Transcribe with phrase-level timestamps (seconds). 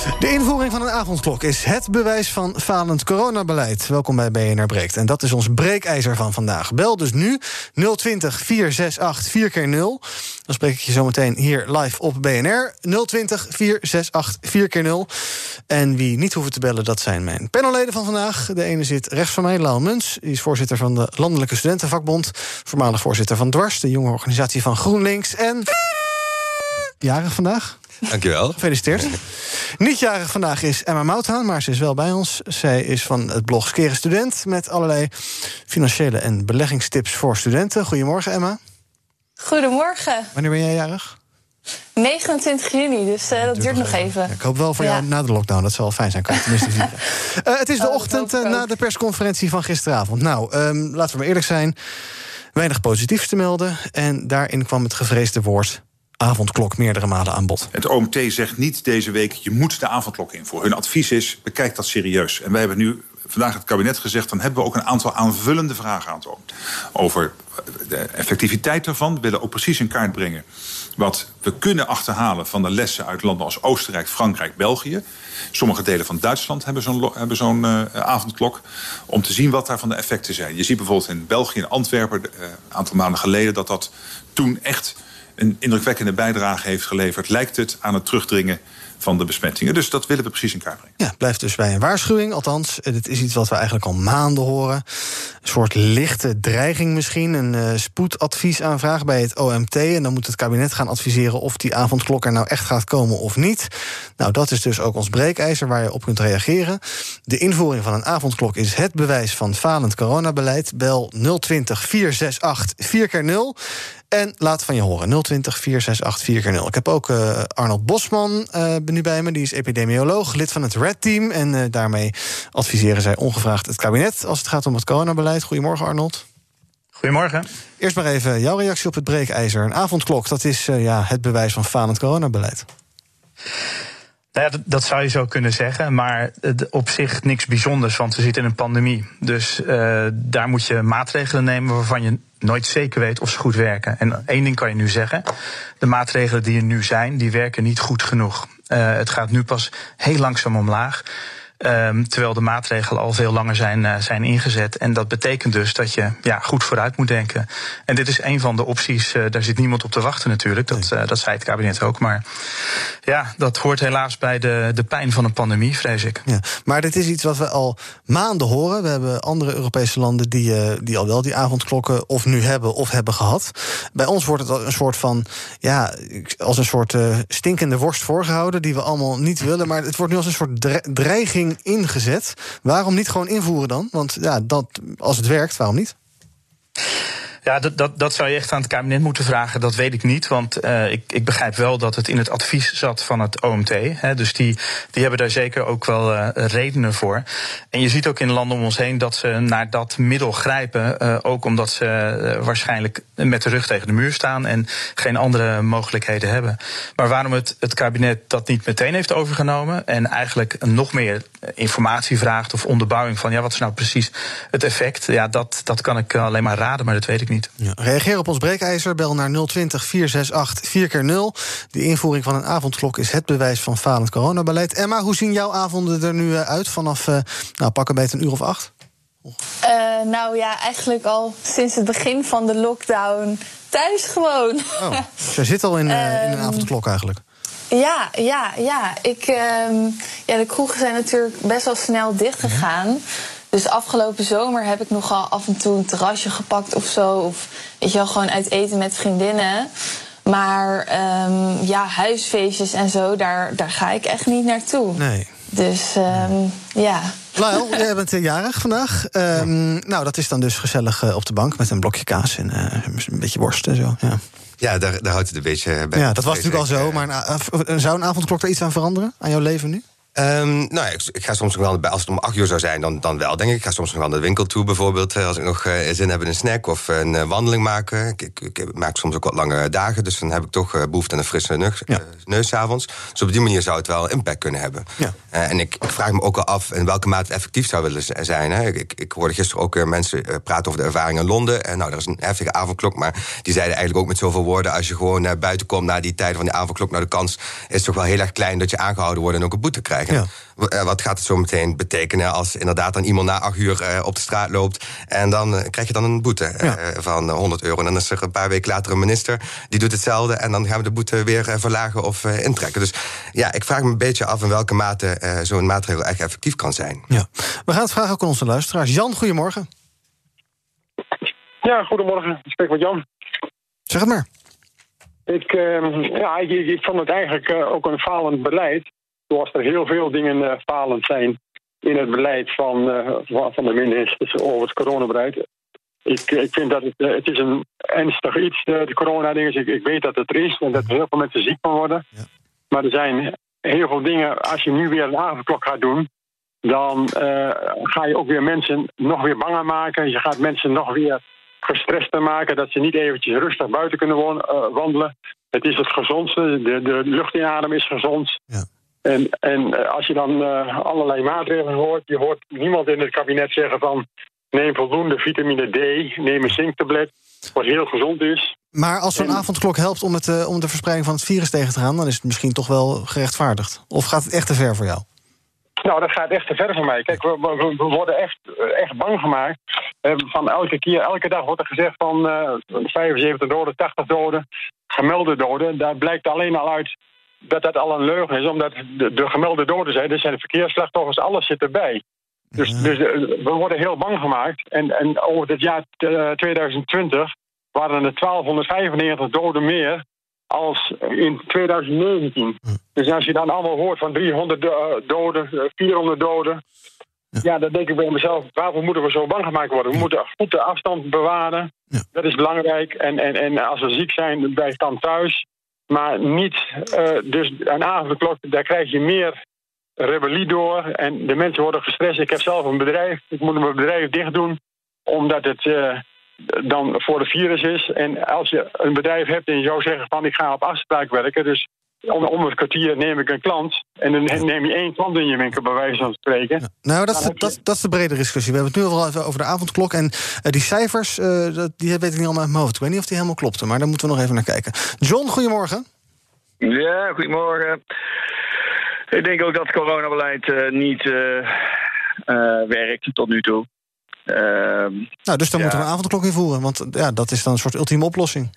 [0.00, 3.86] De invoering van een avondklok is het bewijs van falend coronabeleid.
[3.86, 4.96] Welkom bij BNR Breekt.
[4.96, 6.72] En dat is ons breekijzer van vandaag.
[6.72, 7.40] Bel dus nu
[7.96, 10.00] 020 468 4 keer 0
[10.42, 12.74] Dan spreek ik je zo meteen hier live op BNR.
[13.04, 15.06] 020 468 4 keer 0
[15.66, 18.50] En wie niet hoeven te bellen, dat zijn mijn panelleden van vandaag.
[18.54, 20.18] De ene zit rechts van mij, Lau Muns.
[20.20, 22.30] Die is voorzitter van de Landelijke Studentenvakbond.
[22.64, 25.34] Voormalig voorzitter van Dwars, de jonge organisatie van GroenLinks.
[25.34, 25.62] En...
[26.98, 27.79] Jarig vandaag?
[28.00, 28.52] Dankjewel.
[28.52, 29.06] Gefeliciteerd.
[29.78, 32.40] Niet jarig vandaag is Emma Mouthaan, maar ze is wel bij ons.
[32.44, 35.08] Zij is van het blog Skeren Student met allerlei
[35.66, 37.84] financiële en beleggingstips voor studenten.
[37.84, 38.58] Goedemorgen, Emma.
[39.34, 40.26] Goedemorgen.
[40.32, 41.18] Wanneer ben jij jarig?
[41.94, 44.22] 29 juni, dus uh, dat duurt nog even.
[44.22, 45.62] Ja, ik hoop wel voor jou na de lockdown.
[45.62, 46.22] Dat zal wel fijn zijn.
[46.22, 46.68] Kan tenminste.
[47.48, 48.68] Uh, het is de Oh, ochtend uh, na ook.
[48.68, 50.22] de persconferentie van gisteravond.
[50.22, 51.76] Nou, um, laten we maar eerlijk zijn.
[52.52, 53.76] Weinig positiefs te melden.
[53.92, 55.82] En daarin kwam het gevreesde woord
[56.22, 57.68] avondklok meerdere malen aan bod.
[57.70, 60.68] Het OMT zegt niet deze week, je moet de avondklok invoeren.
[60.68, 62.40] Hun advies is, bekijk dat serieus.
[62.40, 64.28] En wij hebben nu vandaag het kabinet gezegd...
[64.28, 66.54] dan hebben we ook een aantal aanvullende vragen aan het OMT.
[66.92, 67.32] Over
[67.88, 69.14] de effectiviteit daarvan.
[69.14, 70.44] We willen ook precies in kaart brengen...
[70.96, 75.02] wat we kunnen achterhalen van de lessen uit landen als Oostenrijk, Frankrijk, België.
[75.50, 78.60] Sommige delen van Duitsland hebben zo'n zo'n uh, avondklok.
[79.06, 80.56] Om te zien wat daarvan de effecten zijn.
[80.56, 82.24] Je ziet bijvoorbeeld in België, in Antwerpen...
[82.24, 83.90] een uh, aantal maanden geleden, dat dat
[84.32, 84.94] toen echt
[85.40, 88.60] een indrukwekkende bijdrage heeft geleverd, lijkt het aan het terugdringen
[89.02, 89.74] van de besmettingen.
[89.74, 90.94] Dus dat willen we precies in kaart brengen.
[90.96, 92.32] Ja, blijft dus bij een waarschuwing.
[92.32, 94.76] Althans, dit is iets wat we eigenlijk al maanden horen.
[94.76, 97.32] Een soort lichte dreiging misschien.
[97.32, 99.76] Een uh, spoedadviesaanvraag bij het OMT.
[99.76, 103.18] En dan moet het kabinet gaan adviseren of die avondklok er nou echt gaat komen
[103.18, 103.66] of niet.
[104.16, 106.78] Nou, dat is dus ook ons breekijzer waar je op kunt reageren.
[107.22, 110.72] De invoering van een avondklok is het bewijs van falend coronabeleid.
[110.74, 113.56] Bel 020 468 4 keer 0
[114.10, 115.22] en laat van je horen.
[115.22, 119.32] 020 468 4 keer 0 Ik heb ook uh, Arnold Bosman uh, nu bij me.
[119.32, 121.30] Die is epidemioloog, lid van het Red Team.
[121.30, 122.10] En uh, daarmee
[122.50, 124.24] adviseren zij ongevraagd het kabinet...
[124.24, 125.42] als het gaat om het coronabeleid.
[125.42, 126.26] Goedemorgen, Arnold.
[126.90, 127.46] Goedemorgen.
[127.78, 129.64] Eerst maar even jouw reactie op het breekijzer.
[129.64, 132.64] Een avondklok, dat is ja, het bewijs van falend coronabeleid.
[134.32, 136.30] Nou ja, dat, zou je zo kunnen zeggen, maar
[136.70, 139.08] op zich niks bijzonders, want we zitten in een pandemie.
[139.20, 143.54] Dus uh, daar moet je maatregelen nemen waarvan je nooit zeker weet of ze goed
[143.54, 143.98] werken.
[143.98, 145.22] En één ding kan je nu zeggen:
[145.78, 148.46] de maatregelen die er nu zijn, die werken niet goed genoeg.
[148.68, 151.02] Uh, het gaat nu pas heel langzaam omlaag.
[151.66, 154.76] Um, terwijl de maatregelen al veel langer zijn, uh, zijn ingezet.
[154.76, 157.46] En dat betekent dus dat je ja, goed vooruit moet denken.
[157.84, 159.14] En dit is een van de opties.
[159.14, 160.66] Uh, daar zit niemand op te wachten natuurlijk.
[160.66, 161.98] Dat, uh, dat zei het kabinet ook.
[161.98, 162.24] Maar
[163.00, 166.22] ja, dat hoort helaas bij de, de pijn van een pandemie, vrees ik.
[166.24, 168.82] Ja, maar dit is iets wat we al maanden horen.
[168.82, 172.90] We hebben andere Europese landen die, die al wel die avondklokken of nu hebben of
[172.90, 173.50] hebben gehad.
[173.92, 175.24] Bij ons wordt het een soort van,
[175.58, 175.94] ja,
[176.38, 176.94] als een soort
[177.28, 178.62] stinkende worst voorgehouden.
[178.62, 179.68] Die we allemaal niet willen.
[179.68, 182.34] Maar het wordt nu als een soort dreiging ingezet.
[182.62, 183.88] Waarom niet gewoon invoeren dan?
[183.90, 184.66] Want ja, dat,
[184.98, 185.96] als het werkt, waarom niet?
[187.42, 189.60] Ja, dat, dat, dat zou je echt aan het kabinet moeten vragen.
[189.60, 190.28] Dat weet ik niet.
[190.28, 193.70] Want uh, ik, ik begrijp wel dat het in het advies zat van het OMT.
[193.94, 194.58] Hè, dus die,
[194.90, 197.22] die hebben daar zeker ook wel uh, redenen voor.
[197.70, 200.96] En je ziet ook in landen om ons heen dat ze naar dat middel grijpen.
[201.02, 205.62] Uh, ook omdat ze waarschijnlijk met de rug tegen de muur staan en geen andere
[205.62, 206.56] mogelijkheden hebben.
[206.96, 211.22] Maar waarom het, het kabinet dat niet meteen heeft overgenomen en eigenlijk nog meer
[211.54, 214.10] informatie vraagt of onderbouwing van ja, wat is nou precies
[214.50, 215.04] het effect?
[215.04, 217.29] Ja, dat, dat kan ik alleen maar raden, maar dat weet ik niet.
[217.56, 218.94] Ja, reageer op ons breekijzer.
[218.94, 221.34] Bel naar 020 468 4 keer 0
[221.70, 224.74] De invoering van een avondklok is het bewijs van falend coronabeleid.
[224.74, 227.18] Emma, hoe zien jouw avonden er nu uit vanaf uh,
[227.54, 228.72] nou, pakken beet een uur of acht?
[229.24, 229.32] Uh,
[230.10, 233.38] nou ja, eigenlijk al sinds het begin van de lockdown
[233.68, 234.60] thuis gewoon.
[234.80, 237.18] Oh, dus jij zit al in, uh, in een avondklok eigenlijk?
[237.68, 238.92] Ja, ja, ja.
[239.02, 239.36] Ik, uh,
[240.26, 240.36] ja.
[240.36, 243.00] De kroegen zijn natuurlijk best wel snel dichtgegaan.
[243.50, 247.18] Dus afgelopen zomer heb ik nogal af en toe een terrasje gepakt of zo.
[247.18, 247.48] Of
[247.78, 249.68] weet je wel, gewoon uit eten met vriendinnen.
[250.22, 250.78] Maar
[251.26, 254.96] um, ja, huisfeestjes en zo, daar, daar ga ik echt niet naartoe.
[254.96, 255.28] Nee.
[255.50, 257.00] Dus um, ja.
[257.34, 259.06] Lyle, jij bent jarig vandaag.
[259.12, 262.38] Um, nou, dat is dan dus gezellig uh, op de bank met een blokje kaas
[262.38, 263.96] en uh, een beetje worst en zo.
[264.00, 264.18] Ja,
[264.56, 265.98] ja daar, daar houdt het een beetje bij.
[265.98, 266.92] Ja, dat was natuurlijk al zo.
[266.92, 269.82] Maar een, zou een avondklok er iets aan veranderen aan jouw leven nu?
[270.14, 272.60] Um, nou ja, ik, ik, ga soms nog wel, als het om acht uur zou
[272.60, 273.56] zijn, dan, dan wel, denk ik.
[273.56, 275.16] Ik ga soms nog wel naar de winkel toe, bijvoorbeeld.
[275.16, 278.08] Als ik nog uh, zin heb in een snack of een uh, wandeling maken.
[278.08, 280.82] Ik, ik, ik, maak soms ook wat lange dagen, dus dan heb ik toch uh,
[280.90, 282.00] behoefte aan een frisse neus, ja.
[282.24, 282.88] neus avonds.
[283.12, 284.84] Dus op die manier zou het wel impact kunnen hebben.
[284.96, 285.14] Ja.
[285.30, 288.02] en ik, ik, vraag me ook al af in welke mate het effectief zou willen
[288.20, 288.50] zijn.
[288.50, 288.68] Hè.
[288.68, 291.64] Ik, ik, hoorde gisteren ook mensen praten over de ervaring in Londen.
[291.64, 293.12] En nou, er is een heftige avondklok, maar
[293.42, 294.72] die zeiden eigenlijk ook met zoveel woorden...
[294.72, 296.90] als je gewoon naar buiten komt na die tijd van die avondklok...
[296.90, 299.52] nou, de kans is toch wel heel erg klein dat je aangehouden wordt en ook
[299.52, 299.99] een boete krijgt.
[300.08, 300.26] Ja
[300.84, 304.14] wat gaat het zo meteen betekenen als inderdaad dan iemand na acht uur uh, op
[304.14, 306.52] de straat loopt en dan uh, krijg je dan een boete
[306.98, 307.78] van 100 euro.
[307.78, 310.66] En dan is er een paar weken later een minister die doet hetzelfde en dan
[310.66, 312.80] gaan we de boete weer verlagen of intrekken.
[312.80, 312.92] Dus
[313.32, 316.72] ja, ik vraag me een beetje af in welke mate zo'n maatregel echt effectief kan
[316.72, 317.04] zijn.
[317.08, 317.26] Ja.
[317.64, 318.94] We gaan het vragen ook aan onze luisteraars.
[318.94, 319.68] Jan, goedemorgen.
[321.60, 322.40] Ja, goedemorgen.
[322.42, 323.04] Ik spreek met Jan.
[323.82, 324.26] Zeg het maar.
[325.24, 328.90] Ik, ehm, ja, ik, ik vond het eigenlijk ook een falend beleid
[329.32, 331.38] zoals er heel veel dingen uh, falend zijn
[331.80, 335.46] in het beleid van, uh, van de ministers over het coronabeleid.
[336.02, 339.54] Ik, ik vind dat het, uh, het is een ernstig iets, de corona-dingen.
[339.54, 341.74] Ik, ik weet dat het er is en dat er heel veel mensen ziek van
[341.74, 342.06] worden.
[342.08, 342.22] Ja.
[342.68, 346.08] Maar er zijn heel veel dingen, als je nu weer een avondklok gaat doen,
[346.60, 347.08] dan
[347.82, 350.10] ga je ook weer mensen nog weer banger maken.
[350.10, 351.20] Je gaat mensen nog weer
[351.60, 354.16] gestrester maken, dat ze niet eventjes rustig buiten kunnen
[354.72, 355.16] wandelen.
[355.50, 358.38] Het is het gezondste, de, de lucht inademen is gezond.
[358.46, 358.64] Ja.
[359.02, 363.10] En, en eh, als je dan uh, allerlei maatregelen hoort, je hoort niemand in het
[363.10, 364.06] kabinet zeggen van
[364.50, 367.12] neem voldoende vitamine D, neem een zinktablet,
[367.54, 368.56] wat heel gezond is.
[368.70, 369.32] Maar als zo'n en...
[369.32, 372.06] avondklok helpt om, het, uh, om de verspreiding van het virus tegen te gaan, dan
[372.06, 373.84] is het misschien toch wel gerechtvaardigd.
[373.88, 374.98] Of gaat het echt te ver voor jou?
[375.82, 377.02] Nou, dat gaat echt te ver voor mij.
[377.02, 378.38] Kijk, we, we, we worden echt,
[378.74, 379.58] echt bang gemaakt.
[380.32, 382.22] van elke keer, elke dag wordt er gezegd van
[382.66, 384.48] 75 doden, 80 doden,
[384.86, 385.78] gemelde doden.
[385.78, 386.96] Daar blijkt alleen al uit
[387.40, 390.38] dat dat al een leugen is, omdat de, de gemelde doden zijn, er zijn de
[390.38, 392.02] verkeersslachtoffers, alles zit erbij.
[392.48, 393.12] Dus, dus eh,
[393.44, 394.68] we worden heel bang gemaakt.
[394.68, 395.84] En, en over het jaar
[396.34, 397.34] 2020
[397.70, 400.04] waren er 1295 doden meer
[400.46, 402.58] als in 2019.
[402.92, 404.70] Dus als je dan allemaal hoort van 300 eh,
[405.06, 406.64] doden, 400 eh, doden...
[407.42, 407.58] Ja.
[407.58, 409.92] dan denk ik bij mezelf, waarvoor moeten we zo bang gemaakt worden?
[409.92, 412.02] We moeten goed de afstand bewaren, ja.
[412.12, 412.94] dat is belangrijk.
[412.94, 415.46] En, en, en als we ziek zijn, blijf dan thuis.
[415.92, 416.54] Maar niet,
[416.98, 419.44] uh, dus een avondklok, daar krijg je meer
[419.94, 420.84] rebellie door.
[420.84, 422.20] En de mensen worden gestrest.
[422.20, 424.60] Ik heb zelf een bedrijf, ik moet mijn bedrijf dicht doen,
[425.02, 425.98] omdat het uh,
[426.64, 427.90] dan voor de virus is.
[427.90, 431.10] En als je een bedrijf hebt en je zou zeggen van ik ga op afspraak
[431.10, 431.68] werken, dus
[432.00, 433.84] om, om het kwartier neem ik een klant.
[433.92, 436.60] En dan neem je één klant in je winkel, bij wijze van spreken.
[436.60, 436.68] Ja.
[436.82, 438.52] Nou, dat is, de, dat, dat is de bredere discussie.
[438.52, 439.92] We hebben het nu al even over de avondklok.
[439.92, 440.10] En uh,
[440.40, 442.74] die cijfers, uh, dat, die weet ik niet allemaal uit mijn hoofd.
[442.74, 444.72] Ik weet niet of die helemaal klopten, maar daar moeten we nog even naar kijken.
[444.98, 445.86] John, goedemorgen.
[446.58, 447.82] Ja, goedemorgen.
[449.08, 451.02] Ik denk ook dat het coronabeleid uh, niet
[452.68, 453.66] werkt tot nu toe.
[454.24, 454.92] Ehm,
[455.22, 455.66] nou, dus dan ja.
[455.66, 456.60] moeten we een avondklok invoeren.
[456.60, 458.50] Want ja, dat is dan een soort ultieme oplossing.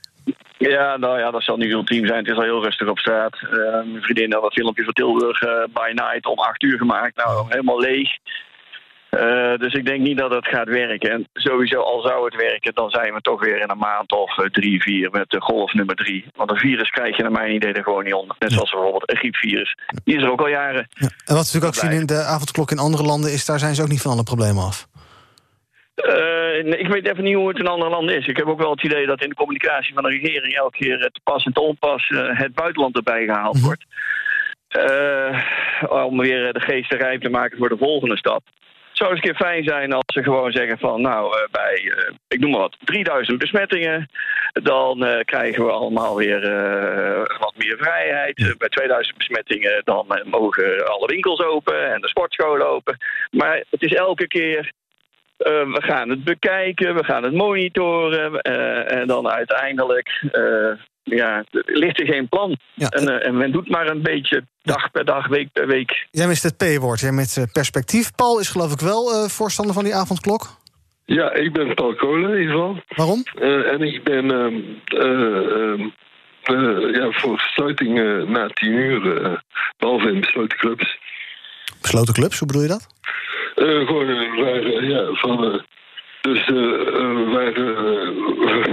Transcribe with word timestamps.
Ja, 0.57 0.97
nou 0.97 1.19
ja, 1.19 1.31
dat 1.31 1.43
zal 1.43 1.57
niet 1.57 1.71
ultiem 1.71 2.05
zijn. 2.05 2.19
Het 2.19 2.27
is 2.27 2.37
al 2.37 2.43
heel 2.43 2.63
rustig 2.63 2.87
op 2.87 2.99
straat. 2.99 3.37
Uh, 3.41 3.49
mijn 3.73 4.01
vriendin 4.01 4.33
had 4.33 4.41
dat 4.41 4.53
filmpje 4.53 4.83
van 4.83 4.93
Tilburg 4.93 5.41
uh, 5.41 5.49
by 5.73 5.91
night 5.93 6.25
om 6.25 6.39
acht 6.39 6.63
uur 6.63 6.77
gemaakt. 6.77 7.15
Nou, 7.15 7.45
helemaal 7.49 7.79
leeg. 7.79 8.09
Uh, 9.11 9.57
dus 9.57 9.73
ik 9.73 9.85
denk 9.85 9.99
niet 9.99 10.17
dat 10.17 10.31
het 10.31 10.47
gaat 10.47 10.67
werken. 10.67 11.11
En 11.11 11.27
sowieso, 11.33 11.79
al 11.79 12.01
zou 12.01 12.25
het 12.25 12.35
werken, 12.35 12.73
dan 12.73 12.89
zijn 12.89 13.13
we 13.13 13.21
toch 13.21 13.43
weer 13.45 13.61
in 13.61 13.69
een 13.69 13.77
maand 13.77 14.11
of 14.11 14.35
drie, 14.51 14.81
vier 14.81 15.11
met 15.11 15.29
de 15.29 15.41
golf 15.41 15.73
nummer 15.73 15.95
drie. 15.95 16.25
Want 16.35 16.51
een 16.51 16.57
virus 16.57 16.89
krijg 16.89 17.17
je 17.17 17.21
naar 17.21 17.31
mijn 17.31 17.55
idee 17.55 17.73
er 17.73 17.83
gewoon 17.83 18.03
niet 18.03 18.13
onder. 18.13 18.35
Net 18.39 18.51
zoals 18.51 18.71
bijvoorbeeld 18.71 19.09
een 19.09 19.17
griepvirus. 19.17 19.77
Die 20.03 20.15
is 20.15 20.23
er 20.23 20.31
ook 20.31 20.41
al 20.41 20.47
jaren. 20.47 20.87
Ja. 20.89 21.07
En 21.07 21.09
wat 21.15 21.25
we 21.25 21.33
natuurlijk 21.33 21.65
ook 21.65 21.75
zien 21.75 21.99
in 21.99 22.05
de 22.05 22.23
avondklok 22.23 22.71
in 22.71 22.77
andere 22.77 23.03
landen 23.03 23.31
is, 23.31 23.45
daar 23.45 23.59
zijn 23.59 23.75
ze 23.75 23.81
ook 23.81 23.87
niet 23.87 24.01
van 24.01 24.11
alle 24.11 24.23
problemen 24.23 24.63
af. 24.63 24.87
Uh, 25.95 26.79
ik 26.79 26.87
weet 26.87 27.07
even 27.07 27.23
niet 27.23 27.35
hoe 27.35 27.47
het 27.47 27.59
in 27.59 27.67
andere 27.67 27.89
landen 27.89 28.15
is. 28.15 28.27
Ik 28.27 28.37
heb 28.37 28.47
ook 28.47 28.59
wel 28.59 28.71
het 28.71 28.83
idee 28.83 29.05
dat 29.05 29.21
in 29.21 29.29
de 29.29 29.35
communicatie 29.35 29.93
van 29.93 30.03
de 30.03 30.09
regering 30.09 30.53
elke 30.53 30.77
keer 30.77 30.97
te 30.99 31.19
pas 31.23 31.43
en 31.43 31.53
te 31.53 31.61
onpas 31.61 32.09
uh, 32.09 32.39
het 32.39 32.53
buitenland 32.53 32.95
erbij 32.95 33.25
gehaald 33.25 33.53
mm-hmm. 33.53 33.67
wordt. 33.67 33.85
Uh, 34.77 36.03
om 36.03 36.17
weer 36.17 36.53
de 36.53 36.59
geest 36.59 36.91
rijp 36.93 37.21
te 37.21 37.29
maken 37.29 37.57
voor 37.57 37.69
de 37.69 37.77
volgende 37.77 38.17
stap. 38.17 38.41
Het 38.89 39.01
zou 39.01 39.09
eens 39.09 39.19
een 39.19 39.25
keer 39.25 39.47
fijn 39.47 39.63
zijn 39.63 39.93
als 39.93 40.03
ze 40.05 40.23
gewoon 40.23 40.51
zeggen 40.51 40.77
van 40.77 41.01
nou 41.01 41.35
bij, 41.51 41.93
ik 42.27 42.39
noem 42.39 42.51
maar 42.51 42.59
wat, 42.59 42.77
3000 42.83 43.37
besmettingen. 43.37 44.09
Dan 44.51 45.23
krijgen 45.25 45.65
we 45.65 45.71
allemaal 45.71 46.15
weer 46.15 46.41
wat 47.39 47.53
meer 47.57 47.77
vrijheid. 47.77 48.55
bij 48.57 48.69
2000 48.69 49.17
besmettingen 49.17 49.81
dan 49.83 50.21
mogen 50.23 50.85
alle 50.87 51.07
winkels 51.07 51.41
open 51.43 51.93
en 51.93 52.01
de 52.01 52.07
sportscholen 52.07 52.69
open. 52.69 52.97
Maar 53.31 53.63
het 53.69 53.81
is 53.81 53.93
elke 53.93 54.27
keer 54.27 54.71
we 55.43 55.81
gaan 55.81 56.09
het 56.09 56.23
bekijken, 56.23 56.95
we 56.95 57.03
gaan 57.03 57.23
het 57.23 57.33
monitoren. 57.33 58.31
Uh, 58.31 58.91
en 58.91 59.07
dan 59.07 59.29
uiteindelijk 59.29 60.23
uh, 60.31 60.71
ja, 61.03 61.43
ligt 61.51 61.99
er 61.99 62.05
geen 62.05 62.29
plan. 62.29 62.57
Ja. 62.73 62.87
En, 62.87 63.21
en, 63.21 63.37
men 63.37 63.51
doet 63.51 63.69
maar 63.69 63.87
een 63.87 64.01
beetje 64.01 64.45
dag 64.61 64.91
per 64.91 65.05
dag, 65.05 65.27
week 65.27 65.51
per 65.51 65.67
week. 65.67 66.07
Jij 66.11 66.27
mist 66.27 66.43
het 66.43 66.57
P-woord, 66.57 66.99
jij 66.99 67.11
met 67.11 67.47
perspectief. 67.51 68.15
Paul 68.15 68.39
is 68.39 68.49
geloof 68.49 68.73
ik 68.73 68.79
wel 68.79 69.29
voorstander 69.29 69.73
van 69.73 69.83
die 69.83 69.95
avondklok? 69.95 70.61
Ja, 71.05 71.33
ik 71.33 71.53
ben 71.53 71.73
Paul 71.73 71.95
Kolen 71.95 72.31
in 72.31 72.39
ieder 72.39 72.55
geval. 72.55 72.81
Waarom? 72.87 73.23
en 73.71 73.81
ik 73.81 74.03
ben 74.03 74.31
ehm, 74.31 74.61
ehm, 74.85 75.89
ja, 76.93 77.11
voor 77.11 77.39
sluiting 77.39 77.93
na 78.29 78.47
tien 78.47 78.73
uur, 78.73 79.01
behalve 79.77 80.11
in 80.11 80.19
besloten 80.19 80.57
clubs. 80.57 80.97
Besloten 81.81 82.13
clubs, 82.13 82.39
hoe 82.39 82.47
bedoel 82.47 82.61
je 82.61 82.67
dat? 82.67 82.92
Eh, 83.63 83.87
gewoon 83.87 84.09
uh, 84.09 84.39
waar, 84.39 84.83
ja, 84.83 85.13
van. 85.13 85.45
Uh, 85.45 85.59
dus 86.21 86.47
uh, 86.47 87.33
waar, 87.33 87.59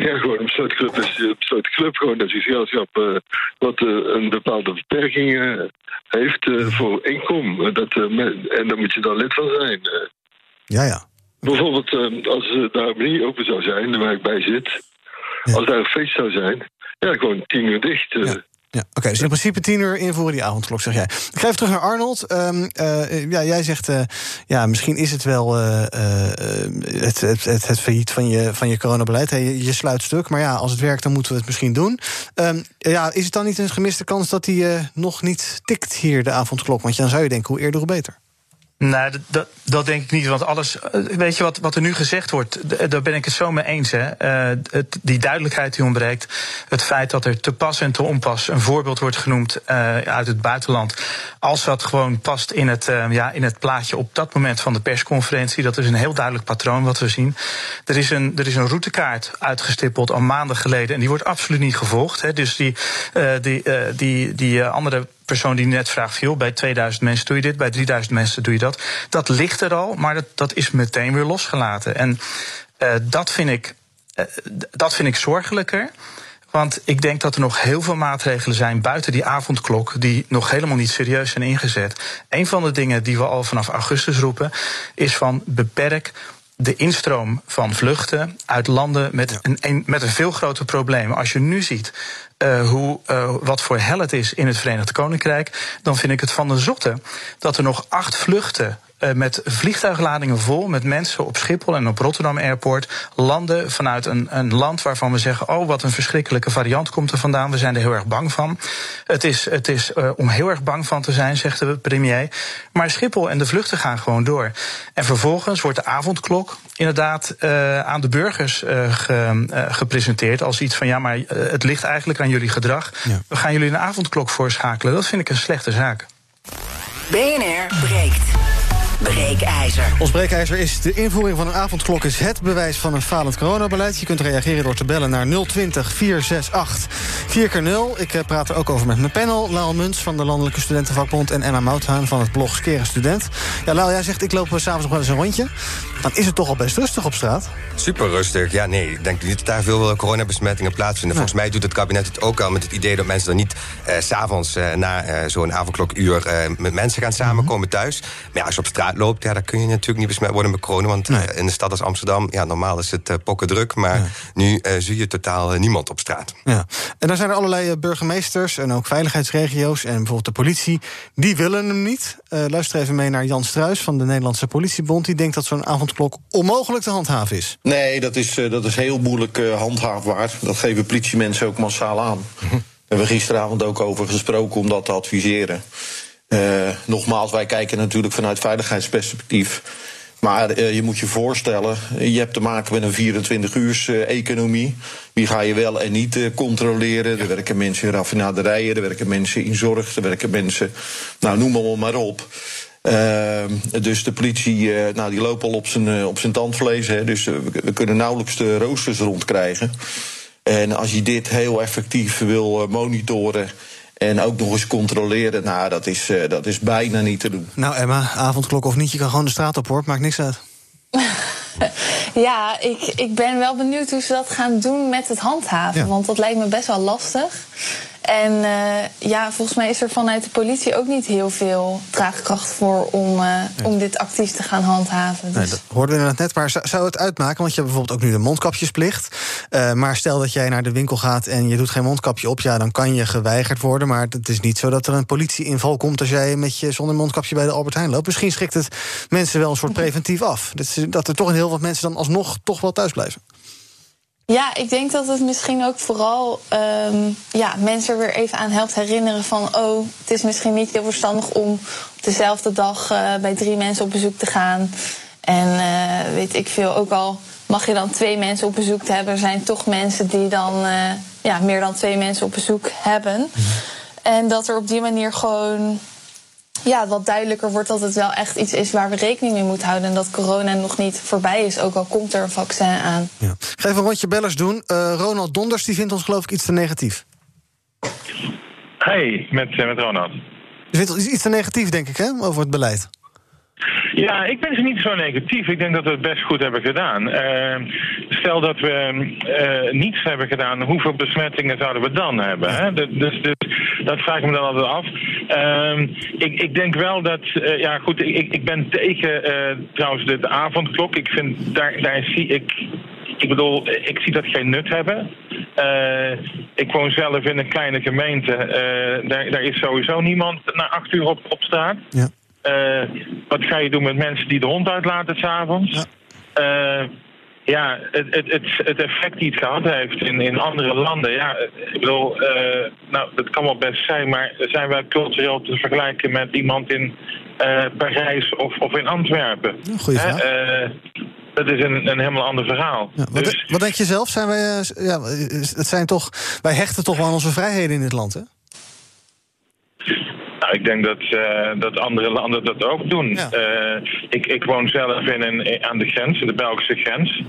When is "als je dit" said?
210.76-211.28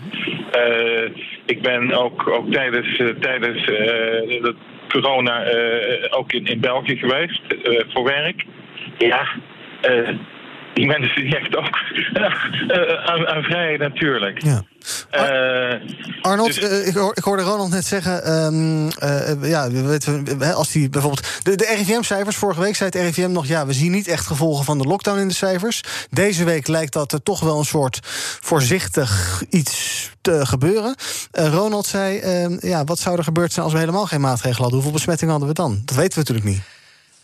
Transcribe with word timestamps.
ik 1.45 1.61
ben 1.61 1.91
ook, 1.91 2.27
ook 2.27 2.51
tijdens, 2.51 3.01
tijdens 3.19 3.65
de 3.65 4.55
corona 4.89 5.43
ook 6.09 6.31
in, 6.31 6.45
in 6.45 6.59
België 6.59 6.97
geweest 6.97 7.41
voor 7.93 8.03
werk. 8.03 8.45
Ja, 8.97 9.27
die 10.73 10.85
mensen 10.85 11.23
die 11.23 11.37
echt 11.37 11.55
ook 11.55 11.79
uh, 12.13 13.05
aan, 13.05 13.27
aan 13.27 13.43
vrijheid 13.43 13.79
natuurlijk. 13.79 14.41
Ja. 14.41 14.63
Uh, 15.11 15.79
Arnold, 16.21 16.55
dus... 16.55 16.71
uh, 16.71 16.87
ik, 16.87 16.93
hoor, 16.93 17.11
ik, 17.15 17.23
hoorde 17.23 17.43
Ronald 17.43 17.69
net 17.69 17.85
zeggen, 17.85 18.33
um, 18.33 18.85
uh, 18.85 19.49
ja, 19.49 19.69
we 19.69 20.53
als 20.53 20.71
die 20.71 20.89
bijvoorbeeld. 20.89 21.39
De, 21.43 21.55
de 21.55 21.75
RIVM-cijfers, 21.77 22.35
vorige 22.35 22.61
week 22.61 22.75
zei 22.75 22.89
het 22.93 23.01
RIVM 23.01 23.31
nog, 23.31 23.45
ja, 23.45 23.65
we 23.65 23.73
zien 23.73 23.91
niet 23.91 24.07
echt 24.07 24.27
gevolgen 24.27 24.65
van 24.65 24.77
de 24.77 24.83
lockdown 24.83 25.19
in 25.19 25.27
de 25.27 25.33
cijfers. 25.33 25.83
Deze 26.09 26.43
week 26.43 26.67
lijkt 26.67 26.93
dat 26.93 27.11
er 27.11 27.23
toch 27.23 27.39
wel 27.39 27.59
een 27.59 27.65
soort 27.65 27.99
voorzichtig 28.41 29.41
iets 29.49 30.09
te 30.21 30.45
gebeuren. 30.45 30.95
Ronald 31.31 31.85
zei, 31.85 32.19
ehm, 32.19 32.57
ja, 32.59 32.83
wat 32.83 32.99
zou 32.99 33.17
er 33.17 33.23
gebeurd 33.23 33.51
zijn 33.51 33.65
als 33.65 33.73
we 33.73 33.79
helemaal 33.79 34.05
geen 34.05 34.21
maatregelen 34.21 34.61
hadden? 34.61 34.73
Hoeveel 34.73 34.97
besmettingen 34.97 35.31
hadden 35.31 35.49
we 35.49 35.55
dan? 35.55 35.81
Dat 35.85 35.95
weten 35.95 36.13
we 36.13 36.19
natuurlijk 36.19 36.47
niet. 36.47 36.61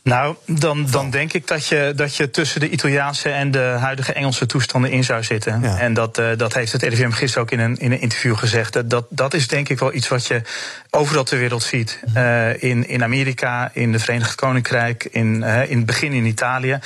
Nou, 0.07 0.35
dan, 0.45 0.87
dan 0.91 1.09
denk 1.09 1.33
ik 1.33 1.47
dat 1.47 1.67
je, 1.67 1.93
dat 1.95 2.15
je 2.15 2.29
tussen 2.29 2.59
de 2.59 2.69
Italiaanse 2.69 3.29
en 3.29 3.51
de 3.51 3.59
huidige 3.59 4.13
Engelse 4.13 4.45
toestanden 4.45 4.91
in 4.91 5.03
zou 5.03 5.23
zitten. 5.23 5.63
En 5.63 5.93
dat, 5.93 6.19
uh, 6.19 6.29
dat 6.37 6.53
heeft 6.53 6.71
het 6.71 6.83
RIVM 6.83 7.09
gisteren 7.09 7.43
ook 7.43 7.51
in 7.51 7.59
een, 7.59 7.77
in 7.77 7.91
een 7.91 8.01
interview 8.01 8.35
gezegd. 8.35 8.89
Dat, 8.89 9.05
dat 9.09 9.33
is 9.33 9.47
denk 9.47 9.69
ik 9.69 9.79
wel 9.79 9.93
iets 9.93 10.07
wat 10.07 10.27
je 10.27 10.41
overal 10.89 11.23
ter 11.23 11.37
wereld 11.37 11.63
ziet. 11.63 11.99
Uh, 12.15 12.63
in, 12.63 12.87
in 12.87 13.03
Amerika, 13.03 13.69
in 13.73 13.91
de 13.91 13.99
Verenigd 13.99 14.35
Koninkrijk, 14.35 15.07
in, 15.11 15.41
uh, 15.41 15.69
in 15.69 15.77
het 15.77 15.85
begin 15.85 16.13
in 16.13 16.25
Italië. 16.25 16.79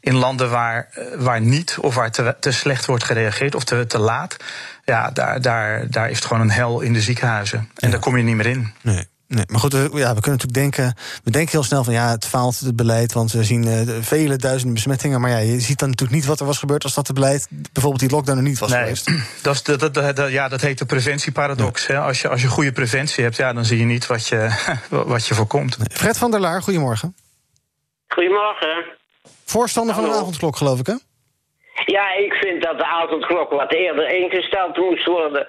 In 0.00 0.14
landen 0.14 0.50
waar, 0.50 0.88
waar 1.16 1.40
niet 1.40 1.76
of 1.80 1.94
waar 1.94 2.10
te, 2.10 2.36
te 2.40 2.52
slecht 2.52 2.86
wordt 2.86 3.04
gereageerd 3.04 3.54
of 3.54 3.64
te, 3.64 3.86
te 3.86 3.98
laat. 3.98 4.36
Ja, 4.84 5.10
daar, 5.10 5.40
daar, 5.40 5.90
daar 5.90 6.10
is 6.10 6.16
het 6.16 6.26
gewoon 6.26 6.42
een 6.42 6.50
hel 6.50 6.80
in 6.80 6.92
de 6.92 7.00
ziekenhuizen. 7.00 7.58
En 7.58 7.68
ja. 7.74 7.88
daar 7.88 8.00
kom 8.00 8.16
je 8.16 8.22
niet 8.22 8.36
meer 8.36 8.46
in. 8.46 8.72
Nee. 8.82 9.06
Nee, 9.28 9.44
maar 9.46 9.60
goed, 9.60 9.72
we, 9.72 9.78
ja, 9.78 10.14
we 10.14 10.20
kunnen 10.20 10.40
natuurlijk 10.40 10.52
denken. 10.52 10.94
We 11.24 11.30
denken 11.30 11.50
heel 11.50 11.62
snel 11.62 11.84
van 11.84 11.92
ja, 11.92 12.10
het 12.10 12.26
faalt 12.26 12.60
het 12.60 12.76
beleid. 12.76 13.12
Want 13.12 13.32
we 13.32 13.44
zien 13.44 13.66
uh, 13.66 13.80
vele 14.00 14.36
duizenden 14.36 14.74
besmettingen. 14.74 15.20
Maar 15.20 15.30
ja, 15.30 15.38
je 15.38 15.60
ziet 15.60 15.78
dan 15.78 15.88
natuurlijk 15.88 16.18
niet 16.18 16.26
wat 16.26 16.40
er 16.40 16.46
was 16.46 16.58
gebeurd 16.58 16.84
als 16.84 16.94
dat 16.94 17.06
het 17.06 17.16
beleid, 17.16 17.48
bijvoorbeeld 17.72 18.02
die 18.02 18.10
lockdown 18.10 18.38
er 18.38 18.44
niet 18.44 18.58
was 18.58 18.70
nee, 18.70 18.80
geweest. 18.80 19.10
Dat, 19.42 19.54
is, 19.54 19.62
dat, 19.62 19.94
dat, 19.94 20.16
dat, 20.16 20.30
ja, 20.30 20.48
dat 20.48 20.60
heet 20.60 20.78
de 20.78 20.86
preventieparadox. 20.86 21.86
Ja. 21.86 21.94
Hè? 21.94 22.00
Als, 22.00 22.20
je, 22.20 22.28
als 22.28 22.42
je 22.42 22.48
goede 22.48 22.72
preventie 22.72 23.24
hebt, 23.24 23.36
ja, 23.36 23.52
dan 23.52 23.64
zie 23.64 23.78
je 23.78 23.84
niet 23.84 24.06
wat 24.06 24.26
je, 24.26 24.50
wat 25.14 25.26
je 25.26 25.34
voorkomt. 25.34 25.78
Nee. 25.78 25.88
Fred 25.90 26.18
van 26.18 26.30
der 26.30 26.40
Laar, 26.40 26.62
goedemorgen. 26.62 27.14
Goedemorgen. 28.08 28.84
Voorstander 29.44 29.94
Hallo. 29.94 30.06
van 30.06 30.16
een 30.16 30.22
avondklok, 30.22 30.56
geloof 30.56 30.78
ik, 30.78 30.86
hè? 30.86 30.94
Ja, 31.84 32.14
ik 32.14 32.32
vind 32.32 32.62
dat 32.62 32.78
de 32.78 32.86
avondklok 32.86 33.50
wat 33.50 33.72
eerder 33.72 34.08
ingesteld 34.08 34.76
moest 34.76 35.06
worden. 35.06 35.46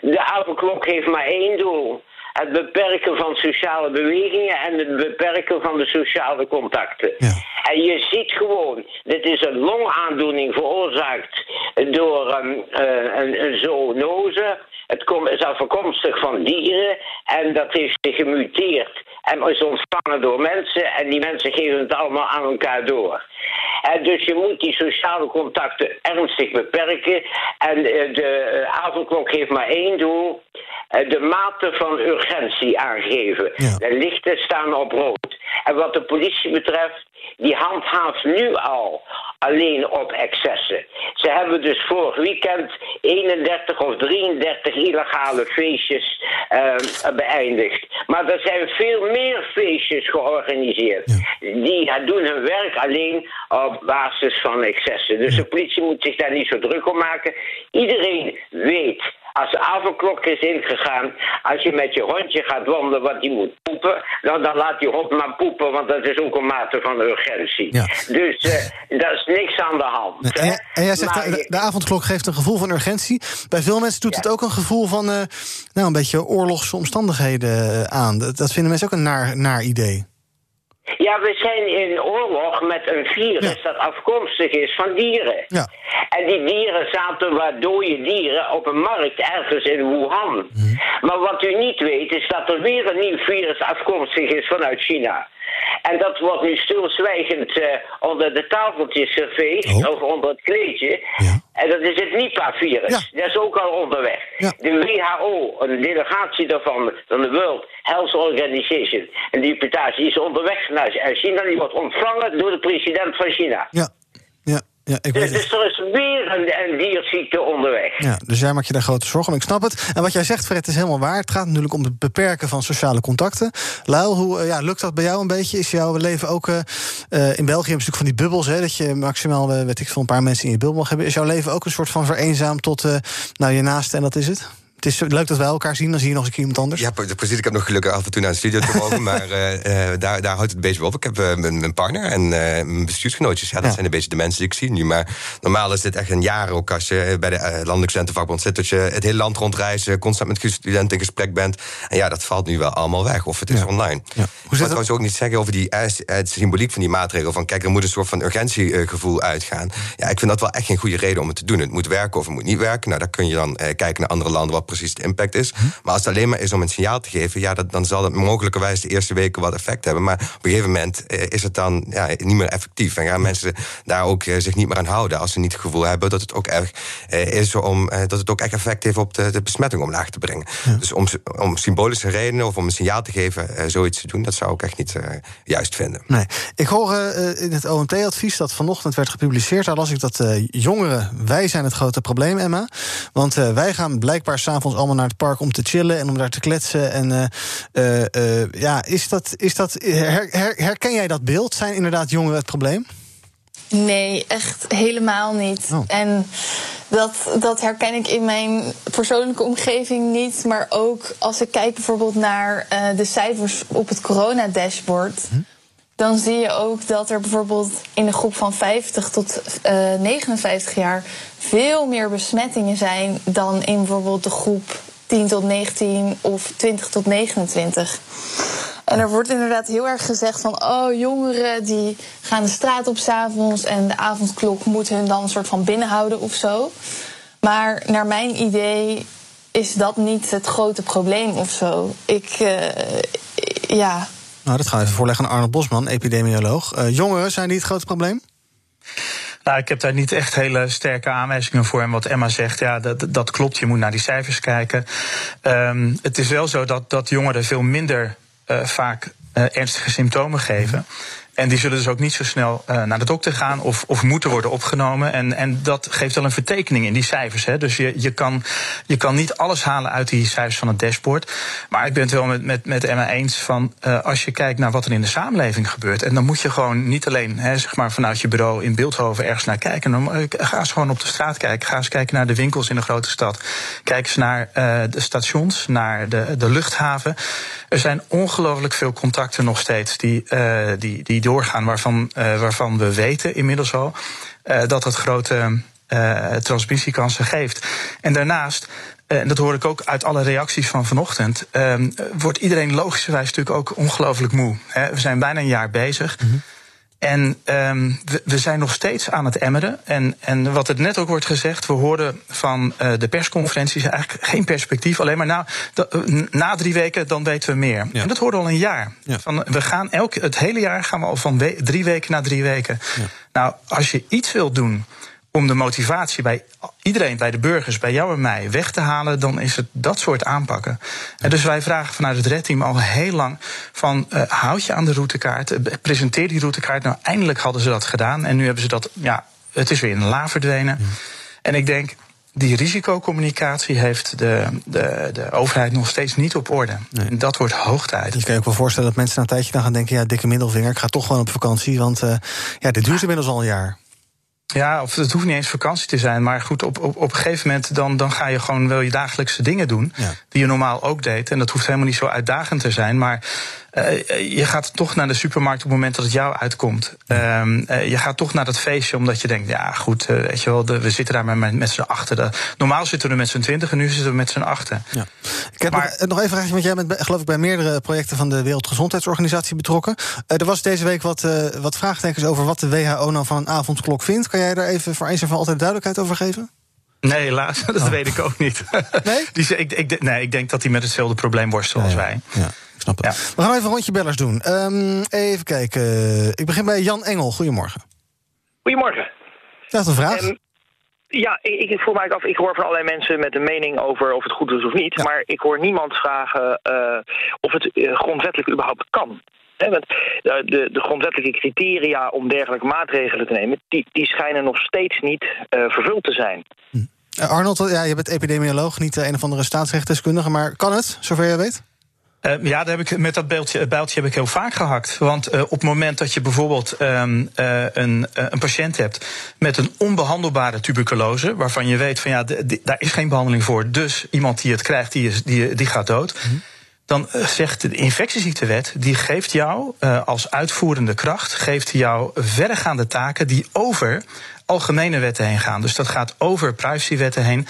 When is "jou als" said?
439.32-440.30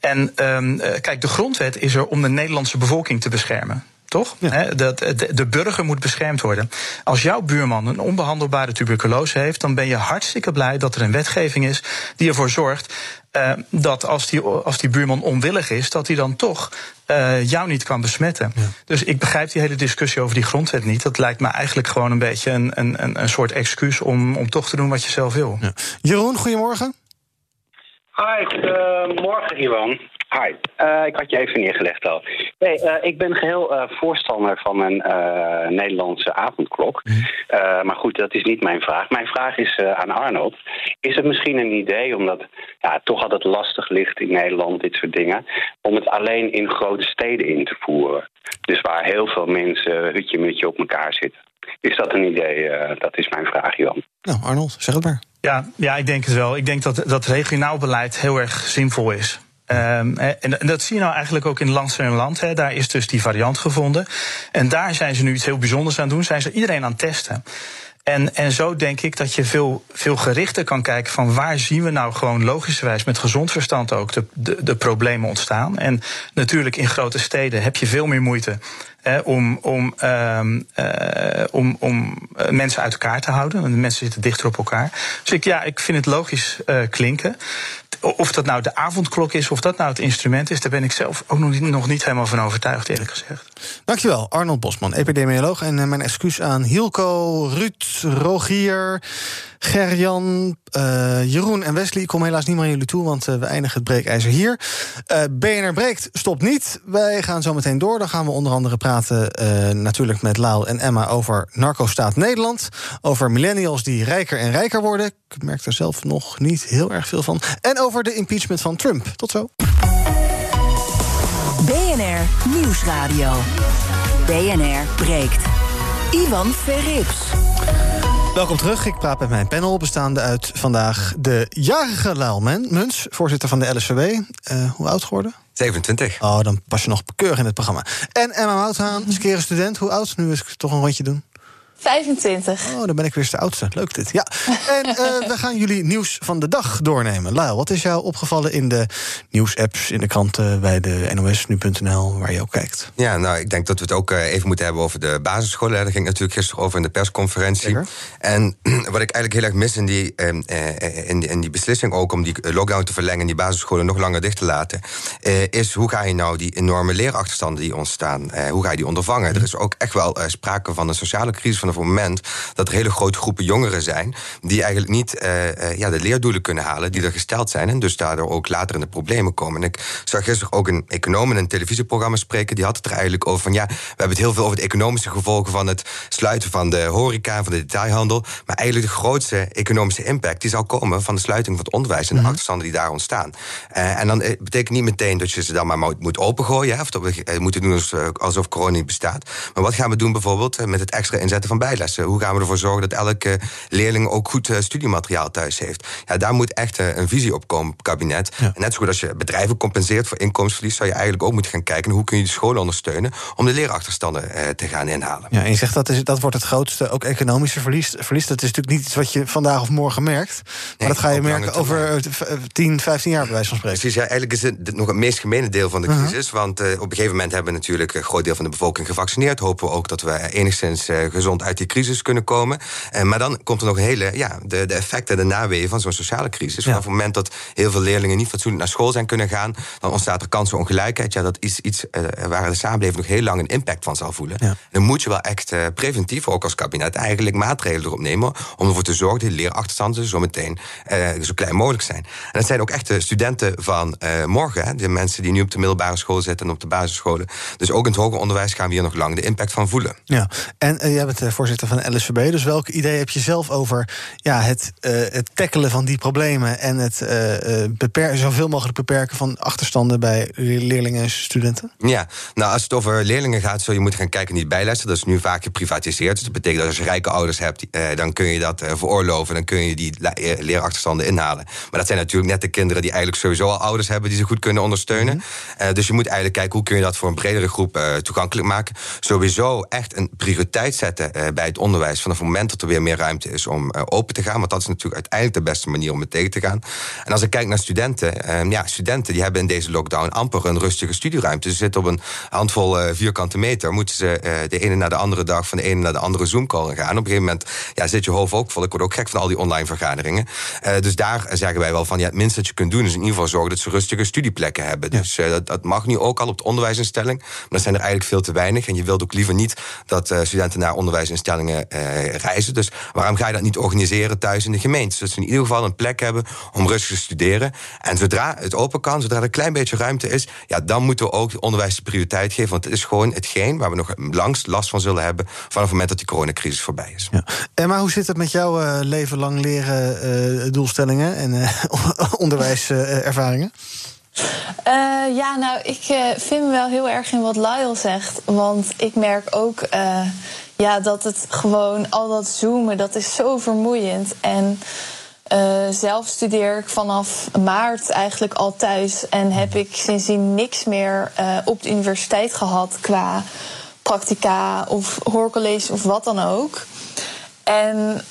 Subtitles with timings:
[0.00, 3.84] En um, kijk, de grondwet is er om de Nederlandse bevolking te beschermen.
[4.12, 4.36] Toch?
[4.38, 4.64] Ja.
[4.64, 6.70] dat, de, de, burger moet beschermd worden.
[7.04, 11.12] Als jouw buurman een onbehandelbare tuberculose heeft, dan ben je hartstikke blij dat er een
[11.12, 11.82] wetgeving is
[12.16, 12.94] die ervoor zorgt
[13.36, 16.70] uh, dat als die, als die buurman onwillig is, dat hij dan toch
[17.10, 18.52] uh, jou niet kan besmetten.
[18.54, 18.62] Ja.
[18.84, 21.02] Dus ik begrijp die hele discussie over die grondwet niet.
[21.02, 24.68] Dat lijkt me eigenlijk gewoon een beetje een, een, een soort excuus om, om toch
[24.68, 25.58] te doen wat je zelf wil.
[25.60, 25.72] Ja.
[26.00, 26.94] Jeroen, goedemorgen.
[28.14, 30.00] Hi, uh, morgen Iwan.
[30.32, 32.22] Hi, uh, ik had je even neergelegd al.
[32.58, 34.96] Nee, uh, ik ben geheel uh, voorstander van een
[35.74, 37.02] Nederlandse avondklok.
[37.04, 37.22] Mm.
[37.86, 39.10] maar goed, dat is niet mijn vraag.
[39.10, 40.56] Mijn vraag is aan Arnold.
[41.00, 42.46] Is het misschien een idee, omdat
[42.80, 45.46] ja, toch altijd lastig ligt in Nederland, dit soort dingen,
[45.80, 48.28] om het alleen in grote steden in te voeren?
[48.60, 51.40] Dus waar heel veel mensen hutje-mutje op elkaar zitten.
[51.80, 52.68] Is dat een idee?
[52.98, 54.02] dat is mijn vraag, Jan.
[54.22, 55.22] Nou, Arnold, zeg het maar.
[55.40, 56.56] Ja, ja, ik denk het wel.
[56.56, 59.40] Ik denk dat, dat regionaal beleid heel erg zinvol is.
[59.72, 62.56] Um, en, en, dat zie je nou eigenlijk ook in Land en Land.
[62.56, 64.06] Daar is dus die variant gevonden.
[64.52, 66.24] En daar zijn ze nu iets heel bijzonders aan doen.
[66.24, 67.44] Zijn ze iedereen aan het testen.
[68.02, 71.82] En, en zo denk ik dat je veel, veel gerichter kan kijken van waar zien
[71.82, 75.78] we nou gewoon logischerwijs met gezond verstand ook de, de, de problemen ontstaan.
[75.78, 76.02] En
[76.34, 78.58] natuurlijk in grote steden heb je veel meer moeite
[79.24, 83.60] om, om, um, uh, om, om mensen uit elkaar te houden.
[83.60, 84.90] Want mensen zitten dichter op elkaar.
[85.22, 87.36] Dus ik, ja, ik vind het logisch uh, klinken.
[88.00, 90.92] Of dat nou de avondklok is, of dat nou het instrument is, daar ben ik
[90.92, 93.52] zelf ook nog niet, nog niet helemaal van overtuigd, eerlijk gezegd.
[93.84, 95.62] Dankjewel, Arnold Bosman, epidemioloog.
[95.62, 99.02] En mijn excuus aan Hielko, Ruud, Rogier,
[99.58, 102.02] Gerjan, uh, Jeroen en Wesley.
[102.02, 104.60] Ik kom helaas niet meer aan jullie toe, want uh, we eindigen het breekijzer hier.
[105.12, 106.80] Uh, BNR breekt, stopt niet.
[106.84, 107.98] Wij gaan zo meteen door.
[107.98, 112.68] Dan gaan we onder andere praten natuurlijk met Lau en Emma over narco-staat Nederland.
[113.00, 115.10] Over millennials die rijker en rijker worden.
[115.34, 117.40] Ik merk er zelf nog niet heel erg veel van.
[117.60, 119.06] En over de impeachment van Trump.
[119.16, 119.48] Tot zo.
[121.64, 123.32] BNR Nieuwsradio.
[124.26, 125.44] BNR breekt.
[126.10, 127.16] Ivan Verrips.
[128.34, 128.86] Welkom terug.
[128.86, 133.74] Ik praat met mijn panel, bestaande uit vandaag de jarige Laal Muns, voorzitter van de
[133.74, 134.20] LSVB.
[134.52, 135.34] Uh, hoe oud geworden?
[135.52, 136.22] 27.
[136.22, 137.84] Oh, dan pas je nog keurig in het programma.
[138.12, 139.76] En Emma Mouthaan, skere student.
[139.76, 140.16] Hoe oud?
[140.16, 141.22] Nu is ik toch een rondje doen.
[141.82, 142.74] 25.
[142.74, 143.68] Oh, dan ben ik weer de oudste.
[143.74, 144.10] Leuk dit.
[144.12, 144.26] Ja.
[144.46, 144.94] En uh,
[145.32, 147.32] we gaan jullie nieuws van de dag doornemen.
[147.32, 148.86] Lyle, wat is jou opgevallen in de
[149.30, 152.92] nieuwsapps, in de kranten, bij de NOS, nu.nl, waar je ook kijkt?
[152.94, 155.74] Ja, nou, ik denk dat we het ook uh, even moeten hebben over de basisscholen.
[155.82, 157.62] Daar ging natuurlijk gisteren over in de persconferentie.
[157.62, 157.86] Zeker.
[158.18, 158.56] En
[158.94, 160.28] wat ik eigenlijk heel erg mis in die, uh,
[161.08, 163.98] in, die, in die beslissing ook om die lockdown te verlengen en die basisscholen nog
[163.98, 164.80] langer dicht te laten,
[165.50, 169.34] is hoe ga je nou die enorme leerachterstanden die ontstaan, hoe ga je die ondervangen?
[169.34, 172.20] Er is ook echt wel sprake van een sociale crisis van vanaf het moment
[172.54, 176.42] dat er hele grote groepen jongeren zijn die eigenlijk niet uh, uh, ja, de leerdoelen
[176.42, 179.62] kunnen halen die er gesteld zijn en dus daardoor ook later in de problemen komen.
[179.62, 182.92] En ik zag gisteren ook een econoom in een televisieprogramma spreken, die had het er
[182.92, 185.82] eigenlijk over van ja, we hebben het heel veel over de economische gevolgen van het
[186.08, 190.64] sluiten van de horeca, van de detailhandel, maar eigenlijk de grootste economische impact die zal
[190.64, 192.30] komen van de sluiting van het onderwijs en de -hmm.
[192.30, 193.30] achterstanden die daar ontstaan.
[193.76, 197.02] Uh, en dan betekent niet meteen dat je ze dan maar moet opengooien, of dat
[197.02, 197.80] we moeten doen
[198.12, 199.30] alsof corona niet bestaat.
[199.54, 202.04] Maar wat gaan we doen bijvoorbeeld met het extra inzetten van bijlessen?
[202.04, 205.86] Hoe gaan we ervoor zorgen dat elke leerling ook goed uh, studiemateriaal thuis heeft?
[206.06, 208.30] Ja, daar moet echt uh, een visie op komen, kabinet.
[208.38, 208.46] Ja.
[208.54, 211.50] En net zo goed als je bedrijven compenseert voor inkomensverlies, zou je eigenlijk ook moeten
[211.50, 215.28] gaan kijken hoe kun je de scholen ondersteunen om de leerachterstanden uh, te gaan inhalen.
[215.30, 217.94] Ja, en je zegt dat, is, dat wordt het grootste, ook economische verlies.
[217.98, 218.26] verlies.
[218.26, 220.40] Dat is natuurlijk niet iets wat je vandaag of morgen merkt.
[220.44, 222.02] Maar nee, dat ga je merken over
[222.52, 223.78] 10, 15 jaar bij wijze van spreken.
[223.78, 226.04] Precies, ja, eigenlijk is het nog het meest gemene deel van de uh-huh.
[226.04, 226.30] crisis.
[226.30, 226.40] -huh.
[226.40, 229.38] Want op een gegeven moment hebben we natuurlijk een groot deel van de bevolking gevaccineerd.
[229.38, 232.58] Hopen we ook dat we enigszins gezond uit die crisis kunnen komen.
[232.92, 235.80] Uh, maar dan komt er nog een hele, ja, de, de effecten, de naweeën van
[235.80, 236.64] zo'n sociale crisis.
[236.64, 236.70] Ja.
[236.70, 239.90] Vanaf het moment dat heel veel leerlingen niet fatsoenlijk naar school zijn kunnen gaan, dan
[239.90, 241.12] ontstaat er kansenongelijkheid.
[241.12, 244.12] Ja, dat is iets uh, waar de samenleving nog heel lang een impact van zal
[244.12, 244.36] voelen.
[244.40, 244.56] Ja.
[244.70, 248.68] Dan moet je wel echt uh, preventief, ook als kabinet, eigenlijk maatregelen erop nemen om
[248.68, 250.58] ervoor te zorgen dat de leerachterstanden zo meteen
[251.20, 252.04] zo klein mogelijk zijn.
[252.04, 255.50] En dat zijn ook echt de studenten van morgen, hè, de mensen die nu op
[255.50, 257.26] de middelbare school zitten en op de basisscholen.
[257.56, 259.96] Dus ook in het hoger onderwijs gaan we hier nog lang de impact van voelen.
[260.04, 262.30] Ja, en jij bent voor voorzitter van LSVB.
[262.30, 266.58] Dus welk idee heb je zelf over ja, het, uh, het tackelen van die problemen
[266.58, 267.08] en het uh,
[267.68, 271.72] beperken, zoveel mogelijk beperken van achterstanden bij leerlingen en studenten?
[271.78, 274.86] Ja, nou als het over leerlingen gaat, zul je moeten gaan kijken die bijlessen.
[274.86, 276.14] Dat is nu vaak geprivatiseerd.
[276.14, 279.44] Dus dat betekent dat als je rijke ouders hebt, dan kun je dat veroorloven, dan
[279.44, 279.94] kun je die
[280.38, 281.44] leerachterstanden inhalen.
[281.44, 284.24] Maar dat zijn natuurlijk net de kinderen die eigenlijk sowieso al ouders hebben die ze
[284.24, 285.22] goed kunnen ondersteunen.
[285.58, 285.74] Mhm.
[285.74, 288.74] dus je moet eigenlijk kijken hoe kun je dat voor een bredere groep toegankelijk maken.
[289.00, 292.96] Sowieso echt een prioriteit zetten bij het onderwijs vanaf het moment dat er weer meer
[292.96, 294.38] ruimte is om uh, open te gaan.
[294.38, 296.60] Want dat is natuurlijk uiteindelijk de beste manier om het tegen te gaan.
[297.04, 300.46] En als ik kijk naar studenten, uh, ja, studenten die hebben in deze lockdown amper
[300.46, 301.50] een rustige studieruimte.
[301.50, 303.72] Ze zitten op een handvol vierkante meter.
[303.72, 306.74] Moeten ze de ene naar de andere dag van de ene naar de andere Zoom-call
[306.74, 306.90] gaan.
[306.90, 308.62] Op een gegeven moment ja, zit je hoofd ook vol.
[308.62, 310.26] Ik word ook gek van al die online vergaderingen.
[310.80, 312.98] dus daar zeggen wij wel van ja, het minste dat je kunt doen is in
[312.98, 314.90] ieder geval zorgen dat ze rustige studieplekken hebben.
[314.92, 314.98] Ja.
[314.98, 317.18] Dus dat, dat, mag nu ook al op de onderwijsinstelling.
[317.18, 318.68] Maar dat zijn er eigenlijk veel te weinig.
[318.68, 319.54] En je wilt ook liever niet
[319.86, 320.74] dat studenten naar
[321.12, 322.54] onderwijsinstellingen uh, reizen.
[322.54, 324.96] Dus waarom ga je dat niet organiseren thuis in de gemeente?
[324.96, 327.52] Zodat ze in ieder geval een plek hebben om rustig te studeren.
[327.80, 331.06] En zodra het open kan, zodra er een klein beetje ruimte is, ja, dan moeten
[331.06, 332.50] we ook onderwijs de prioriteit geven.
[332.50, 335.70] Want het is gewoon hetgeen waar we nog langst last van zullen hebben vanaf het
[335.70, 337.08] moment dat die coronacrisis voorbij is.
[337.10, 337.24] Ja.
[337.54, 341.50] Emma, hoe zit het met jouw uh, leven lang leren doelstellingen en
[342.24, 343.52] onderwijservaringen?
[344.18, 348.20] Uh, ja, nou, ik uh, vind me wel heel erg in wat Lyle zegt.
[348.24, 350.06] Want ik merk ook uh,
[350.56, 354.14] ja, dat het gewoon, al dat zoomen, dat is zo vermoeiend.
[354.20, 354.60] En
[355.70, 359.08] zelf studeer ik vanaf maart eigenlijk al thuis.
[359.08, 361.12] En heb ik sindsdien niks meer
[361.44, 363.22] op de universiteit gehad qua
[363.82, 366.66] practica of hoorcollege of wat dan ook.
[367.42, 368.04] En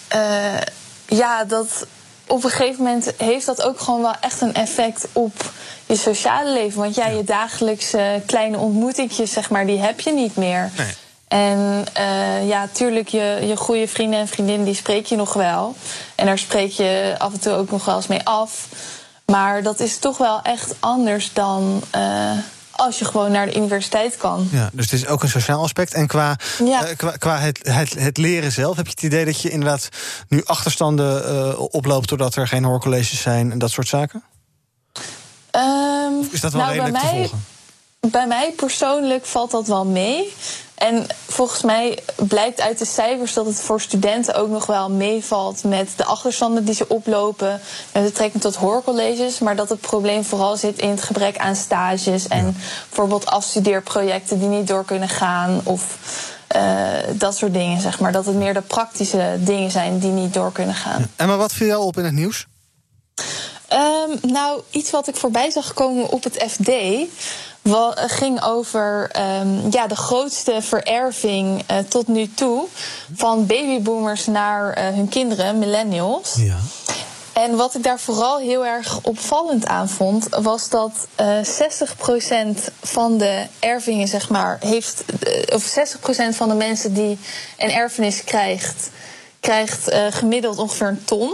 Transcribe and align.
ja, 1.05 1.43
dat 1.43 1.85
op 2.27 2.43
een 2.43 2.49
gegeven 2.49 2.83
moment 2.83 3.13
heeft 3.17 3.45
dat 3.45 3.61
ook 3.61 3.79
gewoon 3.79 4.01
wel 4.01 4.15
echt 4.21 4.41
een 4.41 4.53
effect 4.53 5.07
op 5.13 5.51
je 5.91 5.97
sociale 5.97 6.54
leven. 6.54 6.80
Want 6.80 6.95
jij, 6.95 7.12
ja, 7.12 7.17
je 7.17 7.23
dagelijkse 7.23 8.21
kleine 8.25 8.58
ontmoetingjes, 8.58 9.32
zeg 9.32 9.49
maar, 9.49 9.65
die 9.65 9.80
heb 9.80 9.99
je 9.99 10.13
niet 10.13 10.36
meer. 10.36 10.69
Nee. 10.77 10.93
En 11.27 11.86
uh, 11.97 12.47
ja, 12.47 12.67
tuurlijk, 12.71 13.08
je, 13.08 13.39
je 13.47 13.58
goede 13.58 13.88
vrienden 13.88 14.19
en 14.19 14.27
vriendinnen, 14.27 14.65
die 14.65 14.75
spreek 14.75 15.06
je 15.06 15.15
nog 15.15 15.34
wel. 15.34 15.75
En 16.15 16.25
daar 16.25 16.38
spreek 16.38 16.71
je 16.71 17.15
af 17.17 17.34
en 17.34 17.39
toe 17.39 17.54
ook 17.54 17.71
nog 17.71 17.86
wel 17.86 17.95
eens 17.95 18.08
mee 18.08 18.23
af. 18.23 18.67
Maar 19.25 19.63
dat 19.63 19.80
is 19.80 19.97
toch 19.97 20.17
wel 20.17 20.41
echt 20.41 20.75
anders 20.80 21.34
dan. 21.34 21.84
Uh, 21.95 22.32
als 22.71 22.99
je 22.99 23.06
gewoon 23.06 23.32
naar 23.32 23.45
de 23.45 23.56
universiteit 23.56 24.17
kan. 24.17 24.47
Ja, 24.51 24.69
dus 24.73 24.91
het 24.91 25.01
is 25.01 25.08
ook 25.08 25.23
een 25.23 25.30
sociaal 25.30 25.63
aspect. 25.63 25.93
En 25.93 26.08
qua, 26.08 26.36
ja. 26.63 26.89
uh, 26.89 26.95
qua, 26.95 27.12
qua 27.12 27.39
het, 27.39 27.60
het, 27.63 27.93
het, 27.99 28.17
leren 28.17 28.51
zelf, 28.51 28.75
heb 28.75 28.86
je 28.86 28.91
het 28.91 29.04
idee 29.04 29.25
dat 29.25 29.41
je 29.41 29.49
inderdaad 29.49 29.89
nu 30.27 30.41
achterstanden 30.45 31.60
oploopt 31.71 32.10
doordat 32.10 32.36
er 32.36 32.47
geen 32.47 32.63
hoorcolleges 32.63 33.21
zijn 33.21 33.51
en 33.51 33.60
dat 33.60 33.71
soort 33.71 33.88
zaken? 33.88 34.23
Um, 35.55 36.27
is 36.31 36.41
dat 36.41 36.51
wel 36.51 36.61
nou, 36.61 36.73
redelijk 36.73 37.01
bij 37.01 37.11
mij, 37.11 37.21
te 37.21 37.29
volgen? 37.29 37.45
Bij 37.99 38.27
mij 38.27 38.53
persoonlijk 38.55 39.25
valt 39.25 39.51
dat 39.51 39.67
wel 39.67 39.85
mee. 39.85 40.33
En 40.75 41.07
volgens 41.27 41.61
mij 41.61 41.99
blijkt 42.15 42.61
uit 42.61 42.79
de 42.79 42.85
cijfers 42.85 43.33
dat 43.33 43.45
het 43.45 43.59
voor 43.59 43.81
studenten 43.81 44.35
ook 44.35 44.49
nog 44.49 44.65
wel 44.65 44.89
meevalt 44.89 45.63
met 45.63 45.89
de 45.95 46.05
achterstanden 46.05 46.65
die 46.65 46.73
ze 46.73 46.87
oplopen 46.87 47.61
met 47.93 48.03
betrekking 48.03 48.43
tot 48.43 48.55
hoorcolleges. 48.55 49.39
Maar 49.39 49.55
dat 49.55 49.69
het 49.69 49.81
probleem 49.81 50.23
vooral 50.23 50.57
zit 50.57 50.79
in 50.79 50.89
het 50.89 51.01
gebrek 51.01 51.37
aan 51.37 51.55
stages 51.55 52.27
en 52.27 52.45
ja. 52.45 52.51
bijvoorbeeld 52.87 53.25
afstudeerprojecten 53.25 54.39
die 54.39 54.47
niet 54.47 54.67
door 54.67 54.85
kunnen 54.85 55.09
gaan. 55.09 55.61
Of 55.63 55.97
uh, 56.55 56.87
dat 57.13 57.37
soort 57.37 57.53
dingen, 57.53 57.81
zeg 57.81 57.99
maar. 57.99 58.11
Dat 58.11 58.25
het 58.25 58.35
meer 58.35 58.53
de 58.53 58.61
praktische 58.61 59.37
dingen 59.39 59.71
zijn 59.71 59.99
die 59.99 60.11
niet 60.11 60.33
door 60.33 60.51
kunnen 60.51 60.75
gaan. 60.75 60.99
Ja. 60.99 61.07
En 61.15 61.27
maar 61.27 61.37
wat 61.37 61.53
viel 61.53 61.67
jou 61.67 61.83
op 61.83 61.97
in 61.97 62.05
het 62.05 62.13
nieuws? 62.13 62.47
Um, 63.73 64.31
nou, 64.31 64.62
iets 64.69 64.91
wat 64.91 65.07
ik 65.07 65.15
voorbij 65.15 65.51
zag 65.51 65.73
komen 65.73 66.10
op 66.10 66.23
het 66.23 66.45
FD. 66.49 66.71
Ging 67.95 68.43
over 68.43 69.12
um, 69.41 69.71
ja, 69.71 69.88
de 69.88 69.95
grootste 69.95 70.62
vererving 70.62 71.63
uh, 71.71 71.77
tot 71.77 72.07
nu 72.07 72.34
toe 72.34 72.67
van 73.15 73.45
babyboomers 73.45 74.25
naar 74.25 74.77
uh, 74.77 74.95
hun 74.95 75.10
kinderen, 75.10 75.60
millennials. 75.60 76.34
Ja. 76.36 76.57
En 77.34 77.55
wat 77.55 77.75
ik 77.75 77.84
daar 77.84 77.99
vooral 77.99 78.38
heel 78.38 78.65
erg 78.65 78.99
opvallend 79.01 79.65
aan 79.65 79.89
vond, 79.89 80.27
was 80.29 80.69
dat 80.69 81.07
uh, 81.21 81.38
60% 82.57 82.73
van 82.81 83.17
de 83.17 83.45
ervingen, 83.60 84.07
zeg 84.07 84.29
maar, 84.29 84.57
heeft. 84.60 85.03
of 85.53 85.75
60% 86.31 86.36
van 86.36 86.49
de 86.49 86.55
mensen 86.55 86.93
die 86.93 87.17
een 87.57 87.71
erfenis 87.71 88.23
krijgt, 88.23 88.89
krijgt 89.39 89.95
gemiddeld 90.10 90.57
ongeveer 90.57 90.88
een 90.88 91.05
ton. 91.05 91.34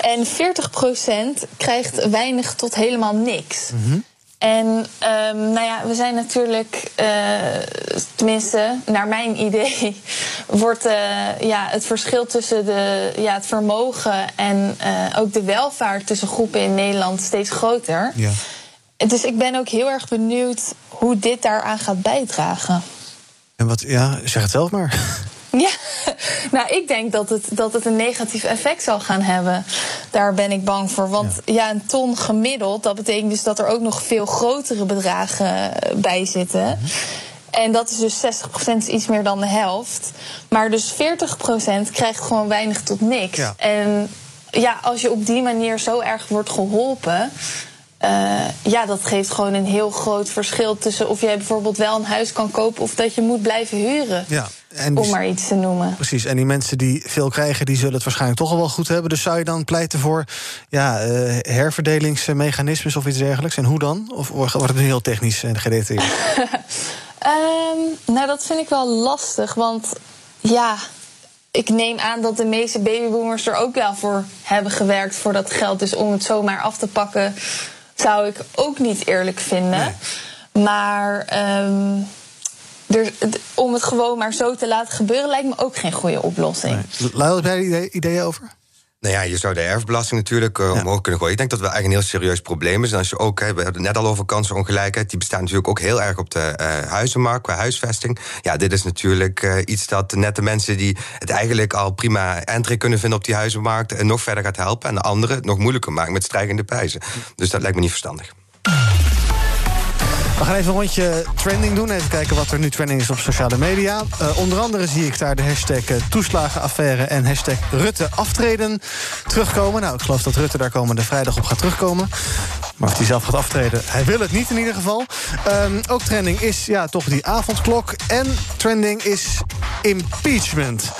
En 0.00 0.26
40% 0.26 1.48
krijgt 1.56 2.08
weinig 2.08 2.54
tot 2.54 2.74
helemaal 2.74 3.14
niks. 3.14 3.70
Mhm. 3.74 3.98
En 4.38 4.66
um, 4.66 5.52
nou 5.52 5.60
ja, 5.60 5.86
we 5.86 5.94
zijn 5.94 6.14
natuurlijk, 6.14 6.90
uh, 7.00 7.06
tenminste, 8.14 8.78
naar 8.86 9.08
mijn 9.08 9.40
idee, 9.46 10.00
wordt 10.46 10.86
uh, 10.86 11.40
ja, 11.40 11.66
het 11.70 11.86
verschil 11.86 12.26
tussen 12.26 12.64
de, 12.64 13.12
ja, 13.16 13.34
het 13.34 13.46
vermogen 13.46 14.26
en 14.36 14.76
uh, 14.84 15.18
ook 15.18 15.32
de 15.32 15.42
welvaart 15.42 16.06
tussen 16.06 16.28
groepen 16.28 16.60
in 16.60 16.74
Nederland 16.74 17.20
steeds 17.20 17.50
groter. 17.50 18.12
Ja. 18.14 18.30
Dus 18.96 19.24
ik 19.24 19.38
ben 19.38 19.54
ook 19.54 19.68
heel 19.68 19.90
erg 19.90 20.08
benieuwd 20.08 20.60
hoe 20.88 21.18
dit 21.18 21.42
daaraan 21.42 21.78
gaat 21.78 22.02
bijdragen. 22.02 22.82
En 23.56 23.66
wat, 23.66 23.80
ja, 23.80 24.18
zeg 24.24 24.42
het 24.42 24.50
zelf 24.50 24.70
maar. 24.70 24.98
Ja, 25.64 25.70
nou, 26.50 26.68
ik 26.68 26.88
denk 26.88 27.12
dat 27.12 27.28
het, 27.28 27.44
dat 27.50 27.72
het 27.72 27.86
een 27.86 27.96
negatief 27.96 28.44
effect 28.44 28.82
zal 28.82 29.00
gaan 29.00 29.20
hebben. 29.20 29.64
Daar 30.10 30.34
ben 30.34 30.52
ik 30.52 30.64
bang 30.64 30.90
voor. 30.90 31.08
Want 31.08 31.32
ja. 31.44 31.52
ja, 31.54 31.70
een 31.70 31.86
ton 31.86 32.16
gemiddeld, 32.16 32.82
dat 32.82 32.94
betekent 32.94 33.30
dus 33.30 33.42
dat 33.42 33.58
er 33.58 33.66
ook 33.66 33.80
nog 33.80 34.02
veel 34.02 34.26
grotere 34.26 34.84
bedragen 34.84 35.72
bij 35.96 36.26
zitten. 36.26 36.60
Mm-hmm. 36.60 36.88
En 37.50 37.72
dat 37.72 37.90
is 37.90 37.96
dus 37.98 38.42
60% 38.70 38.76
is 38.76 38.86
iets 38.86 39.06
meer 39.06 39.22
dan 39.22 39.40
de 39.40 39.46
helft. 39.46 40.10
Maar 40.48 40.70
dus 40.70 40.92
40% 40.92 40.96
krijgt 41.92 42.20
gewoon 42.20 42.48
weinig 42.48 42.82
tot 42.82 43.00
niks. 43.00 43.36
Ja. 43.36 43.54
En 43.56 44.10
ja, 44.50 44.78
als 44.82 45.00
je 45.00 45.10
op 45.10 45.26
die 45.26 45.42
manier 45.42 45.78
zo 45.78 46.00
erg 46.00 46.28
wordt 46.28 46.50
geholpen. 46.50 47.30
Uh, 48.04 48.40
ja, 48.62 48.86
dat 48.86 49.04
geeft 49.04 49.30
gewoon 49.30 49.54
een 49.54 49.64
heel 49.64 49.90
groot 49.90 50.28
verschil 50.28 50.78
tussen 50.78 51.08
of 51.08 51.20
jij 51.20 51.36
bijvoorbeeld 51.36 51.76
wel 51.76 51.96
een 51.96 52.04
huis 52.04 52.32
kan 52.32 52.50
kopen 52.50 52.82
of 52.82 52.94
dat 52.94 53.14
je 53.14 53.20
moet 53.20 53.42
blijven 53.42 53.78
huren. 53.78 54.24
Ja. 54.28 54.48
En 54.74 54.96
om 54.96 55.08
maar 55.08 55.26
iets 55.26 55.48
te 55.48 55.54
noemen. 55.54 55.94
Precies, 55.94 56.24
en 56.24 56.36
die 56.36 56.44
mensen 56.44 56.78
die 56.78 57.02
veel 57.06 57.28
krijgen, 57.28 57.66
die 57.66 57.76
zullen 57.76 57.94
het 57.94 58.04
waarschijnlijk 58.04 58.40
toch 58.40 58.50
al 58.50 58.56
wel 58.56 58.68
goed 58.68 58.88
hebben. 58.88 59.10
Dus 59.10 59.22
zou 59.22 59.38
je 59.38 59.44
dan 59.44 59.64
pleiten 59.64 59.98
voor 59.98 60.24
ja, 60.68 61.06
uh, 61.06 61.36
herverdelingsmechanismes 61.40 62.96
of 62.96 63.06
iets 63.06 63.18
dergelijks? 63.18 63.56
En 63.56 63.64
hoe 63.64 63.78
dan? 63.78 64.12
Of 64.14 64.28
wordt 64.28 64.54
het 64.54 64.76
nu 64.76 64.82
heel 64.82 65.00
technisch 65.00 65.42
en 65.42 65.58
gedetailleerd? 65.58 66.12
um, 67.26 67.98
nou, 68.14 68.26
dat 68.26 68.44
vind 68.44 68.60
ik 68.60 68.68
wel 68.68 68.88
lastig, 68.88 69.54
want 69.54 69.92
ja, 70.40 70.76
ik 71.50 71.68
neem 71.68 71.98
aan 71.98 72.20
dat 72.20 72.36
de 72.36 72.44
meeste 72.44 72.78
babyboomers 72.78 73.46
er 73.46 73.54
ook 73.54 73.74
wel 73.74 73.94
voor 73.94 74.24
hebben 74.42 74.72
gewerkt 74.72 75.16
voor 75.16 75.32
dat 75.32 75.50
geld. 75.50 75.78
Dus 75.78 75.94
om 75.94 76.12
het 76.12 76.22
zomaar 76.22 76.60
af 76.60 76.78
te 76.78 76.86
pakken, 76.86 77.34
zou 78.00 78.26
ik 78.26 78.36
ook 78.54 78.78
niet 78.78 79.06
eerlijk 79.06 79.38
vinden. 79.38 79.94
Nee. 80.52 80.64
Maar 80.64 81.18
um, 81.64 82.06
er, 82.86 83.12
om 83.54 83.72
het 83.72 83.82
gewoon 83.82 84.18
maar 84.18 84.32
zo 84.32 84.54
te 84.54 84.68
laten 84.68 84.92
gebeuren, 84.92 85.28
lijkt 85.28 85.46
me 85.46 85.54
ook 85.56 85.76
geen 85.76 85.92
goede 85.92 86.22
oplossing. 86.22 86.82
Nee. 87.14 87.32
Heb 87.32 87.44
jij 87.44 87.90
ideeën 87.90 88.22
over? 88.22 88.56
Nou 89.00 89.14
ja, 89.14 89.20
je 89.20 89.36
zou 89.36 89.54
de 89.54 89.60
erfbelasting 89.60 90.20
natuurlijk 90.20 90.58
uh, 90.58 90.72
omhoog 90.72 91.00
kunnen 91.00 91.20
gooien. 91.20 91.32
Ik 91.32 91.38
denk 91.38 91.50
dat 91.50 91.60
wel 91.60 91.72
echt 91.72 91.84
een 91.84 91.90
heel 91.90 92.02
serieus 92.02 92.40
probleem 92.40 92.84
is. 92.84 92.92
En 92.92 92.98
als 92.98 93.08
je 93.08 93.18
ook, 93.18 93.38
we 93.38 93.44
hebben 93.44 93.66
het 93.66 93.78
net 93.78 93.96
al 93.96 94.06
over 94.06 94.24
kansenongelijkheid. 94.24 95.10
Die 95.10 95.18
bestaat 95.18 95.40
natuurlijk 95.40 95.68
ook 95.68 95.80
heel 95.80 96.02
erg 96.02 96.18
op 96.18 96.30
de 96.30 96.58
uh, 96.60 96.90
huizenmarkt, 96.90 97.42
qua 97.42 97.54
huisvesting. 97.54 98.18
Ja, 98.40 98.56
dit 98.56 98.72
is 98.72 98.82
natuurlijk 98.82 99.42
uh, 99.42 99.58
iets 99.64 99.86
dat 99.86 100.14
net 100.14 100.36
de 100.36 100.42
mensen 100.42 100.76
die 100.76 100.96
het 101.18 101.30
eigenlijk 101.30 101.72
al 101.72 101.90
prima 101.90 102.44
entry 102.44 102.76
kunnen 102.76 102.98
vinden 102.98 103.18
op 103.18 103.24
die 103.24 103.34
huizenmarkt. 103.34 104.02
nog 104.02 104.22
verder 104.22 104.44
gaat 104.44 104.56
helpen. 104.56 104.88
En 104.88 104.94
de 104.94 105.00
anderen 105.00 105.36
het 105.36 105.44
nog 105.44 105.58
moeilijker 105.58 105.92
maakt 105.92 106.10
met 106.10 106.24
stijgende 106.24 106.64
prijzen. 106.64 107.00
Dus 107.34 107.50
dat 107.50 107.60
lijkt 107.60 107.76
me 107.76 107.82
niet 107.82 107.90
verstandig. 107.90 108.37
We 110.38 110.44
gaan 110.44 110.54
even 110.54 110.70
een 110.70 110.78
rondje 110.78 111.24
trending 111.34 111.74
doen. 111.74 111.90
Even 111.90 112.08
kijken 112.08 112.36
wat 112.36 112.50
er 112.50 112.58
nu 112.58 112.70
trending 112.70 113.00
is 113.00 113.10
op 113.10 113.18
sociale 113.18 113.58
media. 113.58 114.02
Uh, 114.22 114.38
onder 114.38 114.58
andere 114.58 114.86
zie 114.86 115.06
ik 115.06 115.18
daar 115.18 115.36
de 115.36 115.42
hashtag 115.42 115.90
uh, 115.90 115.96
toeslagenaffaire 116.10 117.02
en 117.04 117.26
hashtag 117.26 117.56
Rutte 117.70 118.08
aftreden 118.14 118.80
terugkomen. 119.26 119.80
Nou, 119.80 119.94
ik 119.94 120.02
geloof 120.02 120.22
dat 120.22 120.34
Rutte 120.34 120.58
daar 120.58 120.70
komende 120.70 121.02
vrijdag 121.02 121.36
op 121.36 121.44
gaat 121.44 121.58
terugkomen. 121.58 122.08
Maar 122.76 122.88
of 122.88 122.96
hij 122.96 123.06
zelf 123.06 123.24
gaat 123.24 123.34
aftreden, 123.34 123.80
hij 123.84 124.04
wil 124.04 124.20
het 124.20 124.32
niet 124.32 124.50
in 124.50 124.58
ieder 124.58 124.74
geval. 124.74 125.04
Um, 125.64 125.80
ook 125.88 126.02
trending 126.02 126.40
is 126.40 126.66
ja, 126.66 126.86
toch 126.86 127.04
die 127.04 127.26
avondklok. 127.26 127.94
En 128.08 128.26
trending 128.56 129.02
is 129.02 129.40
impeachment. 129.82 130.92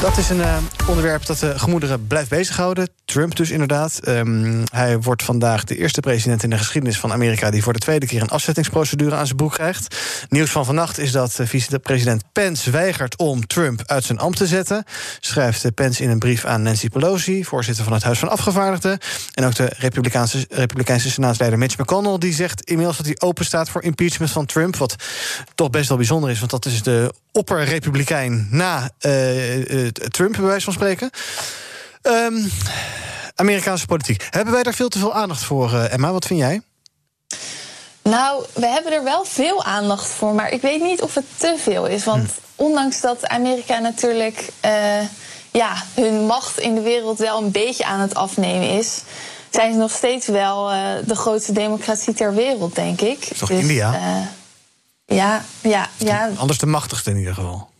Dat 0.00 0.18
is 0.18 0.28
een 0.28 0.38
uh, 0.38 0.56
onderwerp 0.86 1.26
dat 1.26 1.38
de 1.38 1.58
gemoederen 1.58 2.06
blijft 2.06 2.28
bezighouden. 2.28 2.88
Trump 3.04 3.36
dus 3.36 3.50
inderdaad. 3.50 4.00
Um, 4.08 4.62
hij 4.72 5.00
wordt 5.00 5.22
vandaag 5.22 5.64
de 5.64 5.76
eerste 5.76 6.00
president 6.00 6.42
in 6.42 6.50
de 6.50 6.58
geschiedenis 6.58 6.98
van 6.98 7.12
Amerika... 7.12 7.50
die 7.50 7.62
voor 7.62 7.72
de 7.72 7.78
tweede 7.78 8.06
keer 8.06 8.22
een 8.22 8.30
afzettingsprocedure 8.84 9.16
aan 9.16 9.26
zijn 9.26 9.36
boek 9.36 9.52
krijgt. 9.52 9.96
Nieuws 10.28 10.50
van 10.50 10.64
vannacht 10.64 10.98
is 10.98 11.12
dat 11.12 11.38
vicepresident 11.42 12.22
Pence 12.32 12.70
weigert 12.70 13.16
om 13.16 13.46
Trump 13.46 13.82
uit 13.86 14.04
zijn 14.04 14.18
ambt 14.18 14.36
te 14.36 14.46
zetten. 14.46 14.84
Schrijft 15.20 15.74
Pence 15.74 16.02
in 16.02 16.10
een 16.10 16.18
brief 16.18 16.44
aan 16.44 16.62
Nancy 16.62 16.88
Pelosi, 16.88 17.44
voorzitter 17.44 17.84
van 17.84 17.92
het 17.92 18.02
Huis 18.02 18.18
van 18.18 18.28
Afgevaardigden. 18.28 18.98
En 19.34 19.44
ook 19.44 19.54
de 19.54 19.72
Republikeinse, 19.78 20.46
Republikeinse 20.48 21.10
senaatsleider 21.10 21.58
Mitch 21.58 21.78
McConnell... 21.78 22.18
die 22.18 22.34
zegt 22.34 22.62
inmiddels 22.62 22.96
dat 22.96 23.06
hij 23.06 23.16
open 23.18 23.44
staat 23.44 23.68
voor 23.68 23.82
impeachment 23.82 24.30
van 24.30 24.46
Trump. 24.46 24.76
Wat 24.76 24.96
toch 25.54 25.70
best 25.70 25.88
wel 25.88 25.96
bijzonder 25.96 26.30
is, 26.30 26.38
want 26.38 26.50
dat 26.50 26.64
is 26.64 26.82
de 26.82 27.14
opperrepublikein 27.32 28.48
na 28.50 28.90
uh, 29.00 29.86
Trump, 29.86 30.32
bij 30.32 30.44
wijze 30.44 30.64
van 30.64 30.72
spreken. 30.72 31.10
Um, 32.02 32.50
Amerikaanse 33.34 33.86
politiek. 33.86 34.26
Hebben 34.30 34.52
wij 34.52 34.62
daar 34.62 34.74
veel 34.74 34.88
te 34.88 34.98
veel 34.98 35.14
aandacht 35.14 35.42
voor, 35.42 35.72
Emma? 35.74 36.12
Wat 36.12 36.26
vind 36.26 36.40
jij? 36.40 36.62
Nou, 38.10 38.44
we 38.54 38.66
hebben 38.66 38.92
er 38.92 39.04
wel 39.04 39.24
veel 39.24 39.64
aandacht 39.64 40.06
voor, 40.06 40.34
maar 40.34 40.50
ik 40.50 40.62
weet 40.62 40.82
niet 40.82 41.02
of 41.02 41.14
het 41.14 41.24
te 41.36 41.54
veel 41.58 41.86
is. 41.86 42.04
Want 42.04 42.30
hm. 42.30 42.62
ondanks 42.62 43.00
dat 43.00 43.26
Amerika 43.26 43.78
natuurlijk 43.78 44.48
uh, 44.64 45.00
ja, 45.50 45.82
hun 45.94 46.26
macht 46.26 46.58
in 46.58 46.74
de 46.74 46.80
wereld 46.80 47.18
wel 47.18 47.42
een 47.42 47.50
beetje 47.50 47.84
aan 47.84 48.00
het 48.00 48.14
afnemen 48.14 48.70
is, 48.70 49.02
zijn 49.50 49.72
ze 49.72 49.78
nog 49.78 49.90
steeds 49.90 50.26
wel 50.26 50.72
uh, 50.72 50.78
de 51.06 51.16
grootste 51.16 51.52
democratie 51.52 52.14
ter 52.14 52.34
wereld, 52.34 52.74
denk 52.74 53.00
ik. 53.00 53.24
Is 53.24 53.38
toch 53.38 53.48
dus, 53.48 53.60
India? 53.60 53.92
ja, 55.06 55.44
ja, 55.60 55.88
ja. 55.96 56.30
Anders 56.36 56.58
de 56.58 56.66
machtigste 56.66 57.10
in 57.10 57.16
ieder 57.16 57.34
geval. 57.34 57.70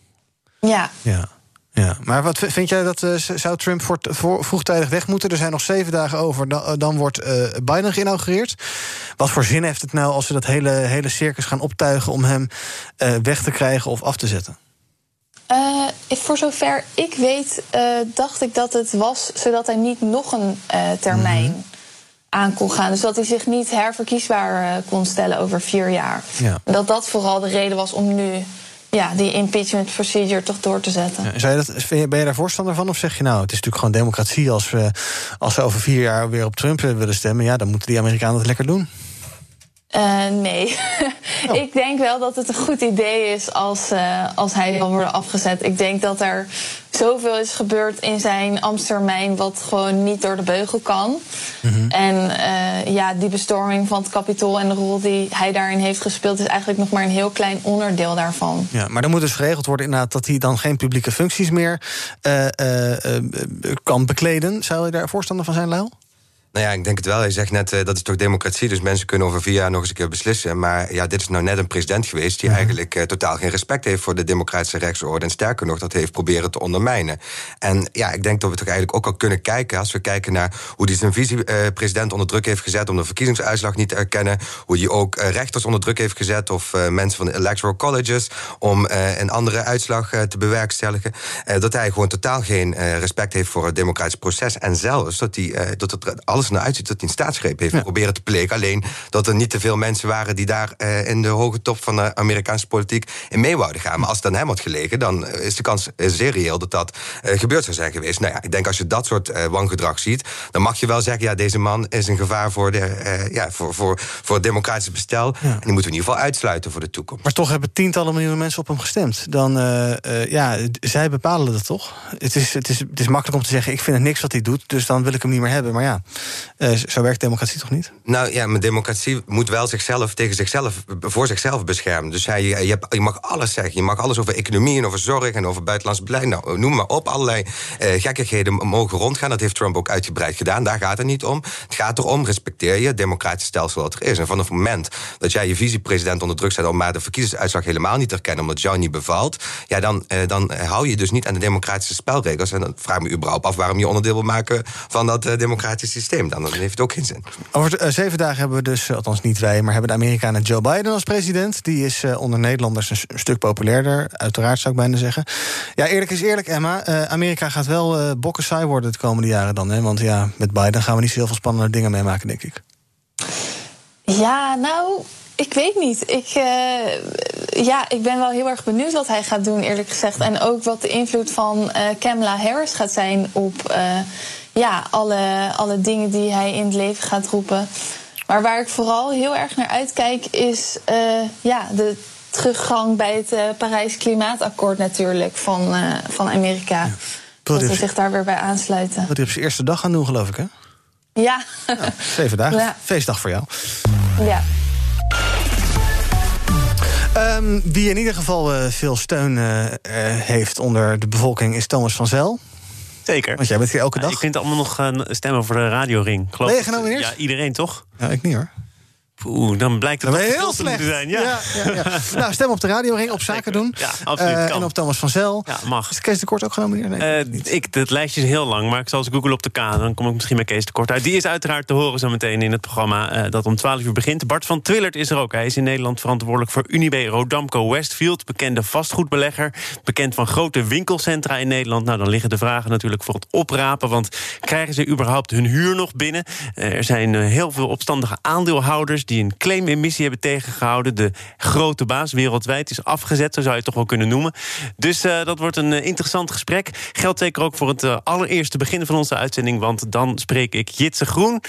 Ja. 0.61 0.91
Ja. 1.03 1.29
Ja, 1.77 1.97
maar 2.03 2.23
wat 2.23 2.39
vind 2.39 2.69
jij 2.69 2.83
dat 2.83 3.03
uh, 3.03 3.15
zou 3.17 3.57
Trump 3.57 3.83
voor, 3.83 3.99
voor, 4.01 4.45
vroegtijdig 4.45 4.89
weg 4.89 5.07
moeten? 5.07 5.31
Er 5.31 5.37
zijn 5.37 5.51
nog 5.51 5.61
zeven 5.61 5.93
dagen 5.93 6.19
over, 6.19 6.49
dan, 6.49 6.79
dan 6.79 6.97
wordt 6.97 7.27
uh, 7.27 7.47
Biden 7.63 7.93
geïnaugureerd. 7.93 8.55
Wat 9.17 9.31
voor 9.31 9.45
zin 9.45 9.63
heeft 9.63 9.81
het 9.81 9.93
nou 9.93 10.13
als 10.13 10.27
ze 10.27 10.33
dat 10.33 10.47
hele, 10.47 10.71
hele 10.71 11.09
circus 11.09 11.45
gaan 11.45 11.61
optuigen 11.61 12.13
om 12.13 12.25
hem 12.25 12.49
uh, 12.99 13.15
weg 13.23 13.43
te 13.43 13.51
krijgen 13.51 13.91
of 13.91 14.03
af 14.03 14.17
te 14.17 14.27
zetten? 14.27 14.57
voor 16.09 16.39
zover 16.39 16.85
ik 16.95 17.15
weet, 17.15 17.63
dacht 18.15 18.43
ik 18.43 18.55
dat 18.55 18.73
het 18.73 18.93
was 18.93 19.31
zodat 19.35 19.67
hij 19.67 19.77
niet 19.77 20.01
nog 20.01 20.33
een 20.33 20.59
termijn 21.01 21.45
mm 21.45 21.53
-hmm. 21.53 21.65
aan 22.29 22.55
kon 22.55 22.71
gaan. 22.71 22.91
Dus 22.91 23.01
dat 23.01 23.17
hij 23.17 23.25
zich 23.25 23.47
niet 23.47 23.71
herverkiesbaar 23.71 24.83
kon 24.89 25.07
stellen 25.07 25.39
over 25.39 25.61
vier 25.61 25.89
jaar. 25.89 26.23
Ja. 26.37 26.59
Dat 26.65 26.87
dat 26.87 27.09
vooral 27.09 27.41
de 27.41 27.49
reden 27.49 27.77
was 27.77 27.93
om 27.93 28.15
nu 28.15 28.45
ja, 28.95 29.15
die 29.15 29.33
impeachment 29.33 29.95
procedure 29.95 30.43
toch 30.43 30.61
door 30.61 30.81
te 30.81 30.91
zetten. 30.91 31.25
Ja, 31.37 31.51
je 31.51 31.57
dat, 31.57 32.09
ben 32.09 32.19
je 32.19 32.25
daar 32.25 32.35
voorstander 32.35 32.75
van? 32.75 32.89
Of 32.89 32.97
zeg 32.97 33.17
je 33.17 33.23
nou, 33.23 33.41
het 33.41 33.53
is 33.53 33.61
natuurlijk 33.61 33.85
gewoon 33.85 34.01
democratie. 34.01 34.51
Als 34.51 34.71
we, 34.71 34.91
als 35.39 35.57
we 35.57 35.63
over 35.63 35.81
vier 35.81 36.03
jaar 36.03 36.31
weer 36.31 36.45
op 36.45 36.57
Trump 36.57 36.81
willen 36.81 37.15
stemmen, 37.15 37.45
ja, 37.45 37.57
dan 37.57 37.69
moeten 37.69 37.89
die 37.89 37.99
Amerikanen 37.99 38.37
het 38.37 38.47
lekker 38.47 38.67
doen. 38.67 38.89
Uh, 39.97 40.29
nee. 40.29 40.77
Oh. 41.49 41.57
ik 41.57 41.73
denk 41.73 41.99
wel 41.99 42.19
dat 42.19 42.37
het 42.37 42.49
een 42.49 42.55
goed 42.55 42.81
idee 42.81 43.33
is 43.33 43.53
als, 43.53 43.93
uh, 43.93 44.29
als 44.35 44.55
hij 44.55 44.73
wil 44.73 44.89
worden 44.89 45.13
afgezet. 45.13 45.63
Ik 45.63 45.79
denk 45.79 46.03
dat 46.03 46.21
er 46.21 46.47
zoveel 46.91 47.39
is 47.39 47.53
gebeurd 47.53 48.01
in 48.01 48.21
zijn 48.21 48.61
ambtstermijn 48.61 49.37
wat 49.37 49.65
gewoon 49.69 50.05
niet 50.05 50.23
door 50.23 50.37
de 50.37 50.43
beugel 50.43 50.79
kan. 50.79 51.11
Mm 51.61 51.73
-hmm. 51.73 51.91
En 51.91 52.15
uh, 52.15 52.95
ja, 52.95 53.15
die 53.15 53.29
bestorming 53.29 53.89
van 53.89 54.03
het 54.03 54.11
kapitool 54.11 54.61
en 54.61 54.69
de 54.69 54.75
rol 54.75 55.01
die 55.01 55.29
hij 55.31 55.53
daarin 55.53 55.79
heeft 55.79 56.01
gespeeld, 56.01 56.39
is 56.39 56.47
eigenlijk 56.47 56.79
nog 56.79 56.91
maar 56.91 57.03
een 57.03 57.11
heel 57.11 57.31
klein 57.31 57.59
onderdeel 57.63 58.15
daarvan. 58.15 58.67
Ja, 58.71 58.89
maar 58.89 59.03
dan 59.03 59.11
moet 59.11 59.21
dus 59.21 59.33
geregeld 59.35 59.67
worden 59.67 59.87
inderdaad 59.87 60.13
dat 60.13 60.27
hij 60.27 60.39
dan 60.39 60.59
geen 60.59 60.77
publieke 60.77 61.13
functies 61.13 61.51
meer 61.51 61.81
kan 63.83 64.07
bekleden. 64.07 64.63
Zou 64.63 64.85
je 64.85 64.91
daar 64.91 65.09
voorstander 65.09 65.45
van 65.45 65.55
zijn, 65.55 65.69
Lau? 65.69 65.89
Nou 66.55 66.67
ja, 66.67 66.73
ik 66.73 66.85
denk 66.85 66.97
het 66.97 67.07
wel. 67.07 67.25
Je 67.25 67.31
zegt 67.31 67.51
net, 67.51 67.73
uh, 67.73 67.85
dat 67.85 67.97
is 67.97 68.03
toch 68.03 68.17
democratie, 68.17 68.69
dus 68.69 68.81
mensen 68.81 69.07
kunnen 69.07 69.27
over 69.27 69.43
vier 69.43 69.55
jaar 69.55 69.71
nog 69.71 69.81
eens 69.81 69.89
een 69.89 69.95
keer 69.95 70.09
beslissen. 70.09 70.59
Maar 70.59 70.95
ja, 70.95 71.07
dit 71.07 71.21
is 71.21 71.29
nou 71.29 71.43
net 71.45 71.59
een 71.59 71.67
president 71.67 72.07
geweest 72.07 72.41
die 72.41 72.49
mm. 72.49 72.55
eigenlijk 72.55 72.95
uh, 72.95 73.03
totaal 73.03 73.37
geen 73.37 73.51
respect 73.51 73.85
heeft 73.85 74.03
voor 74.03 74.15
de 74.15 74.25
democratische 74.25 74.79
rechtsorde. 74.79 75.25
En 75.25 75.31
sterker 75.31 75.67
nog, 75.67 75.79
dat 75.79 75.93
heeft 75.93 76.13
proberen 76.13 76.51
te 76.51 76.59
ondermijnen. 76.59 77.19
En 77.59 77.89
ja, 77.93 78.13
ik 78.13 78.23
denk 78.23 78.41
dat 78.41 78.51
we 78.51 78.57
toch 78.57 78.67
eigenlijk 78.67 78.97
ook 78.97 79.07
al 79.07 79.15
kunnen 79.15 79.43
kijken, 79.43 79.79
als 79.79 79.93
we 79.93 79.99
kijken 79.99 80.33
naar 80.33 80.61
hoe 80.77 80.87
hij 80.87 80.97
zijn 80.97 81.13
vicepresident 81.13 82.13
onder 82.13 82.27
druk 82.27 82.47
heeft 82.47 82.63
gezet 82.63 82.89
om 82.89 82.97
de 82.97 83.05
verkiezingsuitslag 83.05 83.75
niet 83.75 83.89
te 83.89 83.95
erkennen. 83.95 84.39
Hoe 84.67 84.79
hij 84.79 84.89
ook 84.89 85.17
uh, 85.17 85.31
rechters 85.31 85.65
onder 85.65 85.81
druk 85.81 85.99
heeft 85.99 86.17
gezet 86.17 86.51
of 86.51 86.73
mensen 86.91 87.17
van 87.17 87.27
de 87.27 87.35
electoral 87.35 87.77
colleges 87.77 88.31
om 88.59 88.87
een 89.17 89.31
andere 89.31 89.65
uitslag 89.65 90.11
te 90.29 90.39
bewerkstelligen. 90.39 91.13
dat 91.59 91.73
hij 91.73 91.91
gewoon 91.91 92.09
totaal 92.09 92.43
geen 92.43 92.99
respect 92.99 93.33
heeft 93.33 93.49
voor 93.49 93.67
het 93.67 93.77
democratisch 93.77 94.15
proces. 94.15 94.59
En 94.59 94.77
zelfs 94.77 95.19
dat 95.19 95.37
hij 95.37 95.75
dat 95.77 95.91
het 95.91 96.27
alles 96.27 96.44
alles 96.45 96.59
naar 96.59 96.67
uitziet 96.67 96.89
dat 96.89 97.01
hij 97.01 97.09
een 97.09 97.15
staatsgreep 97.15 97.59
heeft 97.59 97.73
ja. 97.73 97.81
proberen 97.81 98.15
te 98.15 98.23
plegen. 98.23 98.57
Alleen 98.57 98.85
dat 99.11 99.27
er 99.27 99.35
niet 99.35 99.51
te 99.51 99.61
veel 99.61 99.77
mensen 99.77 100.09
waren 100.09 100.37
die 100.37 100.47
daar 100.47 100.73
uh, 100.79 101.09
in 101.09 101.23
de 101.23 101.29
hoge 101.29 101.63
top 101.63 101.83
van 101.83 101.97
de 101.97 102.15
Amerikaanse 102.15 102.67
politiek 102.67 103.11
in 103.29 103.41
mee 103.41 103.57
wouden 103.57 103.81
gaan. 103.81 104.01
Maar 104.01 104.09
als 104.09 104.17
het 104.17 104.27
aan 104.27 104.35
hem 104.35 104.49
had 104.49 104.61
gelegen, 104.61 104.99
dan 104.99 105.29
is 105.29 105.55
de 105.55 105.63
kans 105.63 105.89
zeer 105.97 106.31
reëel 106.31 106.59
dat 106.59 106.71
dat 106.71 106.97
uh, 107.25 107.39
gebeurd 107.39 107.65
zou 107.65 107.77
zijn 107.77 107.93
geweest. 107.93 108.21
Nou 108.21 108.33
ja, 108.33 108.43
ik 108.43 108.51
denk 108.51 108.67
als 108.67 108.79
je 108.79 108.87
dat 108.87 109.07
soort 109.07 109.29
uh, 109.29 109.45
wangedrag 109.45 109.99
ziet, 109.99 110.29
dan 110.51 110.63
mag 110.63 110.81
je 110.81 110.87
wel 110.87 111.03
zeggen: 111.03 111.25
ja, 111.25 111.35
deze 111.35 111.59
man 111.59 111.87
is 111.89 112.07
een 112.07 112.17
gevaar 112.17 112.53
voor, 112.53 112.71
de, 112.71 113.29
ja, 113.33 113.51
voor, 113.51 113.75
voor, 113.75 113.99
voor 114.23 114.35
het 114.35 114.45
democratische 114.45 114.91
bestel. 114.91 115.35
Ja. 115.41 115.49
En 115.49 115.61
die 115.61 115.73
moeten 115.73 115.75
we 115.75 115.81
in 115.81 115.93
ieder 115.93 116.05
geval 116.05 116.17
uitsluiten 116.17 116.71
voor 116.71 116.81
de 116.81 116.91
toekomst. 116.91 117.25
Maar 117.25 117.33
toch 117.33 117.49
hebben 117.49 117.73
tientallen 117.73 118.13
miljoenen 118.13 118.39
mensen 118.39 118.61
op 118.61 118.67
hem 118.67 118.79
gestemd. 118.79 119.33
Dan, 119.33 119.53
ja, 120.29 120.59
zij 120.81 121.11
bepalen 121.11 121.53
dat 121.53 121.67
toch? 121.67 121.95
Het 122.19 122.37
is, 122.37 122.55
het, 122.55 122.69
is, 122.69 122.79
het 122.79 123.01
is 123.01 123.09
makkelijk 123.09 123.37
om 123.37 123.43
te 123.43 123.51
zeggen: 123.51 123.73
ik 123.73 123.81
vind 123.81 123.97
het 123.97 124.07
niks 124.07 124.21
wat 124.21 124.33
hij 124.33 124.41
doet, 124.41 124.63
dus 124.67 124.87
dan 124.87 125.03
wil 125.03 125.13
ik 125.13 125.23
hem 125.23 125.31
niet 125.31 125.41
meer 125.41 125.51
hebben. 125.51 125.73
Maar 125.73 125.83
ja, 125.83 126.03
uh, 126.59 126.71
zo 126.71 127.03
werkt 127.03 127.21
democratie 127.21 127.61
toch 127.61 127.71
niet? 127.71 127.93
Nou 128.05 128.33
ja, 128.33 128.47
maar 128.47 128.61
democratie 128.61 129.23
moet 129.27 129.49
wel 129.49 129.67
zichzelf 129.67 130.15
tegen 130.15 130.35
zichzelf, 130.35 130.85
voor 131.01 131.27
zichzelf 131.27 131.65
beschermen. 131.65 132.11
Dus 132.11 132.27
hij, 132.27 132.43
je, 132.43 132.79
je 132.89 133.01
mag 133.01 133.23
alles 133.23 133.53
zeggen. 133.53 133.75
Je 133.75 133.83
mag 133.83 133.99
alles 133.99 134.19
over 134.19 134.35
economie 134.35 134.79
en 134.79 134.87
over 134.87 134.99
zorg 134.99 135.35
en 135.35 135.47
over 135.47 135.63
buitenlands 135.63 136.03
beleid. 136.03 136.27
Nou, 136.27 136.59
noem 136.59 136.75
maar 136.75 136.87
op. 136.87 137.09
Allerlei 137.09 137.43
uh, 137.43 138.01
gekkigheden 138.01 138.55
mogen 138.55 138.99
rondgaan. 138.99 139.31
Dat 139.31 139.41
heeft 139.41 139.55
Trump 139.55 139.77
ook 139.77 139.89
uitgebreid 139.89 140.37
gedaan. 140.37 140.65
Daar 140.65 140.79
gaat 140.79 140.99
het 140.99 141.07
niet 141.07 141.25
om. 141.25 141.43
Het 141.63 141.75
gaat 141.75 141.99
erom, 141.99 142.25
respecteer 142.25 142.77
je 142.77 142.87
het 142.87 142.97
democratisch 142.97 143.47
stelsel 143.47 143.83
wat 143.83 143.95
er 143.95 144.03
is. 144.03 144.19
En 144.19 144.27
van 144.27 144.39
het 144.39 144.49
moment 144.49 144.89
dat 145.19 145.33
jij 145.33 145.49
je 145.49 145.57
vicepresident 145.57 146.23
onder 146.23 146.37
druk 146.37 146.53
zet 146.53 146.67
om 146.67 146.77
maar 146.77 146.93
de 146.93 147.01
verkiezingsuitslag 147.01 147.65
helemaal 147.65 147.97
niet 147.97 148.09
te 148.09 148.15
erkennen, 148.15 148.43
omdat 148.45 148.61
jou 148.61 148.79
niet 148.79 148.91
bevalt, 148.91 149.45
ja, 149.67 149.81
dan, 149.81 150.05
uh, 150.09 150.19
dan 150.27 150.53
hou 150.53 150.89
je 150.89 150.97
dus 150.97 151.11
niet 151.11 151.27
aan 151.27 151.35
de 151.35 151.41
democratische 151.41 151.95
spelregels. 151.95 152.53
En 152.53 152.61
dan 152.61 152.73
vraag 152.77 153.01
me 153.01 153.11
überhaupt 153.11 153.47
af 153.47 153.57
waarom 153.57 153.79
je 153.79 153.89
onderdeel 153.89 154.15
wil 154.15 154.23
maken 154.23 154.63
van 154.89 155.07
dat 155.07 155.23
democratische 155.23 155.99
systeem. 155.99 156.24
Dan 156.29 156.53
heeft 156.53 156.71
het 156.71 156.81
ook 156.81 156.93
geen 156.93 157.05
zin. 157.05 157.25
Over 157.51 157.83
uh, 157.83 157.89
zeven 157.89 158.19
dagen 158.19 158.39
hebben 158.39 158.57
we 158.57 158.63
dus, 158.63 158.93
althans 158.93 159.21
niet 159.21 159.39
wij, 159.39 159.63
maar 159.63 159.73
hebben 159.73 159.91
de 159.91 160.05
Amerikanen 160.05 160.43
Joe 160.43 160.61
Biden 160.61 160.93
als 160.93 161.03
president. 161.03 161.65
Die 161.65 161.85
is 161.85 162.05
uh, 162.05 162.21
onder 162.21 162.39
Nederlanders 162.39 162.91
een, 162.91 162.97
een, 163.07 163.19
stuk 163.19 163.39
populairder, 163.39 164.09
uiteraard 164.13 164.59
zou 164.59 164.75
ik 164.75 164.81
bijna 164.81 164.97
zeggen. 164.97 165.25
Ja, 165.75 165.87
eerlijk 165.87 166.11
is 166.11 166.23
eerlijk, 166.23 166.47
Emma. 166.47 166.89
Uh, 166.89 167.03
Amerika 167.03 167.49
gaat 167.49 167.67
wel 167.67 168.19
bokken 168.19 168.45
saai 168.45 168.67
worden 168.67 168.93
de 168.93 168.99
komende 168.99 169.29
jaren 169.29 169.55
dan. 169.55 169.71
Hè? 169.71 169.81
Want 169.81 170.01
ja, 170.01 170.29
met 170.37 170.53
Biden 170.53 170.83
gaan 170.83 170.95
we 170.95 171.01
niet 171.01 171.11
zo 171.11 171.17
heel 171.17 171.27
veel 171.27 171.37
spannende 171.37 171.71
dingen 171.71 171.91
meemaken, 171.91 172.29
denk 172.29 172.43
ik. 172.43 172.63
Ja, 174.03 174.55
nou, 174.55 175.03
ik 175.35 175.55
weet 175.55 175.75
niet. 175.75 176.11
Ik, 176.11 176.35
uh, 176.37 177.65
ja, 177.65 177.89
ik 177.89 178.03
ben 178.03 178.19
wel 178.19 178.31
heel 178.31 178.49
erg 178.49 178.65
benieuwd 178.65 178.93
wat 178.93 179.07
hij 179.07 179.23
gaat 179.23 179.45
doen, 179.45 179.61
eerlijk 179.61 179.89
gezegd. 179.89 180.21
En 180.21 180.41
ook 180.41 180.63
wat 180.63 180.83
de 180.83 180.89
invloed 180.89 181.31
van 181.31 181.59
uh, 181.59 181.89
Kamala 181.99 182.37
Harris 182.37 182.73
gaat 182.73 182.93
zijn 182.93 183.27
op 183.33 183.55
uh, 183.71 183.99
ja, 184.55 184.87
alle, 184.91 185.53
alle 185.57 185.81
dingen 185.81 186.11
die 186.11 186.33
hij 186.33 186.55
in 186.55 186.65
het 186.65 186.75
leven 186.75 187.03
gaat 187.03 187.27
roepen. 187.27 187.69
Maar 188.27 188.43
waar 188.43 188.61
ik 188.61 188.69
vooral 188.69 189.11
heel 189.11 189.37
erg 189.37 189.57
naar 189.57 189.69
uitkijk, 189.69 190.27
is 190.27 190.79
ja, 191.41 191.69
de 191.73 191.97
teruggang 192.31 192.97
bij 192.97 193.25
het 193.27 193.59
Parijs 193.59 193.97
Klimaatakkoord 193.97 194.79
natuurlijk 194.79 195.37
van, 195.37 195.75
van 196.09 196.29
Amerika. 196.29 196.91
dat 197.43 197.63
we 197.63 197.75
zich 197.75 197.95
daar 197.95 198.11
weer 198.11 198.25
bij 198.25 198.37
aansluiten. 198.37 199.07
Wat 199.09 199.17
hij 199.17 199.27
op 199.27 199.33
zijn 199.33 199.45
eerste 199.45 199.65
dag 199.65 199.81
gaan 199.81 199.93
doen, 199.93 200.07
geloof 200.07 200.29
ik, 200.29 200.37
hè? 200.37 200.45
Ja. 201.15 201.43
Zeven 202.17 202.37
dagen. 202.37 202.59
Ja. 202.59 202.77
Feestdag 202.85 203.21
voor 203.21 203.31
jou. 203.31 203.45
Ja. 204.21 204.43
Ehm, 207.15 207.61
wie 207.65 207.91
in 207.91 207.97
ieder 207.97 208.15
geval 208.15 208.55
eh, 208.55 208.67
veel 208.69 208.97
steun 208.97 209.39
eh, 209.39 209.65
eh, 209.65 209.77
heeft 210.21 210.59
onder 210.59 210.99
de 210.99 211.09
bevolking 211.09 211.55
is 211.55 211.67
Thomas 211.67 211.95
van 211.95 212.07
Zel. 212.07 212.39
Zeker. 213.05 213.37
Want 213.37 213.49
jij 213.49 213.59
bent 213.59 213.71
hier 213.71 213.81
elke 213.81 213.99
dag. 213.99 214.11
je 214.11 214.17
kunt 214.17 214.37
allemaal 214.37 214.57
nog 214.57 214.93
stemmen 215.11 215.45
voor 215.45 215.57
de 215.57 215.69
radioring. 215.69 216.27
Geloof 216.31 216.51
Ben 216.51 216.59
je 216.61 216.65
genomineerd? 216.65 217.01
Ja, 217.01 217.15
iedereen 217.17 217.53
toch? 217.53 217.87
Ja, 217.99 218.09
ik 218.09 218.23
niet 218.23 218.35
hoor. 218.35 218.51
Oeh, 219.27 219.59
dan 219.59 219.79
blijkt 219.79 220.03
het 220.03 220.11
Dan 220.13 220.21
heel 220.21 220.51
te 220.51 220.55
slecht. 220.57 220.69
moeten 220.79 220.87
zijn. 220.95 221.09
Ja. 221.09 221.21
Ja, 221.21 221.39
ja, 221.65 221.73
ja. 221.75 221.99
nou, 222.21 222.33
stem 222.33 222.51
op 222.51 222.61
de 222.61 222.67
radioring, 222.67 223.11
op 223.11 223.23
zaken 223.23 223.53
doen. 223.53 223.75
Ja, 223.79 223.91
absoluut, 224.05 224.33
Eh, 224.37 224.47
kan. 224.47 224.57
en 224.57 224.65
op 224.65 224.73
Thomas 224.73 224.97
van 224.99 225.09
Zel. 225.09 225.43
Ja, 225.47 225.59
mag. 225.67 225.91
Is 225.91 226.01
Kees 226.01 226.19
de 226.19 226.27
Kort 226.27 226.45
ook 226.45 226.53
genomineerd? 226.53 226.89
Nee. 226.89 227.25
Eh, 227.45 227.55
ik, 227.55 227.67
het 227.71 227.91
lijstje 227.91 228.23
is 228.23 228.29
heel 228.29 228.47
lang, 228.47 228.71
maar 228.71 228.81
ik 228.81 228.89
zal 228.89 228.99
eens 228.99 229.09
googlen 229.13 229.33
op 229.33 229.43
de 229.43 229.51
K. 229.51 229.55
Dan 229.55 229.95
kom 229.95 230.07
ik 230.07 230.15
misschien 230.15 230.37
bij 230.37 230.45
Kees 230.45 230.65
tekort 230.65 230.91
uit. 230.91 231.03
Die 231.03 231.17
is 231.17 231.27
uiteraard 231.27 231.67
te 231.67 231.73
horen 231.73 231.99
zo 231.99 232.09
meteen 232.09 232.43
in 232.43 232.53
het 232.53 232.61
programma 232.61 233.11
eh, 233.11 233.31
dat 233.31 233.47
om 233.47 233.57
12 233.57 233.81
uur 233.81 233.93
begint. 233.93 234.27
Bart 234.27 234.47
van 234.47 234.63
Twillert 234.63 234.97
is 234.97 235.11
er 235.11 235.17
ook. 235.17 235.33
Hij 235.33 235.47
is 235.47 235.57
in 235.57 235.65
Nederland 235.65 236.01
verantwoordelijk 236.01 236.51
voor 236.51 236.65
Unibe 236.67 237.07
Rodamco 237.07 237.71
Westfield. 237.71 238.25
Bekende 238.25 238.63
vastgoedbelegger. 238.63 239.55
Bekend 239.85 240.15
van 240.15 240.27
grote 240.27 240.65
winkelcentra 240.65 241.37
in 241.37 241.49
Nederland. 241.49 241.85
Nou, 241.85 241.99
dan 241.99 242.09
liggen 242.09 242.31
de 242.31 242.39
vragen 242.39 242.71
natuurlijk 242.71 243.03
voor 243.03 243.15
het 243.15 243.27
oprapen. 243.31 243.89
Want 243.89 244.09
krijgen 244.41 244.75
ze 244.75 244.87
überhaupt 244.87 245.31
hun 245.31 245.47
huur 245.47 245.75
nog 245.75 245.93
binnen? 245.95 246.25
Er 246.55 246.85
zijn 246.85 247.15
heel 247.15 247.51
veel 247.51 247.69
opstandige 247.69 248.19
aandeelhouders... 248.21 249.05
die 249.05 249.14
een 249.23 249.37
claimemissie 249.37 250.03
hebben 250.03 250.21
tegengehouden. 250.21 250.95
De 250.95 251.11
grote 251.37 251.85
baas 251.85 252.13
wereldwijd 252.13 252.71
is 252.71 252.85
afgezet, 252.85 253.35
zo 253.35 253.41
zou 253.41 253.57
je 253.57 253.63
toch 253.63 253.75
wel 253.75 253.85
kunnen 253.85 254.09
noemen. 254.09 254.33
Dus 254.77 255.05
eh, 255.05 255.25
dat 255.25 255.39
wordt 255.39 255.57
een 255.57 255.73
eh, 255.73 255.87
interessant 255.87 256.31
gesprek. 256.31 256.91
Geldt 256.93 257.19
zeker 257.19 257.43
ook 257.43 257.57
voor 257.57 257.69
het 257.69 257.83
eh, 257.83 257.97
allereerste 258.05 258.59
begin 258.59 258.87
van 258.87 258.97
onze 258.97 259.15
uitzending... 259.15 259.61
want 259.61 259.93
dan 259.93 260.19
spreek 260.19 260.55
ik 260.55 260.69
Jitse 260.69 261.07
Groen, 261.07 261.43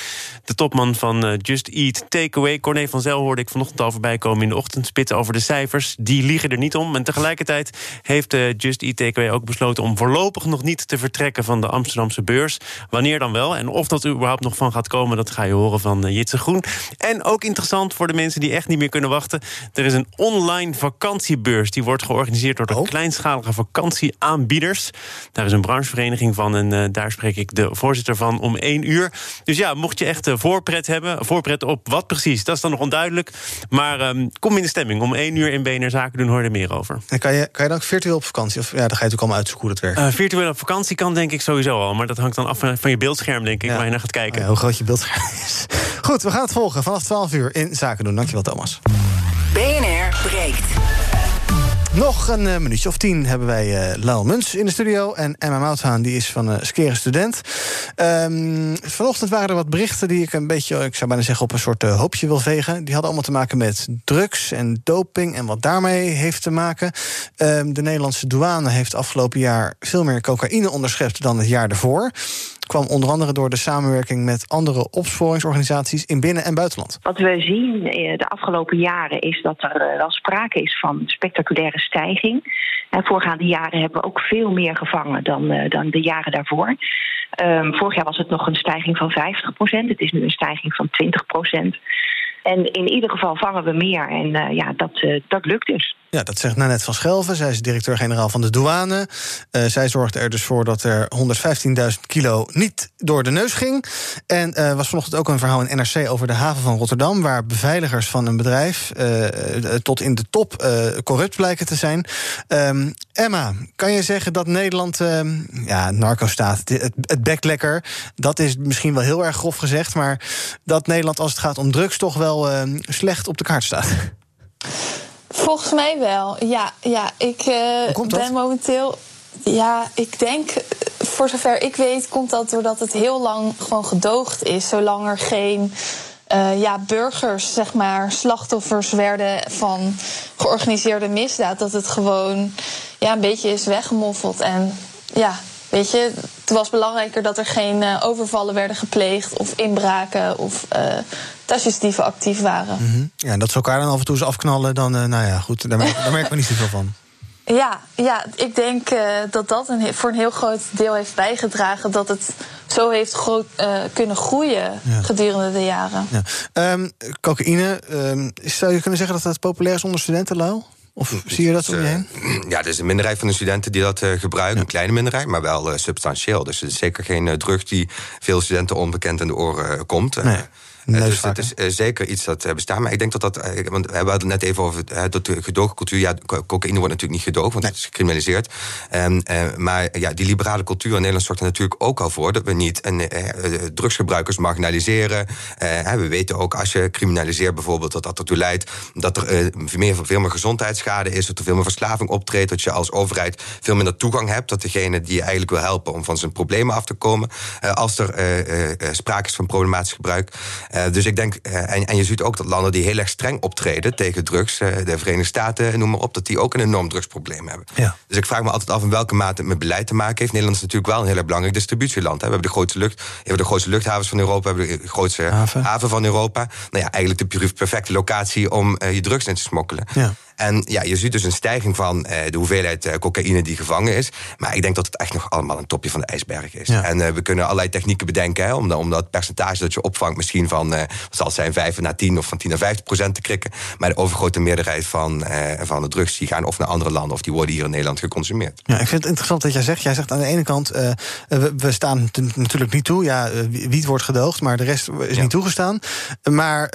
de 0.44 0.56
topman 0.56 0.96
van 0.96 1.38
Just 1.42 1.68
Eat 1.68 2.06
Takeaway. 2.10 2.60
Corné 2.60 2.88
van 2.88 3.02
Zel 3.02 3.20
hoorde 3.20 3.42
ik 3.42 3.50
vanochtend 3.50 3.82
al 3.82 3.92
voorbij 3.92 4.18
komen 4.18 4.44
in 4.44 4.50
de 4.50 4.56
ochtendspits 4.56 5.12
over 5.12 5.34
de 5.34 5.40
cijfers. 5.40 5.96
Die 6.00 6.24
liegen 6.24 6.50
er 6.50 6.58
niet 6.58 6.76
om. 6.76 6.96
En 6.96 7.04
tegelijkertijd 7.04 7.78
heeft 8.02 8.36
Just 8.58 8.82
Eat 8.82 8.96
Takeaway 8.96 9.34
ook 9.34 9.46
besloten... 9.46 9.84
om 9.84 9.98
voorlopig 9.98 10.46
nog 10.46 10.64
niet 10.64 10.88
te 10.88 10.98
vertrekken 10.98 11.44
van 11.44 11.62
de 11.62 11.68
Amsterdamse 11.68 12.24
beurs. 12.24 12.58
Wanneer 12.90 13.20
dan 13.20 13.32
wel? 13.32 13.58
En 13.58 13.68
of 13.68 13.88
dat 13.88 14.04
er 14.04 14.12
überhaupt 14.12 14.44
nog 14.44 14.56
van 14.56 14.72
gaat 14.72 14.88
komen... 14.88 15.18
dat 15.18 15.30
ga 15.30 15.44
je 15.44 15.54
horen 15.54 15.80
van 15.80 16.14
Jitse 16.14 16.38
Groen. 16.38 16.64
En 16.98 17.24
ook 17.24 17.44
interessant 17.46 17.94
voor 17.94 18.08
de 18.08 18.14
mensen 18.14 18.42
die 18.42 18.52
echt 18.54 18.68
niet 18.68 18.78
meer 18.78 18.90
kunnen 18.90 19.10
wachten. 19.10 19.40
Er 19.74 19.86
is 19.86 19.94
een 19.94 20.08
online 20.16 20.74
vakantiebeurs. 20.74 21.70
Die 21.72 21.84
wordt 21.84 22.04
georganiseerd 22.04 22.58
door 22.58 22.66
de 22.66 22.82
kleinschalige 22.84 23.54
vakantieaanbieders. 23.54 24.90
Daar 25.32 25.46
is 25.46 25.52
een 25.52 25.62
branchevereniging 25.62 26.36
van 26.36 26.56
en 26.56 26.74
eh, 26.74 26.90
daar 26.92 27.12
spreek 27.12 27.36
ik 27.36 27.56
de 27.56 27.68
voorzitter 27.72 28.16
van 28.16 28.40
om 28.40 28.56
één 28.56 28.90
uur. 28.92 29.12
Dus 29.44 29.58
ja, 29.58 29.74
mocht 29.74 30.00
je 30.00 30.06
echt 30.06 30.28
eh, 30.28 30.34
voorpret 30.38 30.88
hebben, 30.88 31.26
voorpret 31.26 31.64
op 31.64 31.88
wat 31.90 32.08
precies, 32.08 32.44
dat 32.44 32.56
is 32.56 32.62
dan 32.62 32.72
nog 32.72 32.80
onduidelijk. 32.80 33.32
Maar 33.70 34.00
ehm, 34.00 34.28
kom 34.40 34.56
in 34.58 34.62
de 34.62 34.70
stemming. 34.70 35.02
Om 35.02 35.14
één 35.16 35.36
uur 35.36 35.52
in 35.54 35.64
BNR 35.64 35.90
Zaken 35.90 36.18
doen 36.18 36.28
hoor 36.28 36.40
je 36.40 36.46
er 36.46 36.52
meer 36.52 36.74
over. 36.74 37.00
En 37.08 37.20
kan 37.20 37.34
je, 37.34 37.48
kan 37.52 37.64
je 37.64 37.70
dan 37.70 37.78
ook 37.78 37.84
virtueel 37.84 38.16
op 38.16 38.24
vakantie? 38.24 38.60
Of 38.62 38.72
ja, 38.72 38.78
dan 38.78 38.82
ga 38.82 38.86
je 38.88 38.94
natuurlijk 38.94 39.22
allemaal 39.22 39.38
uitzoeken 39.38 39.68
hoe 39.68 39.76
dat 39.76 39.84
werkt. 39.84 40.00
Eh, 40.00 40.18
virtueel 40.20 40.50
op 40.50 40.58
vakantie 40.58 40.96
kan 40.96 41.14
denk 41.14 41.32
ik 41.32 41.42
sowieso 41.42 41.80
al. 41.80 41.94
Maar 41.94 42.08
dat 42.08 42.18
hangt 42.18 42.36
dan 42.36 42.46
af 42.46 42.60
van 42.60 42.78
van 42.78 42.90
je 42.90 42.98
beeldscherm, 42.98 43.44
denk 43.44 43.64
ik, 43.64 43.70
Ja. 43.70 43.76
waar 43.76 43.86
je 43.86 43.92
naar 43.92 44.00
gaat 44.00 44.12
kijken. 44.12 44.42
Ja, 44.42 44.48
hoe 44.48 44.56
groot 44.58 44.78
je 44.78 44.84
beeldscherm 44.84 45.24
is. 45.46 45.66
Goed, 46.08 46.22
we 46.24 46.32
gaan 46.32 46.42
het 46.42 46.52
volgen 46.52 46.84
vanaf 46.84 47.04
12 47.04 47.34
uur 47.34 47.35
in 47.44 47.76
Zaken 47.76 48.04
doen. 48.04 48.16
Dankjewel, 48.16 48.44
Thomas. 48.44 48.80
BNR 49.54 50.28
breekt. 50.28 50.64
Nog 51.96 52.28
een 52.28 52.48
eh, 52.48 52.58
minuutje 52.58 52.90
of 52.90 52.98
tien 52.98 53.26
hebben 53.26 53.48
wij 53.48 53.92
eh 53.92 54.04
Lau 54.04 54.26
Muns 54.26 54.56
in 54.56 54.66
de 54.66 54.72
studio. 54.72 55.14
En 55.14 55.36
Emma 55.38 55.60
Mouthaan, 55.60 56.02
die 56.02 56.16
is 56.16 56.30
van 56.32 56.52
eh 56.52 56.58
Skeren 56.62 56.96
Student. 56.96 57.42
Ehm, 57.96 58.76
vanochtend 58.82 59.30
waren 59.30 59.50
er 59.50 59.56
wat 59.56 59.70
berichten 59.70 60.08
die 60.08 60.22
ik 60.22 60.34
een 60.34 60.48
beetje, 60.48 60.84
ik 60.84 60.96
zou 60.96 61.08
bijna 61.08 61.24
zeggen, 61.24 61.44
op 61.46 61.52
een 61.52 61.60
soort 61.60 61.82
hoopje 61.82 62.28
wil 62.28 62.40
vegen. 62.40 62.74
Die 62.74 62.94
hadden 62.94 63.04
allemaal 63.04 63.22
te 63.22 63.32
maken 63.32 63.58
met 63.58 63.88
drugs 64.04 64.52
en 64.52 64.82
doping 64.84 65.36
en 65.36 65.46
wat 65.46 65.62
daarmee 65.62 66.10
heeft 66.10 66.42
te 66.42 66.52
maken. 66.52 66.92
Ehm, 67.36 67.74
de 67.74 67.82
Nederlandse 67.82 68.28
douane 68.28 68.70
heeft 68.70 68.96
afgelopen 68.96 69.40
jaar 69.40 69.74
veel 69.80 70.04
meer 70.04 70.22
cocaïne 70.22 70.70
onderschept 70.70 71.22
dan 71.22 71.38
het 71.38 71.48
jaar 71.48 71.70
ervoor. 71.70 72.12
Kwam 72.68 72.88
onder 72.88 73.10
andere 73.10 73.34
door 73.34 73.50
de 73.50 73.58
samenwerking 73.58 74.26
met 74.26 74.46
andere 74.48 74.88
opsporingsorganisaties 74.90 76.06
in 76.06 76.20
binnen- 76.20 76.44
en 76.44 76.56
buitenland. 76.56 77.00
Wat 77.02 77.18
we 77.18 77.42
zien 77.42 77.88
eh, 77.88 78.18
de 78.18 78.28
afgelopen 78.28 78.78
jaren 78.78 79.20
is 79.20 79.42
dat 79.42 79.64
er 79.64 79.82
eh, 79.82 79.98
wel 79.98 80.12
sprake 80.12 80.62
is 80.62 80.80
van 80.80 81.04
spectaculaire 81.06 81.80
stijging. 81.80 82.64
En 82.90 83.04
voorgaande 83.04 83.46
jaren 83.46 83.80
hebben 83.80 84.02
we 84.02 84.08
ook 84.08 84.20
veel 84.20 84.52
meer 84.52 84.76
gevangen 84.76 85.24
dan, 85.24 85.52
eh, 85.52 85.70
dan 85.70 85.90
de 85.90 86.02
jaren 86.02 86.32
daarvoor. 86.32 86.76
Ehm, 87.30 87.74
vorig 87.74 87.96
jaar 87.96 88.06
was 88.06 88.18
het 88.18 88.30
nog 88.30 88.48
een 88.48 88.56
stijging 88.56 88.98
van 88.98 89.12
50%. 89.12 89.90
Het 89.90 90.00
is 90.00 90.12
nu 90.12 90.24
een 90.24 90.30
stijging 90.30 90.76
van 90.76 90.90
20%. 90.90 91.78
En 92.44 92.66
in 92.72 92.90
ieder 92.90 93.10
geval 93.10 93.36
vangen 93.36 93.64
we 93.64 93.72
meer. 93.74 94.10
En 94.10 94.56
ja, 94.56 94.74
dat, 94.76 95.22
dat 95.28 95.46
lukt 95.46 95.68
dus. 95.68 95.96
Ja, 96.16 96.24
dat 96.24 96.40
zegt 96.40 96.56
Nanette 96.56 96.84
van 96.84 96.94
Schelven. 96.94 97.36
Zij 97.36 97.50
is 97.50 97.62
directeur-generaal 97.62 98.30
van 98.30 98.42
de 98.42 98.50
douane. 98.50 99.08
Eh, 99.52 99.66
zij 99.66 99.90
zorgde 99.90 100.20
er 100.20 100.30
dus 100.30 100.44
voor 100.44 100.66
dat 100.66 100.84
er 100.84 101.08
115.000 101.10 102.06
kilo 102.06 102.46
niet 102.52 102.92
door 102.98 103.24
de 103.24 103.32
neus 103.32 103.54
ging. 103.54 103.86
En 104.28 104.54
eh 104.54 104.74
was 104.74 104.90
vanochtend 104.90 105.16
ook 105.16 105.30
een 105.30 105.40
verhaal 105.40 105.62
in 105.62 105.78
NRC 105.78 106.10
over 106.10 106.28
de 106.28 106.34
haven 106.34 106.62
van 106.64 106.78
Rotterdam... 106.78 107.22
waar 107.22 107.46
beveiligers 107.46 108.10
van 108.10 108.26
een 108.26 108.38
bedrijf 108.38 108.92
eh, 108.92 109.26
tot 109.82 110.02
in 110.02 110.16
de 110.16 110.26
top 110.30 110.66
corrupt 111.04 111.36
blijken 111.36 111.66
te 111.66 111.76
zijn. 111.76 112.06
Ehm, 112.48 112.92
Emma, 113.14 113.54
kan 113.76 113.92
je 113.92 114.04
zeggen 114.04 114.34
dat 114.34 114.48
Nederland... 114.48 115.02
ehm, 115.02 115.42
ja, 115.66 115.92
narco-staat, 115.92 116.70
het, 116.70 116.94
het. 117.06 117.88
Dat 118.16 118.40
is 118.40 118.58
misschien 118.58 118.94
wel 118.94 119.04
heel 119.04 119.26
erg 119.26 119.36
grof 119.36 119.58
gezegd... 119.58 119.96
maar 119.96 120.22
dat 120.64 120.88
Nederland 120.88 121.20
als 121.20 121.32
het 121.32 121.40
gaat 121.40 121.58
om 121.58 121.72
drugs 121.72 121.98
toch 121.98 122.16
wel 122.16 122.50
ehm, 122.50 122.78
slecht 122.82 123.28
op 123.28 123.38
de 123.38 123.44
kaart 123.44 123.64
staat. 123.64 123.88
Volgens 125.36 125.72
mij 125.72 126.00
wel. 126.00 126.46
Ja, 126.46 126.72
ja 126.82 127.12
ik 127.18 127.42
eh, 127.42 128.08
ben 128.08 128.34
momenteel. 128.34 128.98
Ja, 129.44 129.88
ik 129.94 130.20
denk, 130.20 130.50
eh, 130.50 130.64
voor 130.98 131.30
zover 131.30 131.62
ik 131.62 131.76
weet, 131.76 132.10
komt 132.10 132.30
dat 132.30 132.50
doordat 132.50 132.80
het 132.80 132.94
heel 132.94 133.22
lang 133.22 133.54
gewoon 133.60 133.86
gedoogd 133.86 134.44
is. 134.44 134.70
Zolang 134.70 135.08
er 135.08 135.18
geen 135.18 135.74
eh, 136.28 136.62
ja, 136.62 136.80
burgers, 136.80 137.54
zeg 137.54 137.74
maar, 137.74 138.12
slachtoffers 138.12 138.92
werden 138.92 139.52
van 139.52 139.96
georganiseerde 140.36 141.08
misdaad. 141.08 141.60
Dat 141.60 141.72
het 141.72 141.88
gewoon 141.88 142.54
ja, 143.00 143.14
een 143.14 143.20
beetje 143.20 143.50
is 143.50 143.66
weggemoffeld. 143.66 144.40
En 144.40 144.78
ja, 145.14 145.40
weet 145.70 145.92
je, 145.92 146.14
het 146.46 146.54
was 146.54 146.70
belangrijker 146.70 147.24
dat 147.24 147.38
er 147.38 147.46
geen 147.46 147.84
eh, 147.84 148.02
overvallen 148.04 148.54
werden 148.54 148.76
gepleegd 148.76 149.38
of 149.38 149.54
inbraken 149.56 150.38
of 150.38 150.66
eh 150.70 150.98
tasjesdieven 151.46 152.04
actief 152.04 152.42
waren. 152.42 152.78
Mhm. 152.80 153.06
Ja, 153.16 153.32
en 153.32 153.40
dat 153.40 153.50
ze 153.50 153.56
elkaar 153.56 153.80
dan 153.80 153.90
af 153.90 154.00
en 154.00 154.06
toe 154.06 154.16
eens 154.16 154.24
afknallen, 154.24 154.76
dan, 154.76 154.96
eh, 154.96 155.04
nou 155.04 155.26
ja, 155.28 155.40
goed, 155.40 155.70
daar 155.70 155.78
merken, 155.78 156.12
merken 156.12 156.30
we 156.30 156.36
niet 156.36 156.46
zoveel 156.46 156.68
van. 156.68 156.94
Ja, 157.48 157.80
ja 157.96 158.26
ik 158.36 158.56
denk 158.56 158.90
dat 159.32 159.48
dat 159.48 159.70
een, 159.70 159.94
voor 159.94 160.10
een 160.10 160.16
heel 160.16 160.30
groot 160.32 160.62
deel 160.72 160.94
heeft 160.94 161.16
bijgedragen 161.16 161.92
dat 161.92 162.08
het 162.08 162.30
zo 162.66 162.90
heeft 162.90 163.14
groot, 163.14 163.46
kunnen 163.94 164.16
groeien 164.16 164.80
Ja. 164.84 165.02
gedurende 165.02 165.52
de 165.52 165.66
jaren. 165.66 166.08
Ja. 166.12 166.22
Ehm, 166.54 166.90
cocaïne, 167.22 167.80
ehm, 167.90 168.30
zou 168.44 168.74
je 168.74 168.80
kunnen 168.82 168.98
zeggen 168.98 169.16
dat 169.16 169.24
dat 169.24 169.40
populair 169.40 169.76
is 169.76 169.84
onder 169.84 170.00
studenten, 170.00 170.36
Lau? 170.38 170.62
Of 170.98 171.24
zie 171.26 171.46
je 171.46 171.54
dat 171.54 171.70
om 171.70 171.76
je 171.76 171.82
heen? 171.82 172.08
Ja, 172.50 172.60
er 172.60 172.68
is 172.68 172.80
een 172.80 172.86
minderheid 172.86 173.20
van 173.20 173.28
de 173.28 173.34
studenten 173.34 173.72
die 173.72 173.82
dat 173.82 174.02
eh, 174.02 174.12
gebruiken. 174.20 174.60
Een 174.60 174.66
kleine 174.66 174.94
minderheid, 174.94 175.28
maar 175.28 175.42
wel 175.42 175.72
eh, 175.72 175.78
substantieel. 175.78 176.44
Dus 176.44 176.60
het 176.60 176.72
is 176.72 176.78
zeker 176.78 177.04
geen 177.04 177.28
eh, 177.28 177.34
drug 177.34 177.64
die 177.64 177.90
veel 178.20 178.42
studenten 178.42 178.76
onbekend 178.76 179.22
in 179.22 179.28
de 179.28 179.36
oren 179.36 179.78
eh, 179.78 179.82
komt. 179.86 180.18
Eh, 180.18 180.34
eh, 180.34 180.40
dus 180.86 181.22
het 181.22 181.38
is 181.38 181.54
eh, 181.54 181.66
zeker 181.70 182.08
iets 182.08 182.24
dat 182.24 182.46
eh, 182.46 182.54
bestaat. 182.54 182.80
Maar 182.80 182.92
ik 182.92 183.00
denk 183.00 183.12
dat 183.12 183.22
dat. 183.22 183.38
eh, 183.38 183.68
want 183.68 183.86
we 183.92 183.96
hadden 183.96 184.14
het 184.14 184.24
net 184.26 184.44
even 184.44 184.64
over 184.64 184.84
eh, 184.88 185.04
dat 185.10 185.26
de 185.26 185.42
gedoogcultuur. 185.44 186.00
Ja, 186.00 186.14
co- 186.26 186.44
cocaïne 186.46 186.80
wordt 186.80 186.94
natuurlijk 186.94 187.26
niet 187.26 187.36
gedoogd, 187.36 187.54
want 187.54 187.66
het 187.66 187.76
is 187.76 187.86
gecriminaliseerd. 187.86 188.54
Ehm, 188.90 189.20
eh, 189.24 189.44
maar 189.56 190.00
ja, 190.00 190.14
die 190.14 190.26
liberale 190.26 190.64
cultuur 190.64 190.92
in 190.92 190.98
Nederland 190.98 191.26
zorgt 191.26 191.42
er 191.42 191.48
natuurlijk 191.48 191.84
ook 191.84 192.00
al 192.00 192.10
voor 192.10 192.32
dat 192.34 192.44
we 192.44 192.54
niet 192.54 192.86
een, 192.86 193.10
eh, 193.10 193.30
eh, 193.54 193.62
drugsgebruikers 193.74 194.38
marginaliseren. 194.38 195.28
Eh, 195.58 195.94
we 195.94 196.08
weten 196.08 196.38
ook 196.38 196.56
als 196.56 196.72
je 196.72 196.90
criminaliseert 196.92 197.54
bijvoorbeeld 197.56 197.92
dat 197.92 198.04
dat 198.04 198.20
ertoe 198.20 198.38
leidt 198.38 198.72
dat 198.94 199.18
er 199.18 199.28
eh, 199.28 199.46
veel, 199.66 199.80
meer, 199.80 199.96
veel 200.02 200.20
meer 200.20 200.32
gezondheidsschade 200.32 201.10
is, 201.12 201.26
dat 201.26 201.38
er 201.38 201.44
veel 201.44 201.56
meer 201.56 201.64
verslaving 201.64 202.10
optreedt, 202.10 202.50
dat 202.50 202.62
je 202.62 202.72
als 202.72 202.92
overheid 202.92 203.42
veel 203.62 203.76
minder 203.76 203.96
toegang 203.96 204.30
hebt, 204.30 204.50
dat 204.50 204.62
degene 204.62 205.02
die 205.02 205.14
je 205.14 205.22
eigenlijk 205.22 205.52
wil 205.52 205.60
helpen 205.62 205.94
om 205.94 206.04
van 206.04 206.18
zijn 206.18 206.32
problemen 206.32 206.76
af 206.76 206.86
te 206.86 206.94
komen, 206.94 207.30
eh, 207.60 207.72
als 207.72 207.98
er 207.98 208.10
eh, 208.10 208.40
eh, 208.40 208.72
eh, 208.72 208.78
sprake 208.92 209.28
is 209.30 209.36
van 209.36 209.46
problematisch 209.46 209.94
gebruik. 209.94 210.32
Eh, 210.76 210.92
dus 210.92 211.06
ik 211.06 211.16
denk, 211.16 211.36
eh, 211.36 211.76
en, 211.76 211.86
en 211.86 211.96
je 211.96 212.04
ziet 212.04 212.22
ook 212.22 212.38
dat 212.38 212.46
landen 212.46 212.72
die 212.72 212.84
heel 212.84 212.98
erg 212.98 213.10
streng 213.10 213.42
optreden 213.42 213.96
tegen 213.96 214.24
drugs, 214.24 214.60
eh, 214.60 214.76
de 214.86 214.98
Verenigde 214.98 215.24
Staten, 215.24 215.80
noem 215.80 215.90
maar 215.90 216.00
op, 216.00 216.14
dat 216.14 216.26
die 216.26 216.40
ook 216.40 216.54
een 216.54 216.60
enorm 216.60 216.90
drugsprobleem 216.90 217.48
hebben. 217.48 217.68
Ja. 217.76 217.96
Dus 218.08 218.18
ik 218.18 218.26
vraag 218.26 218.44
me 218.44 218.50
altijd 218.50 218.70
af 218.70 218.84
in 218.84 218.90
welke 218.90 219.16
mate 219.16 219.42
het 219.42 219.50
met 219.50 219.60
beleid 219.60 219.88
te 219.88 219.94
maken 219.94 220.18
heeft. 220.18 220.32
Nederland 220.32 220.56
is 220.56 220.62
natuurlijk 220.62 220.92
wel 220.92 221.02
een 221.02 221.08
heel 221.08 221.16
erg 221.16 221.26
belangrijk 221.26 221.56
distributieland. 221.56 222.22
Hè. 222.22 222.28
We 222.28 222.34
hebben 222.34 222.50
de 222.50 222.56
grootste, 222.56 222.80
lucht, 222.80 222.96
we 222.96 223.18
hebben 223.18 223.38
de 223.38 223.44
grootste 223.44 223.70
luchthavens 223.70 224.10
van 224.10 224.20
Europa, 224.20 224.56
we 224.56 224.62
hebben 224.62 224.82
de 224.82 224.88
grootste 224.88 225.24
haven, 225.62 225.90
van 225.90 226.06
Europa. 226.06 226.48
Nou 226.70 226.84
ja, 226.84 226.92
eigenlijk 226.92 227.32
de 227.32 227.54
perfecte 227.54 227.92
locatie 227.92 228.52
om 228.52 228.78
je 228.92 229.02
drugs 229.02 229.26
in 229.26 229.36
te 229.36 229.42
smokkelen. 229.42 229.88
Ja. 229.94 230.14
En 230.36 230.64
ja, 230.68 230.84
je 230.84 230.96
ziet 230.96 231.12
dus 231.12 231.24
een 231.24 231.32
stijging 231.32 231.76
van 231.76 232.06
eh, 232.06 232.32
de 232.32 232.38
hoeveelheid 232.38 232.86
eh, 232.86 232.98
cocaïne 232.98 233.42
die 233.42 233.56
gevangen 233.56 233.96
is. 233.96 234.10
Maar 234.38 234.56
ik 234.56 234.62
denk 234.62 234.76
dat 234.76 234.86
het 234.86 234.98
echt 234.98 235.14
nog 235.14 235.30
allemaal 235.30 235.58
een 235.58 235.68
topje 235.68 235.90
van 235.90 236.00
de 236.00 236.06
ijsberg 236.06 236.56
is. 236.56 236.70
En 236.70 237.02
eh, 237.02 237.14
we 237.14 237.22
kunnen 237.22 237.44
allerlei 237.44 237.70
technieken 237.70 238.06
bedenken 238.06 238.46
hè, 238.46 238.54
om, 238.54 238.68
dat, 238.68 238.78
om 238.78 238.90
dat 238.90 239.10
percentage 239.10 239.60
dat 239.60 239.74
je 239.74 239.82
opvangt 239.82 240.18
misschien 240.18 240.48
van, 240.48 240.70
wat 240.70 240.88
zal 241.10 241.26
het 241.26 241.36
zijn, 241.36 241.54
5 241.54 241.80
naar 241.80 241.96
10 241.96 242.18
of 242.18 242.26
van 242.26 242.38
10 242.38 242.50
naar 242.50 242.60
50 242.60 242.84
procent 242.84 243.16
te 243.16 243.22
krikken. 243.22 243.52
Maar 243.78 243.90
de 243.90 243.98
overgrote 243.98 244.40
meerderheid 244.40 244.86
van, 244.86 245.24
van 245.62 245.82
de 245.82 245.88
drugs 245.88 246.18
die 246.18 246.28
gaan 246.28 246.44
of 246.44 246.58
naar 246.58 246.68
andere 246.68 246.92
landen 246.92 247.14
of 247.14 247.22
die 247.22 247.34
worden 247.34 247.56
hier 247.56 247.64
in 247.64 247.70
Nederland 247.70 248.00
geconsumeerd. 248.00 248.62
Ja, 248.64 248.74
ik 248.74 248.88
vind 248.88 249.02
het 249.02 249.06
interessant 249.06 249.42
dat 249.42 249.54
jij 249.54 249.62
zegt. 249.62 249.82
Jij 249.82 249.94
zegt 249.94 250.12
aan 250.12 250.20
de 250.20 250.26
ene 250.26 250.44
kant, 250.44 250.70
we, 250.70 251.54
we 251.58 251.72
staan 251.72 252.10
natuurlijk 252.36 252.74
niet 252.74 252.84
toe. 252.84 253.04
Ja, 253.04 253.30
wiet 253.50 253.86
wordt 253.86 254.04
gedoogd, 254.04 254.42
maar 254.42 254.58
de 254.58 254.64
rest 254.64 254.90
is 255.08 255.18
niet 255.18 255.30
toegestaan. 255.30 255.80
Maar 256.24 256.68